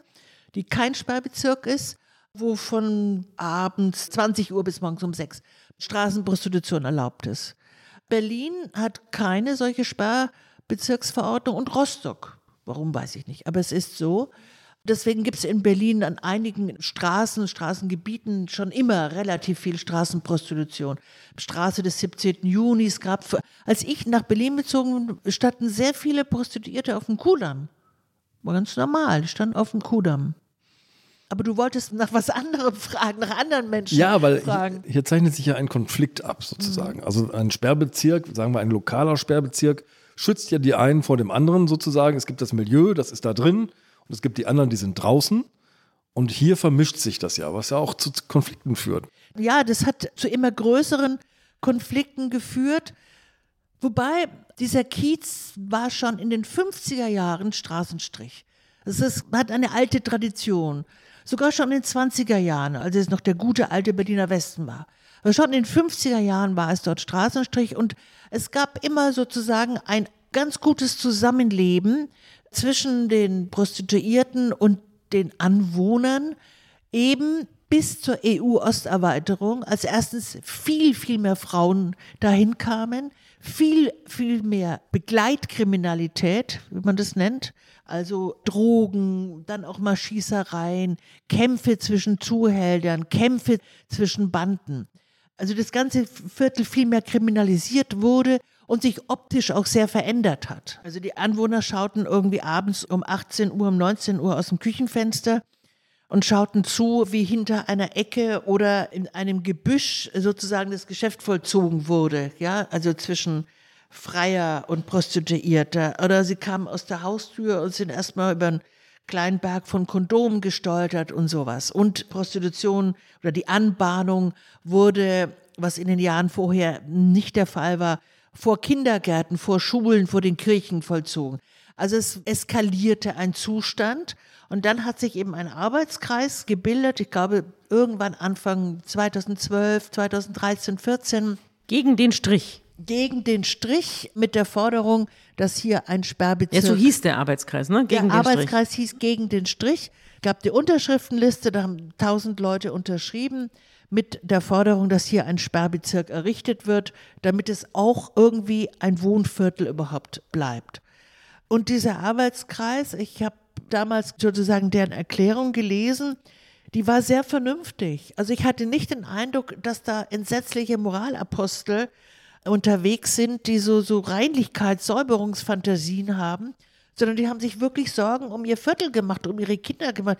die 0.55 0.63
kein 0.63 0.95
Sperrbezirk 0.95 1.67
ist, 1.67 1.97
wo 2.33 2.55
von 2.55 3.27
abends 3.37 4.09
20 4.09 4.51
Uhr 4.51 4.63
bis 4.63 4.81
morgens 4.81 5.03
um 5.03 5.13
6 5.13 5.43
Straßenprostitution 5.77 6.85
erlaubt 6.85 7.27
ist. 7.27 7.55
Berlin 8.11 8.53
hat 8.73 9.13
keine 9.13 9.55
solche 9.55 9.85
Sperrbezirksverordnung 9.85 11.55
und 11.55 11.73
Rostock. 11.73 12.39
Warum 12.65 12.93
weiß 12.93 13.15
ich 13.15 13.25
nicht. 13.25 13.47
Aber 13.47 13.61
es 13.61 13.71
ist 13.71 13.97
so. 13.97 14.31
Deswegen 14.83 15.23
gibt 15.23 15.37
es 15.37 15.45
in 15.45 15.63
Berlin 15.63 16.03
an 16.03 16.19
einigen 16.19 16.81
Straßen, 16.81 17.47
Straßengebieten 17.47 18.49
schon 18.49 18.71
immer 18.71 19.13
relativ 19.13 19.59
viel 19.59 19.77
Straßenprostitution. 19.77 20.99
Straße 21.37 21.83
des 21.83 21.99
17. 21.99 22.39
Juni, 22.41 22.85
es 22.85 22.99
gab, 22.99 23.23
als 23.65 23.81
ich 23.81 24.05
nach 24.05 24.23
Berlin 24.23 24.57
bezogen 24.57 25.19
bin, 25.23 25.31
standen 25.31 25.69
sehr 25.69 25.93
viele 25.93 26.25
Prostituierte 26.25 26.97
auf 26.97 27.05
dem 27.05 27.15
Kudamm. 27.15 27.69
War 28.43 28.55
ganz 28.55 28.75
normal, 28.75 29.21
die 29.21 29.29
standen 29.29 29.55
auf 29.55 29.71
dem 29.71 29.81
Kudamm. 29.81 30.33
Aber 31.31 31.45
du 31.45 31.55
wolltest 31.55 31.93
nach 31.93 32.11
was 32.11 32.29
anderem 32.29 32.75
fragen, 32.75 33.19
nach 33.19 33.37
anderen 33.37 33.69
Menschen 33.69 33.97
ja, 33.97 34.21
weil 34.21 34.41
fragen. 34.41 34.81
Hier, 34.83 34.91
hier 34.91 35.05
zeichnet 35.05 35.33
sich 35.33 35.45
ja 35.45 35.55
ein 35.55 35.69
Konflikt 35.69 36.25
ab, 36.25 36.43
sozusagen. 36.43 36.99
Mhm. 36.99 37.05
Also 37.05 37.31
ein 37.31 37.51
Sperrbezirk, 37.51 38.27
sagen 38.33 38.53
wir 38.53 38.59
ein 38.59 38.69
lokaler 38.69 39.15
Sperrbezirk, 39.15 39.85
schützt 40.17 40.51
ja 40.51 40.59
die 40.59 40.75
einen 40.75 41.03
vor 41.03 41.15
dem 41.15 41.31
anderen 41.31 41.69
sozusagen. 41.69 42.17
Es 42.17 42.25
gibt 42.25 42.41
das 42.41 42.51
Milieu, 42.51 42.93
das 42.93 43.13
ist 43.13 43.23
da 43.23 43.33
drin. 43.33 43.61
Und 43.61 44.13
es 44.13 44.21
gibt 44.21 44.39
die 44.39 44.45
anderen, 44.45 44.69
die 44.69 44.75
sind 44.75 44.95
draußen. 44.95 45.45
Und 46.13 46.31
hier 46.31 46.57
vermischt 46.57 46.97
sich 46.97 47.17
das 47.17 47.37
ja, 47.37 47.53
was 47.53 47.69
ja 47.69 47.77
auch 47.77 47.93
zu 47.93 48.11
Konflikten 48.27 48.75
führt. 48.75 49.07
Ja, 49.37 49.63
das 49.63 49.85
hat 49.85 50.11
zu 50.17 50.27
immer 50.27 50.51
größeren 50.51 51.17
Konflikten 51.61 52.29
geführt. 52.29 52.93
Wobei 53.79 54.27
dieser 54.59 54.83
Kiez 54.83 55.53
war 55.55 55.89
schon 55.89 56.19
in 56.19 56.29
den 56.29 56.43
50er 56.43 57.07
Jahren 57.07 57.53
Straßenstrich. 57.53 58.43
Es 58.83 58.99
ist, 58.99 59.23
hat 59.31 59.49
eine 59.49 59.71
alte 59.71 60.03
Tradition. 60.03 60.83
Sogar 61.23 61.51
schon 61.51 61.71
in 61.71 61.81
den 61.81 61.83
20er 61.83 62.37
Jahren, 62.37 62.75
als 62.75 62.95
es 62.95 63.09
noch 63.09 63.19
der 63.19 63.35
gute 63.35 63.71
alte 63.71 63.93
Berliner 63.93 64.29
Westen 64.29 64.67
war. 64.67 64.87
Aber 65.21 65.33
schon 65.33 65.53
in 65.53 65.63
den 65.63 65.65
50er 65.65 66.19
Jahren 66.19 66.55
war 66.55 66.71
es 66.71 66.81
dort 66.81 66.99
Straßenstrich 66.99 67.75
und 67.75 67.95
es 68.31 68.51
gab 68.51 68.83
immer 68.83 69.13
sozusagen 69.13 69.77
ein 69.85 70.07
ganz 70.31 70.59
gutes 70.59 70.97
Zusammenleben 70.97 72.09
zwischen 72.51 73.09
den 73.09 73.49
Prostituierten 73.49 74.53
und 74.53 74.79
den 75.13 75.31
Anwohnern 75.39 76.35
eben 76.91 77.47
bis 77.69 78.01
zur 78.01 78.19
EU-Osterweiterung, 78.25 79.63
als 79.63 79.85
erstens 79.85 80.37
viel, 80.43 80.93
viel 80.93 81.17
mehr 81.17 81.37
Frauen 81.37 81.95
dahin 82.19 82.57
kamen, 82.57 83.11
viel, 83.39 83.93
viel 84.05 84.43
mehr 84.43 84.81
Begleitkriminalität, 84.91 86.59
wie 86.69 86.81
man 86.81 86.97
das 86.97 87.15
nennt, 87.15 87.53
also 87.91 88.35
Drogen, 88.45 89.43
dann 89.45 89.65
auch 89.65 89.77
mal 89.77 89.95
Schießereien, 89.95 90.97
Kämpfe 91.27 91.77
zwischen 91.77 92.19
Zuhältern, 92.19 93.09
Kämpfe 93.09 93.57
zwischen 93.89 94.31
Banden. 94.31 94.87
Also 95.37 95.53
das 95.53 95.71
ganze 95.71 96.05
Viertel 96.05 96.65
viel 96.65 96.85
mehr 96.85 97.01
kriminalisiert 97.01 98.01
wurde 98.01 98.39
und 98.67 98.83
sich 98.83 99.09
optisch 99.09 99.51
auch 99.51 99.65
sehr 99.65 99.87
verändert 99.87 100.49
hat. 100.49 100.79
Also 100.83 100.99
die 100.99 101.17
Anwohner 101.17 101.61
schauten 101.61 102.05
irgendwie 102.05 102.41
abends 102.41 102.85
um 102.85 103.03
18 103.05 103.51
Uhr, 103.51 103.67
um 103.67 103.77
19 103.77 104.19
Uhr 104.19 104.37
aus 104.37 104.49
dem 104.49 104.59
Küchenfenster 104.59 105.41
und 106.07 106.25
schauten 106.25 106.63
zu, 106.63 107.05
wie 107.09 107.23
hinter 107.23 107.67
einer 107.69 107.97
Ecke 107.97 108.43
oder 108.45 108.93
in 108.93 109.07
einem 109.09 109.43
Gebüsch 109.43 110.09
sozusagen 110.13 110.71
das 110.71 110.87
Geschäft 110.87 111.23
vollzogen 111.23 111.87
wurde, 111.87 112.31
ja, 112.37 112.67
also 112.69 112.93
zwischen 112.93 113.47
Freier 113.91 114.65
und 114.67 114.87
Prostituierter. 114.87 115.95
Oder 116.03 116.23
sie 116.23 116.35
kamen 116.35 116.67
aus 116.67 116.85
der 116.85 117.03
Haustür 117.03 117.61
und 117.61 117.75
sind 117.75 117.91
erstmal 117.91 118.33
über 118.33 118.47
einen 118.47 118.61
kleinen 119.05 119.39
Berg 119.39 119.67
von 119.67 119.85
Kondomen 119.85 120.41
gestoltert 120.41 121.11
und 121.11 121.27
sowas. 121.27 121.69
Und 121.69 122.09
Prostitution 122.09 122.95
oder 123.21 123.31
die 123.31 123.47
Anbahnung 123.47 124.33
wurde, 124.63 125.33
was 125.57 125.77
in 125.77 125.87
den 125.87 125.99
Jahren 125.99 126.29
vorher 126.29 126.81
nicht 126.87 127.35
der 127.35 127.45
Fall 127.45 127.79
war, 127.79 127.99
vor 128.33 128.61
Kindergärten, 128.61 129.37
vor 129.37 129.59
Schulen, 129.59 130.07
vor 130.07 130.21
den 130.21 130.37
Kirchen 130.37 130.81
vollzogen. 130.81 131.39
Also 131.75 131.97
es 131.97 132.21
eskalierte 132.25 133.17
ein 133.17 133.33
Zustand 133.33 134.15
und 134.49 134.65
dann 134.65 134.85
hat 134.85 134.99
sich 134.99 135.15
eben 135.15 135.35
ein 135.35 135.47
Arbeitskreis 135.47 136.45
gebildet, 136.45 136.99
ich 136.99 137.09
glaube 137.09 137.43
irgendwann 137.69 138.13
Anfang 138.13 138.81
2012, 138.85 139.91
2013, 139.91 140.77
14. 140.77 141.37
Gegen 141.67 141.95
den 141.95 142.11
Strich. 142.11 142.60
Gegen 142.85 143.23
den 143.23 143.43
Strich 143.43 144.11
mit 144.15 144.35
der 144.35 144.45
Forderung, 144.45 145.09
dass 145.35 145.57
hier 145.57 145.89
ein 145.89 146.03
Sperrbezirk. 146.03 146.63
Ja, 146.63 146.69
so 146.69 146.75
hieß 146.75 147.01
der 147.01 147.17
Arbeitskreis, 147.17 147.69
ne? 147.69 147.85
Gegen 147.85 148.09
der 148.09 148.17
Arbeitskreis 148.17 148.73
Strich. 148.73 148.89
hieß 148.89 148.99
gegen 148.99 149.29
den 149.29 149.45
Strich. 149.45 149.91
Gab 150.21 150.41
die 150.43 150.51
Unterschriftenliste, 150.51 151.51
da 151.51 151.63
haben 151.63 151.89
tausend 151.97 152.39
Leute 152.39 152.73
unterschrieben 152.73 153.49
mit 153.89 154.19
der 154.23 154.41
Forderung, 154.41 154.87
dass 154.87 155.05
hier 155.05 155.25
ein 155.25 155.37
Sperrbezirk 155.37 156.09
errichtet 156.09 156.65
wird, 156.65 156.93
damit 157.21 157.49
es 157.49 157.67
auch 157.73 158.11
irgendwie 158.15 158.69
ein 158.79 159.01
Wohnviertel 159.01 159.67
überhaupt 159.67 160.21
bleibt. 160.31 160.81
Und 161.47 161.67
dieser 161.69 161.99
Arbeitskreis, 161.99 162.93
ich 162.93 163.21
habe 163.21 163.35
damals 163.69 164.13
sozusagen 164.17 164.71
deren 164.71 164.93
Erklärung 164.93 165.51
gelesen, 165.51 166.15
die 166.73 166.87
war 166.87 167.01
sehr 167.01 167.23
vernünftig. 167.23 168.13
Also 168.15 168.31
ich 168.31 168.45
hatte 168.45 168.65
nicht 168.65 168.91
den 168.91 169.03
Eindruck, 169.03 169.55
dass 169.61 169.83
da 169.83 170.03
entsetzliche 170.09 170.77
Moralapostel 170.77 171.89
unterwegs 172.45 173.15
sind, 173.15 173.47
die 173.47 173.59
so, 173.59 173.81
so 173.81 173.99
Reinlichkeits-, 173.99 174.85
Säuberungsfantasien 174.85 176.17
haben, 176.17 176.53
sondern 176.95 177.17
die 177.17 177.27
haben 177.27 177.39
sich 177.39 177.59
wirklich 177.59 177.91
Sorgen 177.91 178.25
um 178.27 178.45
ihr 178.45 178.57
Viertel 178.57 178.91
gemacht, 178.91 179.27
um 179.27 179.39
ihre 179.39 179.57
Kinder 179.57 179.93
gemacht 179.93 180.17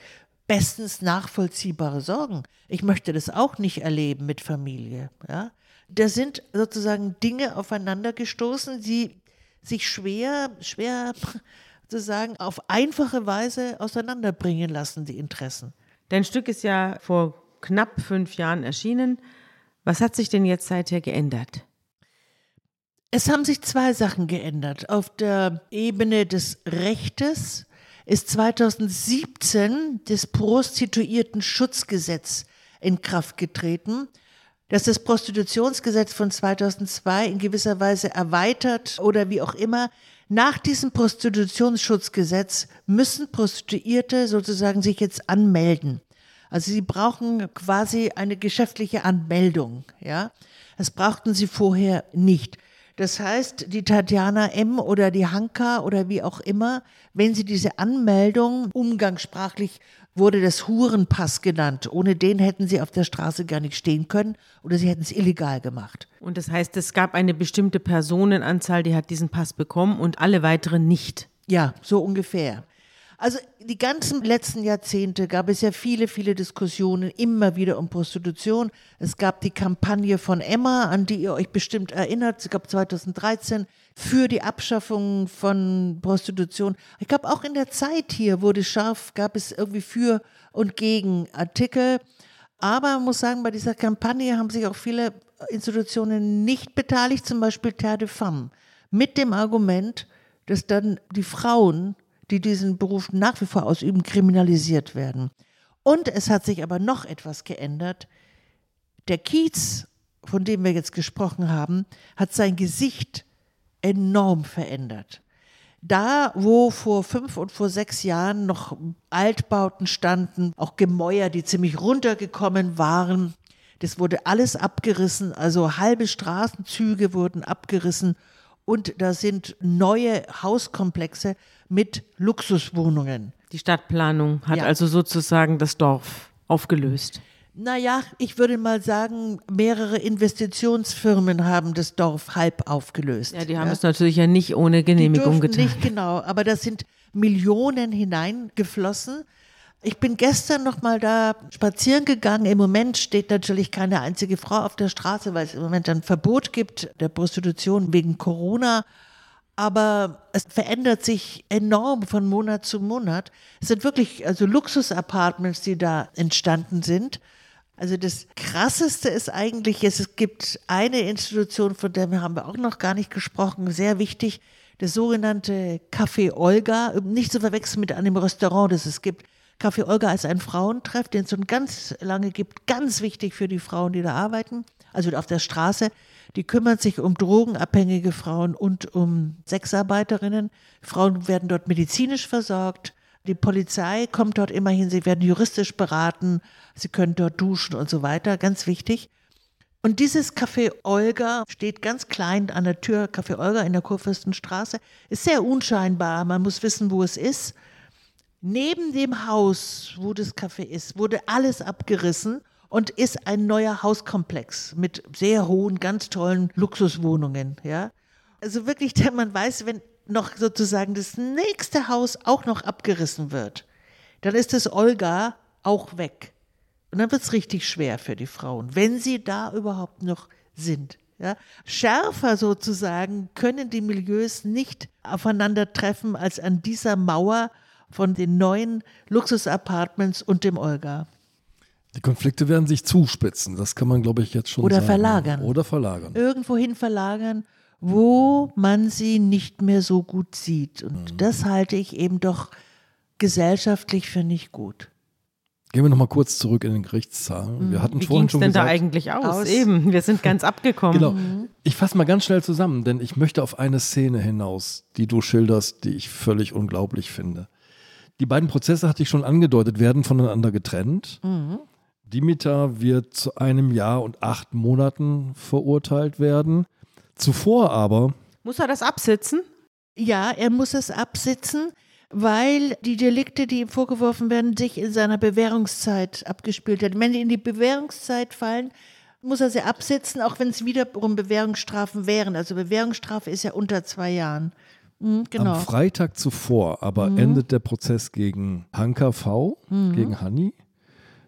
bestens 0.48 1.02
nachvollziehbare 1.02 2.02
Sorgen. 2.02 2.44
Ich 2.68 2.84
möchte 2.84 3.14
das 3.14 3.30
auch 3.30 3.58
nicht 3.58 3.84
erleben 3.84 4.26
mit 4.26 4.42
Familie. 4.42 5.10
Ja? 5.30 5.52
Da 5.88 6.10
sind 6.10 6.44
sozusagen 6.54 7.16
Dinge 7.24 7.56
aufeinander 7.56 8.14
gestoßen, 8.14 8.82
die 8.82 9.22
sich 9.62 9.88
schwer, 9.88 10.52
schwer 10.60 11.14
sozusagen 11.84 12.38
auf 12.38 12.70
einfache 12.70 13.26
Weise 13.26 13.80
auseinanderbringen 13.80 14.70
lassen, 14.70 15.06
die 15.06 15.18
Interessen. 15.18 15.74
Dein 16.10 16.24
Stück 16.24 16.48
ist 16.48 16.64
ja 16.64 16.98
vor 17.00 17.42
knapp 17.62 18.02
fünf 18.02 18.36
Jahren 18.36 18.64
erschienen. 18.64 19.20
Was 19.84 20.02
hat 20.02 20.16
sich 20.16 20.30
denn 20.30 20.46
jetzt 20.46 20.68
seither 20.68 21.00
geändert? 21.00 21.66
Es 23.14 23.28
haben 23.28 23.44
sich 23.44 23.62
zwei 23.62 23.92
Sachen 23.92 24.28
geändert. 24.28 24.88
Auf 24.90 25.10
der 25.10 25.60
Ebene 25.70 26.26
des 26.26 26.60
Rechtes 26.66 27.66
ist 28.06 28.30
2017 28.30 30.00
das 30.06 30.28
Prostituierten-Schutzgesetz 30.28 32.46
in 32.80 33.02
Kraft 33.02 33.36
getreten, 33.36 34.08
das 34.70 34.84
das 34.84 35.04
Prostitutionsgesetz 35.04 36.14
von 36.14 36.32
2002 36.32 37.26
in 37.26 37.38
gewisser 37.38 37.82
Weise 37.82 38.16
erweitert 38.16 38.98
oder 39.02 39.30
wie 39.30 39.42
auch 39.42 39.56
immer. 39.56 39.92
Nach 40.30 40.58
diesem 40.58 40.92
Prostitutionsschutzgesetz 40.92 42.70
müssen 42.86 43.30
Prostituierte 43.30 44.30
sozusagen 44.30 44.82
sich 44.82 45.02
jetzt 45.02 45.30
anmelden. 45.30 46.00
Also 46.50 46.72
sie 46.72 46.80
brauchen 46.80 47.54
quasi 47.54 48.12
eine 48.16 48.38
geschäftliche 48.38 49.04
Anmeldung, 49.04 49.84
ja. 50.00 50.32
Das 50.78 50.92
brauchten 50.92 51.34
sie 51.34 51.48
vorher 51.48 52.06
nicht. 52.14 52.58
Das 52.96 53.20
heißt, 53.20 53.74
die 53.74 53.84
Tatjana 53.84 54.48
M. 54.52 54.80
oder 54.80 55.12
die 55.12 55.28
Hanka 55.28 55.80
oder 55.80 56.10
wie 56.10 56.22
auch 56.22 56.40
immer, 56.40 56.84
wenn 57.14 57.34
sie 57.34 57.46
diese 57.46 57.80
Anmeldung, 57.80 58.70
umgangssprachlich 58.74 59.80
wurde 60.16 60.42
das 60.42 60.68
Hurenpass 60.68 61.42
genannt. 61.42 61.88
Ohne 61.92 62.16
den 62.16 62.40
hätten 62.40 62.68
sie 62.68 62.82
auf 62.82 62.92
der 62.92 63.04
Straße 63.04 63.46
gar 63.46 63.60
nicht 63.60 63.76
stehen 63.76 64.08
können 64.08 64.36
oder 64.62 64.78
sie 64.78 64.90
hätten 64.90 65.02
es 65.02 65.12
illegal 65.12 65.62
gemacht. 65.62 66.08
Und 66.20 66.38
das 66.38 66.52
heißt, 66.52 66.76
es 66.78 66.94
gab 66.94 67.14
eine 67.14 67.34
bestimmte 67.34 67.80
Personenanzahl, 67.80 68.84
die 68.84 68.96
hat 68.96 69.10
diesen 69.10 69.30
Pass 69.30 69.54
bekommen 69.54 70.00
und 70.00 70.20
alle 70.20 70.44
weiteren 70.44 70.88
nicht. 70.88 71.30
Ja, 71.48 71.74
so 71.82 72.04
ungefähr. 72.04 72.64
Also 73.22 73.38
die 73.60 73.78
ganzen 73.78 74.24
letzten 74.24 74.64
Jahrzehnte 74.64 75.28
gab 75.28 75.48
es 75.48 75.62
ja 75.62 75.72
viele, 75.72 76.08
viele 76.08 76.34
Diskussionen 76.34 77.12
immer 77.12 77.56
wieder 77.56 77.78
um 77.78 77.88
Prostitution. 77.88 78.72
Es 78.98 79.16
gab 79.16 79.42
die 79.42 79.52
Kampagne 79.52 80.18
von 80.18 80.42
Emma, 80.42 80.86
an 80.86 81.06
die 81.06 81.18
ihr 81.18 81.34
euch 81.34 81.50
bestimmt 81.50 81.92
erinnert, 81.92 82.40
es 82.40 82.50
gab 82.50 82.68
2013 82.68 83.68
für 83.96 84.28
die 84.28 84.42
Abschaffung 84.42 85.28
von 85.28 86.00
Prostitution. 86.02 86.76
Ich 86.98 87.08
glaube 87.08 87.30
auch 87.30 87.44
in 87.44 87.54
der 87.54 87.70
Zeit 87.70 88.12
hier 88.12 88.42
wurde 88.42 88.64
scharf, 88.64 89.14
gab 89.14 89.36
es 89.36 89.52
irgendwie 89.52 89.82
für 89.82 90.24
und 90.52 90.76
gegen 90.76 91.28
Artikel. 91.32 92.00
Aber 92.58 92.96
man 92.96 93.04
muss 93.04 93.20
sagen, 93.20 93.44
bei 93.44 93.52
dieser 93.52 93.76
Kampagne 93.76 94.36
haben 94.36 94.50
sich 94.50 94.66
auch 94.66 94.76
viele 94.76 95.14
Institutionen 95.50 96.44
nicht 96.44 96.74
beteiligt, 96.74 97.28
zum 97.28 97.40
Beispiel 97.40 97.74
Terre 97.74 98.00
de 98.00 98.08
Femme, 98.08 98.50
mit 98.90 99.16
dem 99.20 99.32
Argument, 99.32 100.08
dass 100.48 100.66
dann 100.66 101.00
die 101.12 101.22
Frauen 101.22 101.96
die 102.32 102.40
diesen 102.40 102.78
Beruf 102.78 103.12
nach 103.12 103.40
wie 103.42 103.46
vor 103.46 103.64
ausüben, 103.64 104.04
kriminalisiert 104.04 104.96
werden. 104.96 105.30
Und 105.84 106.08
es 106.08 106.30
hat 106.30 106.46
sich 106.46 106.64
aber 106.64 106.80
noch 106.80 107.06
etwas 107.06 107.44
geändert. 107.44 108.08
Der 109.08 109.18
Kiez, 109.18 109.88
von 110.24 110.44
dem 110.44 110.64
wir 110.64 110.72
jetzt 110.72 110.94
gesprochen 110.94 111.50
haben, 111.50 111.86
hat 112.16 112.34
sein 112.34 112.56
Gesicht 112.56 113.26
enorm 113.82 114.44
verändert. 114.44 115.22
Da, 115.82 116.32
wo 116.36 116.70
vor 116.70 117.04
fünf 117.04 117.38
und 117.38 117.52
vor 117.52 117.70
sechs 117.70 118.04
Jahren 118.04 118.46
noch 118.46 118.78
Altbauten 119.10 119.88
standen, 119.88 120.54
auch 120.56 120.76
Gemäuer, 120.76 121.30
die 121.30 121.44
ziemlich 121.44 121.82
runtergekommen 121.82 122.78
waren, 122.78 123.34
das 123.80 123.98
wurde 123.98 124.28
alles 124.28 124.56
abgerissen, 124.56 125.34
also 125.34 125.78
halbe 125.78 126.08
Straßenzüge 126.08 127.14
wurden 127.14 127.44
abgerissen 127.44 128.16
und 128.72 128.94
da 129.00 129.14
sind 129.14 129.58
neue 129.60 130.24
Hauskomplexe 130.42 131.36
mit 131.68 132.04
Luxuswohnungen. 132.18 133.34
Die 133.52 133.58
Stadtplanung 133.60 134.42
hat 134.48 134.60
Ja. 134.60 134.64
also 134.64 134.88
sozusagen 134.88 135.58
das 135.58 135.76
Dorf 135.76 136.30
aufgelöst. 136.48 137.20
Naja, 137.54 138.02
ich 138.18 138.38
würde 138.38 138.58
mal 138.58 138.82
sagen, 138.82 139.42
mehrere 139.52 139.98
Investitionsfirmen 139.98 141.44
haben 141.44 141.74
das 141.74 141.96
Dorf 141.96 142.36
halb 142.36 142.70
aufgelöst. 142.70 143.34
Ja, 143.36 143.44
die 143.44 143.58
haben 143.58 143.70
es 143.72 143.84
natürlich 143.84 144.16
ja 144.16 144.26
nicht 144.26 144.56
ohne 144.56 144.78
Die 144.78 144.84
Genehmigung 144.86 145.42
durften 145.42 145.52
getan. 145.52 145.66
Nicht 145.66 145.82
genau, 145.82 146.22
aber 146.22 146.46
da 146.46 146.56
sind 146.56 146.84
Millionen 147.12 147.92
hineingeflossen. 147.92 149.26
Ich 149.84 149.98
bin 149.98 150.16
gestern 150.16 150.64
noch 150.64 150.84
mal 150.84 151.00
da 151.00 151.36
spazieren 151.50 152.06
gegangen. 152.06 152.46
Im 152.46 152.60
Moment 152.60 152.98
steht 152.98 153.32
natürlich 153.32 153.72
keine 153.72 154.02
einzige 154.02 154.38
Frau 154.38 154.60
auf 154.60 154.76
der 154.76 154.90
Straße, 154.90 155.34
weil 155.34 155.46
es 155.46 155.56
im 155.56 155.62
Moment 155.62 155.90
ein 155.90 156.04
Verbot 156.04 156.54
gibt 156.54 156.92
der 157.00 157.10
Prostitution 157.10 157.92
wegen 157.92 158.20
Corona. 158.20 158.86
Aber 159.56 160.28
es 160.34 160.46
verändert 160.48 161.04
sich 161.04 161.46
enorm 161.50 162.04
von 162.04 162.28
Monat 162.28 162.64
zu 162.64 162.80
Monat. 162.80 163.32
Es 163.60 163.70
sind 163.70 163.84
wirklich 163.84 164.26
also 164.28 164.46
Luxusapartments, 164.46 165.62
die 165.62 165.78
da 165.78 166.10
entstanden 166.16 166.84
sind. 166.84 167.20
Also 167.76 167.98
das 167.98 168.28
Krasseste 168.36 169.10
ist 169.10 169.30
eigentlich, 169.30 169.84
es 169.84 170.16
gibt 170.16 170.60
eine 170.68 171.00
Institution, 171.00 171.74
von 171.74 171.92
der 171.92 172.22
haben 172.22 172.36
wir 172.36 172.48
auch 172.48 172.58
noch 172.58 172.78
gar 172.78 172.94
nicht 172.94 173.10
gesprochen, 173.10 173.72
sehr 173.72 173.98
wichtig, 173.98 174.42
das 174.78 174.94
sogenannte 174.94 175.82
Café 175.92 176.32
Olga, 176.34 176.94
nicht 177.04 177.32
zu 177.32 177.40
verwechseln 177.40 177.80
mit 177.80 177.92
einem 177.92 178.18
Restaurant, 178.18 178.72
das 178.72 178.86
es 178.86 179.02
gibt. 179.02 179.26
Café 179.62 179.88
Olga 179.88 180.12
ist 180.12 180.26
ein 180.26 180.40
Frauentreff, 180.40 181.08
den 181.08 181.24
es 181.24 181.30
schon 181.30 181.46
ganz 181.46 181.94
lange 182.00 182.32
gibt, 182.32 182.66
ganz 182.66 183.02
wichtig 183.02 183.36
für 183.36 183.48
die 183.48 183.60
Frauen, 183.60 183.94
die 183.94 184.02
da 184.02 184.16
arbeiten, 184.16 184.66
also 184.92 185.16
auf 185.16 185.28
der 185.28 185.38
Straße. 185.38 185.90
Die 186.36 186.44
kümmern 186.44 186.80
sich 186.80 187.00
um 187.00 187.14
drogenabhängige 187.14 188.12
Frauen 188.12 188.56
und 188.56 188.96
um 188.96 189.36
Sexarbeiterinnen. 189.46 190.50
Frauen 190.82 191.28
werden 191.28 191.48
dort 191.48 191.68
medizinisch 191.68 192.28
versorgt. 192.28 192.96
Die 193.28 193.36
Polizei 193.36 194.08
kommt 194.08 194.40
dort 194.40 194.50
immerhin, 194.50 194.90
sie 194.90 195.06
werden 195.06 195.22
juristisch 195.22 195.78
beraten, 195.78 196.42
sie 196.74 196.90
können 196.90 197.14
dort 197.14 197.40
duschen 197.40 197.76
und 197.76 197.88
so 197.88 198.02
weiter, 198.02 198.40
ganz 198.40 198.66
wichtig. 198.66 199.12
Und 199.84 200.00
dieses 200.00 200.36
Café 200.36 200.72
Olga 200.82 201.44
steht 201.48 201.84
ganz 201.84 202.08
klein 202.08 202.50
an 202.50 202.64
der 202.64 202.82
Tür, 202.82 203.06
Café 203.06 203.38
Olga 203.38 203.62
in 203.62 203.74
der 203.74 203.84
Kurfürstenstraße, 203.84 204.80
ist 205.10 205.24
sehr 205.24 205.44
unscheinbar, 205.44 206.26
man 206.26 206.42
muss 206.42 206.64
wissen, 206.64 206.90
wo 206.90 207.04
es 207.04 207.16
ist. 207.16 207.54
Neben 208.42 208.92
dem 208.92 209.28
Haus, 209.28 209.94
wo 209.98 210.16
das 210.16 210.36
Café 210.36 210.64
ist, 210.64 210.98
wurde 210.98 211.20
alles 211.28 211.62
abgerissen 211.62 212.42
und 212.70 212.90
ist 212.90 213.28
ein 213.28 213.46
neuer 213.46 213.84
Hauskomplex 213.84 214.76
mit 214.76 215.04
sehr 215.16 215.48
hohen, 215.48 215.80
ganz 215.80 216.10
tollen 216.10 216.52
Luxuswohnungen, 216.56 217.58
ja. 217.64 217.92
Also 218.42 218.66
wirklich, 218.66 218.94
man 219.12 219.32
weiß, 219.32 219.68
wenn 219.68 219.82
noch 220.08 220.36
sozusagen 220.36 220.96
das 220.96 221.18
nächste 221.18 221.88
Haus 221.88 222.18
auch 222.24 222.46
noch 222.46 222.64
abgerissen 222.64 223.32
wird, 223.32 223.68
dann 224.22 224.34
ist 224.34 224.54
das 224.54 224.72
Olga 224.72 225.36
auch 225.62 225.98
weg. 225.98 226.34
Und 226.92 226.98
dann 226.98 227.12
wird 227.12 227.22
es 227.22 227.34
richtig 227.34 227.70
schwer 227.70 228.00
für 228.00 228.16
die 228.16 228.26
Frauen, 228.26 228.76
wenn 228.76 229.00
sie 229.00 229.24
da 229.24 229.54
überhaupt 229.54 230.02
noch 230.02 230.28
sind. 230.56 230.98
Ja? 231.20 231.38
Schärfer 231.64 232.38
sozusagen 232.38 233.30
können 233.36 233.70
die 233.70 233.82
Milieus 233.82 234.44
nicht 234.46 234.90
aufeinandertreffen 235.04 236.16
als 236.16 236.40
an 236.40 236.64
dieser 236.64 236.96
Mauer 236.96 237.52
von 237.92 238.14
den 238.14 238.38
neuen 238.38 238.84
Luxusapartments 239.10 240.22
und 240.22 240.44
dem 240.44 240.58
Olga. 240.58 241.08
Die 241.96 242.02
Konflikte 242.02 242.48
werden 242.48 242.68
sich 242.68 242.86
zuspitzen, 242.86 243.58
das 243.58 243.76
kann 243.76 243.88
man, 243.88 244.02
glaube 244.02 244.24
ich, 244.24 244.34
jetzt 244.34 244.50
schon 244.50 244.64
Oder 244.64 244.76
sagen. 244.78 244.86
verlagern. 244.86 245.42
Oder 245.42 245.64
verlagern. 245.64 246.14
Irgendwohin 246.16 246.76
verlagern, 246.76 247.44
wo 247.82 248.52
man 248.56 248.90
sie 248.90 249.20
nicht 249.20 249.62
mehr 249.62 249.82
so 249.82 250.02
gut 250.02 250.36
sieht. 250.36 250.84
Und 250.84 251.20
das 251.20 251.44
halte 251.44 251.76
ich 251.76 251.98
eben 251.98 252.20
doch 252.22 252.50
gesellschaftlich 253.18 254.10
für 254.10 254.24
nicht 254.24 254.52
gut. 254.52 254.90
Gehen 255.74 255.84
wir 255.84 255.90
nochmal 255.90 256.08
kurz 256.08 256.38
zurück 256.38 256.66
in 256.66 256.74
den 256.74 256.84
Gerichtssaal. 256.84 257.50
Wir 257.72 257.82
hatten 257.82 258.02
Wie 258.02 258.06
vorhin 258.06 258.24
ging 258.24 258.26
es 258.26 258.32
schon 258.34 258.42
denn 258.42 258.52
da 258.52 258.64
gesagt, 258.64 258.82
eigentlich 258.82 259.12
aus? 259.14 259.26
Aus. 259.26 259.48
Eben, 259.48 259.94
wir 259.94 260.02
sind 260.02 260.22
ganz 260.22 260.44
abgekommen. 260.44 260.98
Genau. 260.98 261.16
Ich 261.64 261.78
fasse 261.78 261.98
mal 261.98 262.04
ganz 262.04 262.26
schnell 262.26 262.44
zusammen, 262.44 262.84
denn 262.84 263.00
ich 263.00 263.16
möchte 263.16 263.42
auf 263.42 263.58
eine 263.58 263.80
Szene 263.80 264.20
hinaus, 264.20 264.84
die 264.98 265.08
du 265.08 265.22
schilderst, 265.22 265.86
die 265.86 265.92
ich 265.92 266.10
völlig 266.10 266.52
unglaublich 266.52 267.10
finde. 267.10 267.48
Die 268.20 268.26
beiden 268.26 268.50
Prozesse, 268.50 268.88
hatte 268.88 269.04
ich 269.04 269.10
schon 269.10 269.24
angedeutet, 269.24 269.80
werden 269.80 270.04
voneinander 270.04 270.52
getrennt. 270.52 271.20
Dimitar 272.04 272.82
wird 272.82 273.14
zu 273.14 273.36
einem 273.36 273.72
Jahr 273.72 274.04
und 274.04 274.22
acht 274.22 274.54
Monaten 274.54 275.34
verurteilt 275.36 276.20
werden. 276.20 276.66
Zuvor 277.16 277.72
aber, 277.72 278.14
Muss 278.44 278.60
er 278.60 278.68
das 278.68 278.82
absitzen? 278.82 279.42
Ja, 279.98 280.32
er 280.32 280.50
muss 280.50 280.74
es 280.74 280.92
absitzen, 280.92 281.72
weil 282.10 282.78
die 282.82 282.98
Delikte, 282.98 283.48
die 283.48 283.62
ihm 283.62 283.70
vorgeworfen 283.70 284.30
werden, 284.30 284.58
sich 284.58 284.78
in 284.78 284.92
seiner 284.92 285.18
Bewährungszeit 285.18 286.26
abgespielt 286.28 286.84
haben. 286.84 287.00
Wenn 287.00 287.14
die 287.14 287.22
in 287.22 287.30
die 287.30 287.38
Bewährungszeit 287.38 288.34
fallen, 288.34 288.72
muss 289.22 289.42
er 289.42 289.50
sie 289.50 289.62
absitzen, 289.62 290.22
auch 290.22 290.40
wenn 290.40 290.50
es 290.50 290.66
wiederum 290.66 291.16
Bewährungsstrafen 291.16 292.08
wären. 292.08 292.36
Also 292.36 292.56
Bewährungsstrafe 292.56 293.30
ist 293.30 293.44
ja 293.44 293.54
unter 293.54 293.84
zwei 293.84 294.10
Jahren. 294.10 294.52
Mhm, 295.02 295.24
genau. 295.30 295.54
am 295.54 295.60
Freitag 295.62 296.18
zuvor 296.18 296.84
aber 296.84 297.08
endet 297.08 297.52
der 297.52 297.60
Prozess 297.60 298.12
gegen 298.12 298.66
Hanka 298.74 299.12
V, 299.12 299.58
gegen 299.70 300.22
Hanni, 300.22 300.54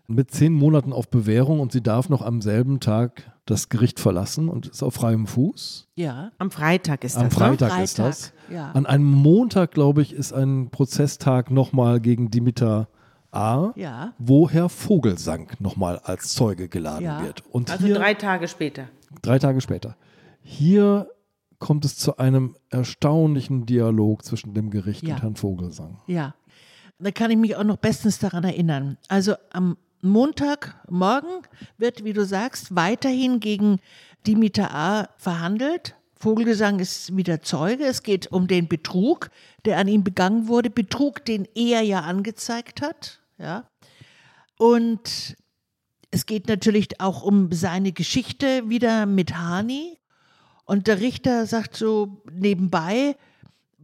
mit 0.07 0.31
zehn 0.31 0.53
Monaten 0.53 0.93
auf 0.93 1.09
Bewährung 1.09 1.59
und 1.59 1.71
sie 1.71 1.81
darf 1.81 2.09
noch 2.09 2.21
am 2.21 2.41
selben 2.41 2.79
Tag 2.79 3.31
das 3.45 3.69
Gericht 3.69 3.99
verlassen 3.99 4.47
und 4.49 4.67
ist 4.67 4.83
auf 4.83 4.93
freiem 4.93 5.27
Fuß. 5.27 5.87
Ja. 5.95 6.31
Am 6.37 6.51
Freitag 6.51 7.03
ist 7.03 7.17
Am 7.17 7.25
das. 7.25 7.33
Freitag, 7.33 7.69
Freitag, 7.71 7.83
ist 7.83 7.99
das. 7.99 8.33
ja. 8.49 8.71
An 8.71 8.85
einem 8.85 9.09
Montag, 9.09 9.71
glaube 9.71 10.01
ich, 10.01 10.13
ist 10.13 10.33
ein 10.33 10.69
Prozesstag 10.69 11.51
nochmal 11.51 11.99
gegen 11.99 12.29
Dimitar 12.31 12.87
A., 13.31 13.71
Ja. 13.75 14.13
wo 14.19 14.49
Herr 14.49 14.69
Vogelsang 14.69 15.47
nochmal 15.59 15.99
als 16.03 16.29
Zeuge 16.29 16.69
geladen 16.69 17.03
Ja. 17.05 17.23
wird. 17.23 17.43
Und 17.51 17.71
Also 17.71 17.85
hier, 17.85 17.95
drei 17.95 18.13
Tage 18.13 18.47
später. 18.47 18.87
drei 19.21 19.39
Tage 19.39 19.59
später. 19.59 19.95
Hier 20.41 21.07
kommt 21.63 21.85
es 21.85 21.97
zu 21.97 22.17
einem 22.17 22.57
erstaunlichen 22.69 23.65
Dialog 23.65 24.25
zwischen 24.25 24.53
dem 24.53 24.69
Gericht 24.69 25.03
Ja. 25.07 25.15
und 25.15 25.21
Herrn 25.21 25.35
Vogelsang. 25.37 26.01
Ja, 26.07 26.35
da 26.99 27.11
kann 27.11 27.31
ich 27.31 27.37
mich 27.37 27.55
auch 27.55 27.63
noch 27.63 27.77
bestens 27.77 28.19
daran 28.19 28.43
erinnern. 28.43 28.97
Also 29.07 29.35
am 29.51 29.77
Montagmorgen 30.01 31.31
wird, 31.77 32.03
wie 32.03 32.11
du 32.11 32.25
sagst, 32.25 32.75
weiterhin 32.75 33.39
gegen 33.39 33.79
Dimitar 34.27 34.73
A. 34.73 35.09
verhandelt. 35.17 35.95
Vogelgesang 36.15 36.79
ist 36.79 37.15
wieder 37.15 37.41
Zeuge. 37.41 37.85
Es 37.85 38.03
geht 38.03 38.27
um 38.31 38.47
den 38.47 38.67
Betrug, 38.67 39.29
der 39.65 39.77
an 39.77 39.87
ihm 39.87 40.03
begangen 40.03 40.47
wurde. 40.49 40.69
Betrug, 40.69 41.23
den 41.23 41.47
er 41.55 41.81
ja 41.81 42.01
angezeigt 42.01 42.81
hat. 42.81 43.21
Ja. 43.37 43.69
Und 44.57 45.37
es 46.11 46.25
geht 46.25 46.47
natürlich 46.47 46.99
auch 46.99 47.23
um 47.23 47.51
seine 47.53 47.91
Geschichte 47.93 48.69
wieder 48.69 49.05
mit 49.05 49.37
Hani. 49.37 49.97
Und 50.65 50.87
der 50.87 50.99
Richter 50.99 51.45
sagt 51.45 51.75
so 51.75 52.21
nebenbei, 52.31 53.15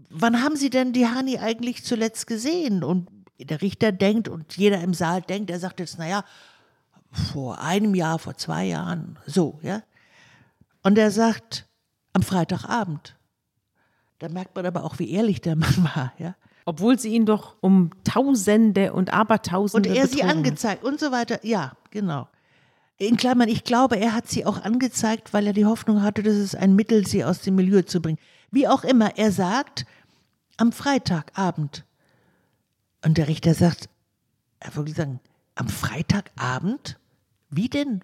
wann 0.10 0.42
haben 0.42 0.56
Sie 0.56 0.70
denn 0.70 0.94
die 0.94 1.08
Hani 1.08 1.38
eigentlich 1.38 1.84
zuletzt 1.84 2.28
gesehen? 2.28 2.84
Und 2.84 3.10
der 3.40 3.62
Richter 3.62 3.92
denkt 3.92 4.28
und 4.28 4.58
jeder 4.58 4.82
im 4.82 4.94
Saal 4.94 5.22
denkt, 5.22 5.50
er 5.50 5.60
sagt 5.60 5.80
jetzt, 5.80 5.98
naja, 5.98 6.24
vor 7.12 7.60
einem 7.60 7.96
Jahr, 7.96 8.20
vor 8.20 8.36
zwei 8.36 8.66
Jahren, 8.66 9.18
so, 9.26 9.60
ja. 9.62 9.82
Und 10.84 10.98
er 10.98 11.12
sagt, 11.12 11.68
am 12.14 12.22
Freitagabend. 12.22 13.16
Da 14.20 14.30
merkt 14.30 14.56
man 14.56 14.66
aber 14.66 14.84
auch, 14.84 15.00
wie 15.00 15.12
ehrlich 15.12 15.42
der 15.42 15.56
Mann 15.56 15.84
war, 15.96 16.14
ja. 16.18 16.36
Obwohl 16.66 17.00
sie 17.00 17.16
ihn 17.16 17.26
doch 17.26 17.56
um 17.62 17.90
Tausende 18.04 18.94
und 18.94 19.12
Abertausende 19.12 19.90
Und 19.90 19.96
er 19.96 20.06
sie 20.08 20.18
betrogen 20.18 20.30
hat. 20.30 20.38
angezeigt 20.38 20.84
und 20.84 21.00
so 21.00 21.12
weiter. 21.12 21.44
Ja, 21.44 21.74
genau. 21.90 22.28
In 23.00 23.16
Klammern, 23.16 23.48
ich 23.48 23.64
glaube, 23.64 23.98
er 23.98 24.14
hat 24.14 24.28
sie 24.28 24.46
auch 24.46 24.62
angezeigt, 24.62 25.34
weil 25.34 25.48
er 25.48 25.54
die 25.54 25.66
Hoffnung 25.66 26.02
hatte, 26.02 26.22
dass 26.22 26.36
es 26.36 26.54
ein 26.54 26.76
Mittel, 26.76 27.08
sie 27.08 27.24
aus 27.24 27.40
dem 27.40 27.56
Milieu 27.56 27.82
zu 27.82 28.02
bringen. 28.02 28.20
Wie 28.52 28.68
auch 28.68 28.84
immer, 28.84 29.18
er 29.18 29.32
sagt, 29.32 29.86
am 30.58 30.74
Freitagabend. 30.74 31.86
Und 33.04 33.18
der 33.18 33.30
Richter 33.30 33.54
sagt, 33.54 33.88
er 34.60 34.76
würde 34.76 34.92
sagen, 34.92 35.22
am 35.56 35.70
Freitagabend? 35.70 37.00
Wie 37.50 37.70
denn? 37.70 38.04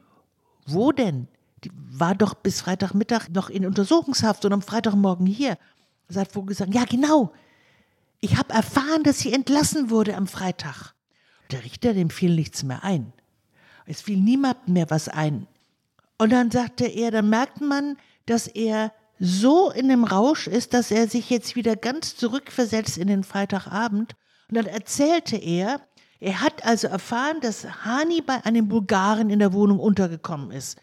Wo 0.66 0.94
denn? 0.94 1.28
Die 1.66 1.72
war 1.74 2.16
doch 2.16 2.34
bis 2.34 2.62
Freitagmittag 2.62 3.28
noch 3.30 3.50
in 3.50 3.66
Untersuchungshaft 3.66 4.46
und 4.46 4.54
am 4.54 4.62
Freitagmorgen 4.62 5.26
hier. 5.26 5.58
Er 6.08 6.36
wohl 6.36 6.46
gesagt, 6.46 6.74
ja 6.74 6.86
genau, 6.86 7.34
ich 8.22 8.38
habe 8.38 8.54
erfahren, 8.54 9.04
dass 9.04 9.20
sie 9.20 9.34
entlassen 9.34 9.90
wurde 9.90 10.16
am 10.16 10.28
Freitag. 10.28 10.94
Der 11.52 11.66
Richter, 11.66 11.94
dem 11.94 12.10
fiel 12.10 12.34
nichts 12.34 12.64
mehr 12.64 12.84
ein. 12.84 13.12
Es 13.86 14.02
fiel 14.02 14.18
niemandem 14.18 14.74
mehr 14.74 14.90
was 14.90 15.10
ein. 15.10 15.48
Und 16.18 16.32
dann 16.32 16.52
sagte 16.52 16.86
er, 16.86 17.12
dann 17.12 17.30
merkt 17.30 17.62
man, 17.62 17.98
dass 18.26 18.48
er 18.48 18.92
so 19.20 19.70
in 19.72 19.90
dem 19.90 20.04
Rausch 20.04 20.48
ist, 20.48 20.74
dass 20.74 20.92
er 20.92 21.08
sich 21.08 21.30
jetzt 21.30 21.56
wieder 21.56 21.76
ganz 21.76 22.16
zurückversetzt 22.16 22.98
in 22.98 23.08
den 23.08 23.24
Freitagabend. 23.24 24.16
Und 24.50 24.58
dann 24.58 24.66
erzählte 24.66 25.38
er, 25.38 25.82
er 26.20 26.42
hat 26.42 26.66
also 26.66 26.88
erfahren, 26.88 27.40
dass 27.42 27.86
Hani 27.86 28.22
bei 28.22 28.44
einem 28.46 28.68
Bulgaren 28.68 29.30
in 29.30 29.40
der 29.40 29.54
Wohnung 29.54 29.80
untergekommen 29.80 30.52
ist. 30.52 30.80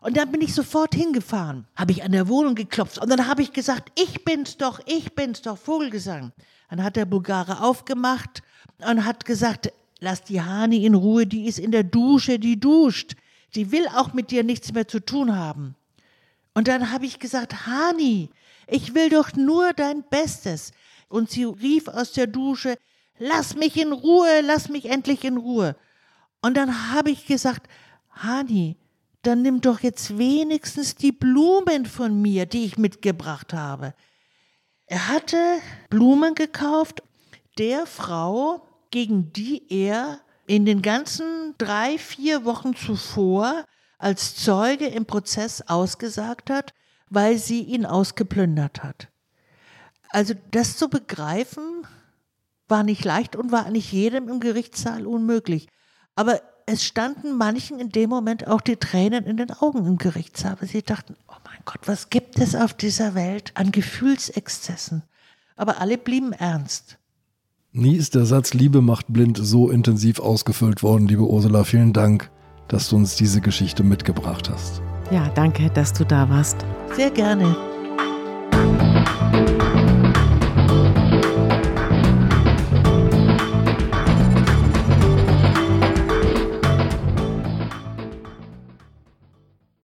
Und 0.00 0.18
dann 0.18 0.30
bin 0.30 0.42
ich 0.42 0.54
sofort 0.54 0.94
hingefahren, 0.94 1.66
habe 1.76 1.92
ich 1.92 2.04
an 2.04 2.12
der 2.12 2.28
Wohnung 2.28 2.54
geklopft 2.54 2.98
und 2.98 3.08
dann 3.08 3.26
habe 3.26 3.40
ich 3.40 3.54
gesagt, 3.54 3.90
ich 3.98 4.22
bin's 4.22 4.58
doch, 4.58 4.80
ich 4.84 5.14
bin's 5.14 5.40
doch, 5.40 5.56
Vogelgesang. 5.56 6.32
Dann 6.68 6.84
hat 6.84 6.96
der 6.96 7.06
Bulgare 7.06 7.62
aufgemacht 7.62 8.42
und 8.86 9.06
hat 9.06 9.24
gesagt, 9.24 9.72
lass 10.00 10.24
die 10.24 10.40
Hani 10.40 10.84
in 10.84 10.94
Ruhe, 10.94 11.26
die 11.26 11.46
ist 11.46 11.58
in 11.58 11.70
der 11.70 11.84
Dusche, 11.84 12.38
die 12.38 12.58
duscht. 12.58 13.14
Die 13.54 13.70
will 13.70 13.86
auch 13.88 14.12
mit 14.12 14.30
dir 14.30 14.42
nichts 14.42 14.72
mehr 14.72 14.88
zu 14.88 15.00
tun 15.00 15.36
haben. 15.36 15.76
Und 16.54 16.68
dann 16.68 16.90
habe 16.90 17.06
ich 17.06 17.18
gesagt, 17.18 17.66
Hani, 17.66 18.30
ich 18.66 18.94
will 18.94 19.10
doch 19.10 19.32
nur 19.34 19.72
dein 19.72 20.02
Bestes. 20.08 20.72
Und 21.08 21.30
sie 21.30 21.44
rief 21.44 21.88
aus 21.88 22.12
der 22.12 22.26
Dusche, 22.26 22.76
lass 23.18 23.54
mich 23.54 23.76
in 23.76 23.92
Ruhe, 23.92 24.40
lass 24.42 24.68
mich 24.68 24.86
endlich 24.86 25.24
in 25.24 25.36
Ruhe. 25.36 25.76
Und 26.42 26.56
dann 26.56 26.92
habe 26.92 27.10
ich 27.10 27.26
gesagt, 27.26 27.68
Hani, 28.10 28.76
dann 29.22 29.42
nimm 29.42 29.60
doch 29.60 29.80
jetzt 29.80 30.18
wenigstens 30.18 30.94
die 30.94 31.12
Blumen 31.12 31.86
von 31.86 32.20
mir, 32.20 32.46
die 32.46 32.64
ich 32.64 32.78
mitgebracht 32.78 33.52
habe. 33.52 33.94
Er 34.86 35.08
hatte 35.08 35.38
Blumen 35.88 36.34
gekauft 36.34 37.02
der 37.58 37.86
Frau, 37.86 38.63
gegen 38.94 39.32
die 39.32 39.66
er 39.70 40.20
in 40.46 40.64
den 40.64 40.80
ganzen 40.80 41.56
drei, 41.58 41.98
vier 41.98 42.44
Wochen 42.44 42.76
zuvor 42.76 43.64
als 43.98 44.36
Zeuge 44.36 44.86
im 44.86 45.04
Prozess 45.04 45.62
ausgesagt 45.62 46.48
hat, 46.48 46.74
weil 47.10 47.36
sie 47.38 47.62
ihn 47.62 47.86
ausgeplündert 47.86 48.84
hat. 48.84 49.08
Also 50.10 50.34
das 50.52 50.76
zu 50.76 50.88
begreifen, 50.88 51.88
war 52.68 52.84
nicht 52.84 53.04
leicht 53.04 53.34
und 53.34 53.50
war 53.50 53.68
nicht 53.68 53.90
jedem 53.90 54.28
im 54.28 54.38
Gerichtssaal 54.38 55.08
unmöglich. 55.08 55.66
Aber 56.14 56.40
es 56.66 56.84
standen 56.84 57.36
manchen 57.36 57.80
in 57.80 57.88
dem 57.88 58.10
Moment 58.10 58.46
auch 58.46 58.60
die 58.60 58.76
Tränen 58.76 59.24
in 59.24 59.36
den 59.36 59.50
Augen 59.50 59.84
im 59.86 59.98
Gerichtssaal. 59.98 60.56
Sie 60.62 60.84
dachten, 60.84 61.16
oh 61.26 61.40
mein 61.44 61.58
Gott, 61.64 61.80
was 61.86 62.10
gibt 62.10 62.38
es 62.38 62.54
auf 62.54 62.74
dieser 62.74 63.16
Welt 63.16 63.50
an 63.54 63.72
Gefühlsexzessen? 63.72 65.02
Aber 65.56 65.80
alle 65.80 65.98
blieben 65.98 66.32
ernst. 66.32 66.96
Nie 67.76 67.96
ist 67.96 68.14
der 68.14 68.24
Satz 68.24 68.54
Liebe 68.54 68.80
macht 68.82 69.12
blind 69.12 69.36
so 69.36 69.68
intensiv 69.68 70.20
ausgefüllt 70.20 70.84
worden, 70.84 71.08
liebe 71.08 71.24
Ursula. 71.24 71.64
Vielen 71.64 71.92
Dank, 71.92 72.30
dass 72.68 72.88
du 72.88 72.94
uns 72.94 73.16
diese 73.16 73.40
Geschichte 73.40 73.82
mitgebracht 73.82 74.48
hast. 74.48 74.80
Ja, 75.10 75.28
danke, 75.34 75.68
dass 75.70 75.92
du 75.92 76.04
da 76.04 76.28
warst. 76.28 76.64
Sehr 76.94 77.10
gerne. 77.10 77.56